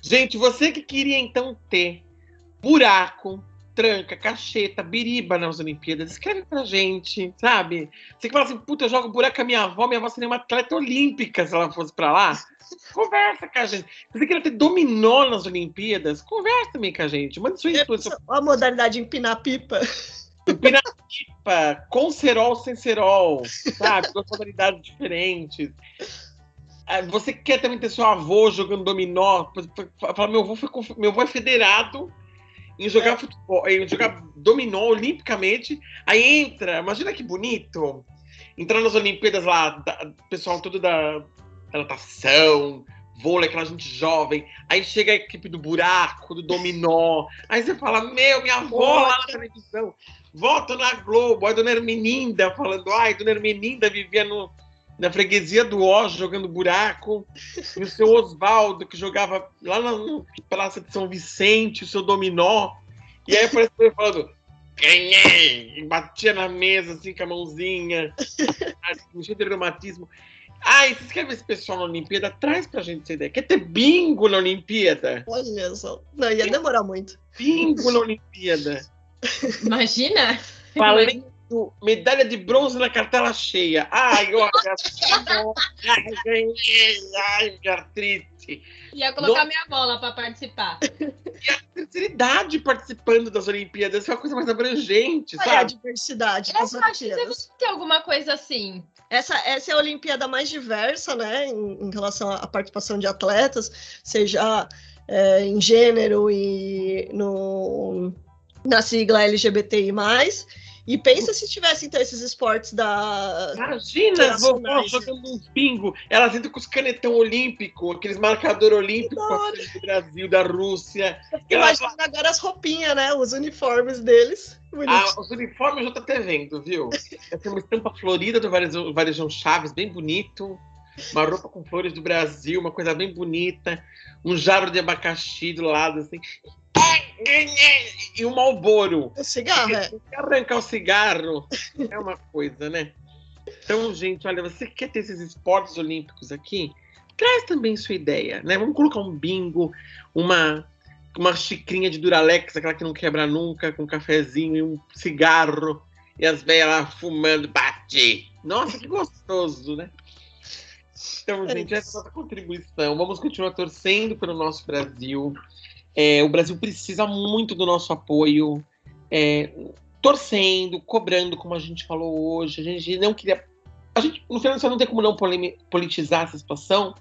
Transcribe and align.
Gente, 0.00 0.36
você 0.36 0.72
que 0.72 0.82
queria 0.82 1.18
então 1.18 1.56
ter 1.68 2.02
buraco, 2.60 3.42
tranca, 3.74 4.16
cacheta, 4.16 4.82
biriba 4.82 5.38
nas 5.38 5.58
Olimpíadas, 5.58 6.12
escreve 6.12 6.44
pra 6.44 6.64
gente, 6.64 7.32
sabe? 7.38 7.90
Você 8.18 8.28
que 8.28 8.32
fala 8.32 8.44
assim, 8.44 8.58
puta, 8.58 8.84
eu 8.84 8.88
jogo 8.88 9.08
buraco 9.08 9.36
com 9.36 9.42
a 9.42 9.44
minha 9.44 9.62
avó, 9.62 9.86
minha 9.86 9.98
avó 9.98 10.08
seria 10.08 10.28
uma 10.28 10.36
atleta 10.36 10.76
olímpica 10.76 11.46
se 11.46 11.54
ela 11.54 11.72
fosse 11.72 11.92
pra 11.92 12.12
lá. 12.12 12.38
Conversa 12.92 13.48
com 13.48 13.58
a 13.58 13.66
gente. 13.66 13.86
Você 14.12 14.26
queria 14.26 14.42
ter 14.42 14.50
dominó 14.50 15.28
nas 15.28 15.46
Olimpíadas, 15.46 16.22
conversa 16.22 16.72
também 16.72 16.92
com 16.92 17.02
a 17.02 17.08
gente. 17.08 17.40
Manda 17.40 17.56
sua 17.56 17.70
história. 17.70 18.18
A 18.28 18.40
modalidade 18.40 19.00
empinar 19.00 19.42
pipa. 19.42 19.80
Pipa, 20.44 21.86
com 21.88 22.10
cerol, 22.10 22.56
sem 22.56 22.74
cerol, 22.74 23.42
sabe? 23.76 24.12
Duas 24.12 24.26
modalidades 24.30 24.82
diferentes. 24.82 25.70
Ah, 26.86 27.00
Você 27.02 27.32
quer 27.32 27.60
também 27.60 27.78
ter 27.78 27.90
seu 27.90 28.04
avô 28.04 28.50
jogando 28.50 28.84
dominó? 28.84 29.46
Fala, 30.16 30.28
meu 30.28 30.40
avô, 30.40 30.56
foi, 30.56 30.68
meu 30.98 31.10
avô 31.10 31.22
é 31.22 31.26
federado 31.26 32.12
em 32.78 32.88
jogar 32.88 33.16
futebol, 33.18 33.66
em 33.68 33.86
jogar 33.86 34.22
dominó 34.36 34.86
olimpicamente. 34.88 35.78
Aí 36.06 36.22
entra, 36.40 36.78
imagina 36.78 37.12
que 37.12 37.22
bonito. 37.22 38.04
Entrar 38.56 38.80
nas 38.80 38.94
Olimpíadas 38.94 39.44
lá, 39.44 39.70
da- 39.70 40.12
pessoal 40.28 40.60
todo 40.60 40.78
da, 40.78 41.18
da 41.70 41.78
natação, 41.78 42.84
vôlei, 43.22 43.48
aquela 43.48 43.64
gente 43.64 43.88
jovem. 43.88 44.46
Aí 44.68 44.84
chega 44.84 45.12
a 45.12 45.16
equipe 45.16 45.48
do 45.48 45.58
buraco, 45.58 46.34
do 46.34 46.42
dominó. 46.42 47.26
Aí 47.48 47.62
você 47.62 47.74
fala, 47.74 48.12
meu, 48.12 48.42
minha 48.42 48.56
avó 48.56 49.02
lá 49.02 49.18
na 49.18 49.26
televisão. 49.26 49.94
Voto 50.34 50.76
na 50.76 50.94
Globo. 50.94 51.46
Aí 51.46 51.54
Dona 51.54 51.70
Hermeninda 51.70 52.54
falando, 52.54 52.90
ai, 52.92 53.14
Dona 53.14 53.30
Hermeninda 53.30 53.88
vivia 53.88 54.24
no, 54.24 54.50
na 54.98 55.10
freguesia 55.10 55.64
do 55.64 55.82
Oz 55.82 56.12
jogando 56.12 56.48
buraco. 56.48 57.26
E 57.76 57.82
o 57.82 57.86
seu 57.86 58.08
Oswaldo, 58.08 58.86
que 58.86 58.96
jogava 58.96 59.48
lá 59.62 59.80
no, 59.80 60.06
no 60.06 60.26
Palácio 60.48 60.80
de 60.80 60.92
São 60.92 61.08
Vicente, 61.08 61.84
o 61.84 61.86
seu 61.86 62.02
dominó. 62.02 62.72
E 63.26 63.36
aí 63.36 63.46
aparece 63.46 63.72
ele 63.78 63.90
falando, 63.92 64.30
ganhei! 64.76 65.78
E 65.78 65.84
batia 65.84 66.32
na 66.32 66.48
mesa 66.48 66.94
assim 66.94 67.14
com 67.14 67.22
a 67.22 67.26
mãozinha, 67.26 68.14
cheio 69.22 69.36
de 69.36 69.44
reumatismo. 69.44 70.08
Ai, 70.64 70.94
vocês 70.94 71.10
querem 71.10 71.28
ver 71.28 71.34
esse 71.34 71.44
pessoal 71.44 71.78
na 71.78 71.84
Olimpíada? 71.84 72.30
Traz 72.30 72.66
pra 72.66 72.82
gente 72.82 73.02
essa 73.02 73.12
ideia. 73.14 73.30
Quer 73.30 73.42
ter 73.42 73.58
bingo 73.58 74.28
na 74.28 74.38
Olimpíada? 74.38 75.24
Olha 75.26 75.74
só. 75.74 76.00
Não, 76.14 76.30
ia 76.30 76.46
demorar 76.46 76.84
muito. 76.84 77.18
Bingo 77.36 77.90
na 77.90 77.98
Olimpíada. 77.98 78.80
Imagina. 79.64 80.38
Medalha 81.82 82.24
de 82.24 82.36
bronze 82.36 82.78
na 82.78 82.88
cartela 82.90 83.32
cheia. 83.32 83.86
Ai, 83.90 84.34
olha 84.34 84.50
só. 84.78 85.54
Ai, 85.88 86.04
ganhei. 86.24 86.96
Ai, 87.38 87.50
que 87.62 87.68
artrite. 87.68 88.62
Ia 88.92 89.12
colocar 89.12 89.40
Não. 89.42 89.46
minha 89.48 89.64
bola 89.68 89.98
pra 89.98 90.12
participar. 90.12 90.78
Terceira 91.74 92.06
idade 92.12 92.58
participando 92.58 93.30
das 93.30 93.48
Olimpíadas. 93.48 94.08
É 94.08 94.12
uma 94.12 94.20
coisa 94.20 94.36
mais 94.36 94.48
abrangente, 94.48 95.36
Olha 95.36 95.44
a 95.46 95.54
sabe? 95.58 95.74
diversidade 95.74 96.52
Eu 96.54 96.60
das 96.60 96.74
acho 96.74 96.98
que 96.98 97.04
Olimpíadas. 97.06 97.46
deve 97.46 97.58
ter 97.58 97.64
alguma 97.66 98.00
coisa 98.02 98.34
assim. 98.34 98.82
Essa, 99.08 99.36
essa 99.46 99.70
é 99.70 99.74
a 99.74 99.78
Olimpíada 99.78 100.26
mais 100.26 100.48
diversa, 100.48 101.14
né, 101.14 101.46
em, 101.46 101.86
em 101.86 101.90
relação 101.90 102.30
à 102.30 102.46
participação 102.46 102.98
de 102.98 103.06
atletas, 103.06 104.00
seja 104.02 104.66
é, 105.06 105.44
em 105.44 105.60
gênero 105.60 106.30
e 106.30 107.10
no, 107.12 108.12
na 108.64 108.80
sigla 108.80 109.22
LGBTI+. 109.22 109.92
E 110.84 110.98
pensa 110.98 111.32
se 111.32 111.48
tivesse, 111.48 111.86
então, 111.86 112.00
esses 112.00 112.20
esportes 112.20 112.72
da... 112.72 113.52
Imagina, 113.54 114.36
vovó 114.38 114.82
jogando 114.88 115.20
uns 115.32 115.46
bingo. 115.48 115.94
Elas 116.10 116.34
entram 116.34 116.50
com 116.50 116.58
os 116.58 116.66
canetão 116.66 117.14
olímpico, 117.14 117.92
aqueles 117.92 118.18
marcador 118.18 118.72
olímpico 118.72 119.14
com 119.14 119.34
a 119.34 119.52
frente 119.52 119.72
do 119.74 119.80
Brasil, 119.80 120.28
da 120.28 120.42
Rússia. 120.42 121.20
Imagina 121.48 121.94
agora 121.98 122.30
as 122.30 122.38
roupinhas, 122.40 122.96
né, 122.96 123.14
os 123.14 123.32
uniformes 123.32 124.00
deles. 124.00 124.60
Ah, 124.88 125.20
os 125.20 125.30
uniformes 125.30 125.84
eu 125.84 125.92
tô 125.92 126.00
até 126.00 126.18
vendo, 126.18 126.60
viu? 126.60 126.90
Tem 126.90 127.52
uma 127.52 127.60
estampa 127.60 127.94
florida 127.94 128.40
do 128.40 128.50
Varejão, 128.50 128.92
Varejão 128.92 129.30
Chaves, 129.30 129.72
bem 129.72 129.92
bonito. 129.92 130.58
Uma 131.12 131.24
roupa 131.24 131.48
com 131.48 131.64
flores 131.64 131.92
do 131.92 132.02
Brasil, 132.02 132.60
uma 132.60 132.70
coisa 132.70 132.94
bem 132.94 133.14
bonita. 133.14 133.82
Um 134.24 134.36
jarro 134.36 134.70
de 134.70 134.78
abacaxi 134.78 135.52
do 135.52 135.62
lado, 135.62 136.00
assim. 136.00 136.20
E 138.16 138.26
um 138.26 138.34
Malboro. 138.34 139.12
O 139.16 139.24
cigarro, 139.24 139.74
é. 139.74 139.90
Arrancar 140.14 140.56
o 140.56 140.62
cigarro 140.62 141.48
é 141.90 141.98
uma 141.98 142.16
coisa, 142.16 142.68
né? 142.68 142.92
Então, 143.64 143.92
gente, 143.94 144.26
olha, 144.26 144.42
você 144.42 144.66
quer 144.66 144.90
ter 144.90 145.00
esses 145.00 145.20
esportes 145.20 145.76
olímpicos 145.78 146.32
aqui? 146.32 146.70
Traz 147.16 147.44
também 147.44 147.76
sua 147.76 147.94
ideia, 147.94 148.42
né? 148.42 148.58
Vamos 148.58 148.74
colocar 148.74 149.00
um 149.00 149.16
bingo, 149.16 149.72
uma, 150.14 150.66
uma 151.16 151.34
xicrinha 151.34 151.90
de 151.90 151.98
Duralex, 151.98 152.56
aquela 152.56 152.74
que 152.74 152.84
não 152.84 152.92
quebra 152.92 153.26
nunca, 153.26 153.72
com 153.72 153.84
um 153.84 153.86
cafezinho 153.86 154.56
e 154.56 154.62
um 154.62 154.80
cigarro, 154.94 155.82
e 156.18 156.26
as 156.26 156.42
velhas 156.42 156.68
lá 156.68 156.86
fumando, 156.86 157.48
bate. 157.48 158.30
Nossa, 158.42 158.78
que 158.78 158.86
gostoso, 158.86 159.76
né? 159.76 159.90
Então, 161.22 161.48
gente, 161.48 161.74
essa 161.74 161.98
é 161.98 162.00
a 162.00 162.02
nossa 162.02 162.10
contribuição. 162.10 162.96
Vamos 162.96 163.20
continuar 163.20 163.52
torcendo 163.52 164.16
pelo 164.16 164.34
nosso 164.34 164.66
Brasil. 164.66 165.34
É, 165.94 166.22
o 166.22 166.28
Brasil 166.28 166.56
precisa 166.56 167.06
muito 167.06 167.54
do 167.54 167.66
nosso 167.66 167.92
apoio. 167.92 168.64
É, 169.10 169.50
torcendo, 170.00 170.80
cobrando, 170.80 171.36
como 171.36 171.54
a 171.54 171.58
gente 171.58 171.86
falou 171.86 172.36
hoje. 172.36 172.60
A 172.60 172.64
gente 172.64 172.98
não 172.98 173.14
queria. 173.14 173.44
A 173.94 174.00
gente, 174.00 174.24
no 174.28 174.40
final, 174.40 174.58
não 174.62 174.76
tem 174.76 174.86
como 174.86 175.02
não 175.02 175.16
politizar 175.70 176.24
essa 176.24 176.36
situação. 176.36 176.94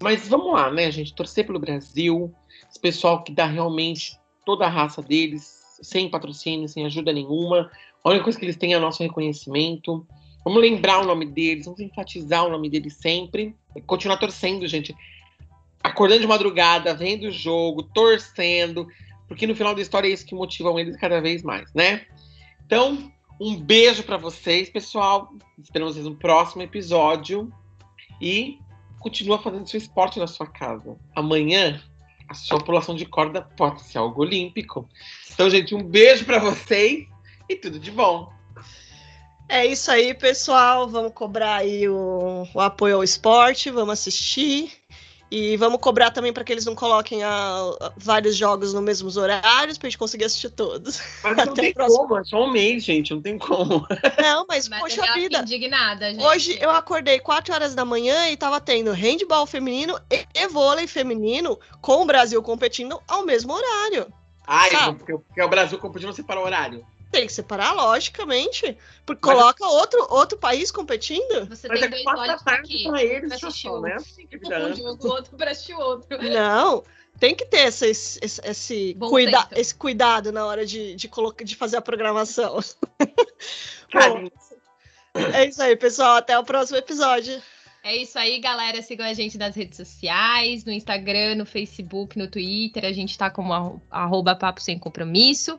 Mas 0.00 0.28
vamos 0.28 0.52
lá, 0.52 0.70
né, 0.70 0.90
gente? 0.90 1.12
Torcer 1.12 1.44
pelo 1.44 1.58
Brasil, 1.58 2.32
esse 2.70 2.78
pessoal 2.78 3.22
que 3.22 3.32
dá 3.32 3.46
realmente 3.46 4.16
toda 4.46 4.64
a 4.64 4.68
raça 4.68 5.02
deles, 5.02 5.60
sem 5.82 6.08
patrocínio, 6.08 6.68
sem 6.68 6.86
ajuda 6.86 7.12
nenhuma. 7.12 7.70
A 8.02 8.10
única 8.10 8.24
coisa 8.24 8.38
que 8.38 8.44
eles 8.44 8.56
têm 8.56 8.74
é 8.74 8.78
nosso 8.78 9.02
reconhecimento. 9.02 10.06
Vamos 10.44 10.62
lembrar 10.62 11.00
o 11.00 11.06
nome 11.06 11.26
deles, 11.26 11.66
vamos 11.66 11.80
enfatizar 11.80 12.46
o 12.46 12.50
nome 12.50 12.70
deles 12.70 12.94
sempre. 12.94 13.54
Continuar 13.86 14.16
torcendo, 14.16 14.66
gente. 14.66 14.94
Acordando 15.82 16.20
de 16.20 16.26
madrugada, 16.26 16.94
vendo 16.94 17.28
o 17.28 17.32
jogo, 17.32 17.82
torcendo, 17.82 18.86
porque 19.26 19.46
no 19.46 19.54
final 19.54 19.74
da 19.74 19.80
história 19.80 20.08
é 20.08 20.12
isso 20.12 20.26
que 20.26 20.34
motivam 20.34 20.78
eles 20.78 20.96
cada 20.96 21.20
vez 21.20 21.42
mais, 21.42 21.72
né? 21.74 22.06
Então, 22.66 23.12
Um 23.40 23.54
beijo 23.56 24.02
para 24.02 24.16
vocês, 24.16 24.68
pessoal. 24.68 25.32
Esperamos 25.62 25.94
vocês 25.94 26.06
no 26.06 26.16
próximo 26.16 26.62
episódio. 26.62 27.52
E 28.20 28.58
continua 28.98 29.38
fazendo 29.38 29.68
seu 29.68 29.78
esporte 29.78 30.18
na 30.18 30.26
sua 30.26 30.46
casa. 30.46 30.96
Amanhã, 31.14 31.80
a 32.28 32.34
sua 32.34 32.58
população 32.58 32.96
de 32.96 33.06
corda 33.06 33.42
pode 33.42 33.82
ser 33.82 33.98
algo 33.98 34.22
olímpico. 34.22 34.88
Então, 35.32 35.48
gente, 35.48 35.72
um 35.72 35.84
beijo 35.84 36.24
para 36.24 36.40
vocês 36.40 37.06
e 37.48 37.54
tudo 37.54 37.78
de 37.78 37.92
bom. 37.92 38.32
É 39.48 39.64
isso 39.64 39.88
aí, 39.88 40.12
pessoal. 40.14 40.88
Vamos 40.88 41.12
cobrar 41.12 41.58
aí 41.58 41.88
o, 41.88 42.44
o 42.52 42.60
apoio 42.60 42.96
ao 42.96 43.04
esporte, 43.04 43.70
vamos 43.70 43.92
assistir. 44.00 44.72
E 45.30 45.56
vamos 45.58 45.80
cobrar 45.80 46.10
também 46.10 46.32
para 46.32 46.42
que 46.42 46.50
eles 46.50 46.64
não 46.64 46.74
coloquem 46.74 47.22
a, 47.22 47.30
a, 47.30 47.92
vários 47.96 48.34
jogos 48.34 48.72
nos 48.72 48.82
mesmos 48.82 49.16
horários 49.16 49.76
para 49.76 49.86
a 49.86 49.90
gente 49.90 49.98
conseguir 49.98 50.24
assistir 50.24 50.48
todos. 50.50 51.00
Mas 51.22 51.36
não 51.36 51.52
tem 51.54 51.72
próximo... 51.72 51.98
como, 51.98 52.18
é 52.18 52.24
só 52.24 52.44
um 52.44 52.50
mês, 52.50 52.82
gente, 52.82 53.12
não 53.12 53.20
tem 53.20 53.36
como. 53.36 53.86
Não, 54.20 54.46
mas, 54.48 54.68
mas 54.68 54.80
poxa 54.80 55.12
vida. 55.12 55.40
Indignada, 55.40 56.10
gente. 56.10 56.24
Hoje 56.24 56.58
eu 56.60 56.70
acordei 56.70 57.18
4 57.20 57.54
horas 57.54 57.74
da 57.74 57.84
manhã 57.84 58.28
e 58.28 58.34
estava 58.34 58.60
tendo 58.60 58.92
handball 58.92 59.46
feminino 59.46 59.98
e, 60.10 60.26
e 60.34 60.48
vôlei 60.48 60.86
feminino 60.86 61.58
com 61.80 62.02
o 62.02 62.06
Brasil 62.06 62.42
competindo 62.42 63.00
ao 63.06 63.24
mesmo 63.24 63.52
horário. 63.52 64.12
Ah, 64.46 64.94
porque, 64.94 65.12
porque 65.12 65.42
o 65.42 65.48
Brasil 65.48 65.78
competindo 65.78 66.12
separar 66.12 66.40
o 66.40 66.44
horário. 66.44 66.86
Tem 67.10 67.26
que 67.26 67.32
separar, 67.32 67.72
logicamente. 67.72 68.76
Porque 69.06 69.26
mas, 69.26 69.36
coloca 69.36 69.66
outro, 69.66 70.06
outro 70.10 70.38
país 70.38 70.70
competindo. 70.70 71.46
Você 71.48 71.66
mas 71.68 71.80
tem 71.80 71.88
é 71.88 71.90
dois 71.90 72.06
olhos 72.06 72.42
aqui. 72.46 72.84
Pra 72.84 73.02
eles, 73.02 73.28
pra 73.28 73.48
assistir 73.48 73.70
um, 73.70 73.80
né? 73.80 73.96
Um 74.78 75.08
outro 75.08 75.36
para 75.36 75.50
assistir 75.50 75.74
outro. 75.74 76.22
Não, 76.22 76.84
tem 77.18 77.34
que 77.34 77.46
ter 77.46 77.68
esse, 77.68 77.86
esse, 77.86 78.40
esse, 78.44 78.96
cuida, 79.00 79.48
esse 79.52 79.74
cuidado 79.74 80.30
na 80.30 80.46
hora 80.46 80.64
de, 80.64 80.94
de, 80.94 81.08
colocar, 81.08 81.44
de 81.44 81.56
fazer 81.56 81.78
a 81.78 81.82
programação. 81.82 82.60
Bom, 83.92 84.28
é 85.34 85.46
isso 85.46 85.62
aí, 85.62 85.76
pessoal. 85.76 86.16
Até 86.16 86.38
o 86.38 86.44
próximo 86.44 86.78
episódio. 86.78 87.42
É 87.82 87.96
isso 87.96 88.18
aí, 88.18 88.38
galera. 88.38 88.82
Sigam 88.82 89.06
a 89.06 89.14
gente 89.14 89.38
nas 89.38 89.56
redes 89.56 89.76
sociais, 89.76 90.64
no 90.64 90.72
Instagram, 90.72 91.36
no 91.36 91.46
Facebook, 91.46 92.18
no 92.18 92.28
Twitter. 92.28 92.84
A 92.84 92.92
gente 92.92 93.16
tá 93.16 93.30
como 93.30 93.80
arroba 93.90 94.36
papo 94.36 94.60
sem 94.60 94.78
compromisso. 94.78 95.58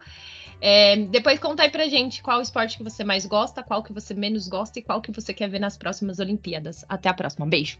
É, 0.61 0.97
depois 0.97 1.39
conta 1.39 1.63
aí 1.63 1.69
pra 1.69 1.87
gente 1.87 2.21
qual 2.21 2.41
esporte 2.41 2.77
que 2.77 2.83
você 2.83 3.03
mais 3.03 3.25
gosta, 3.25 3.63
qual 3.63 3.81
que 3.81 3.93
você 3.93 4.13
menos 4.13 4.47
gosta 4.47 4.79
e 4.79 4.81
qual 4.81 5.01
que 5.01 5.11
você 5.11 5.33
quer 5.33 5.49
ver 5.49 5.59
nas 5.59 5.77
próximas 5.77 6.19
Olimpíadas. 6.19 6.83
Até 6.87 7.09
a 7.09 7.13
próxima. 7.13 7.45
Beijo! 7.45 7.77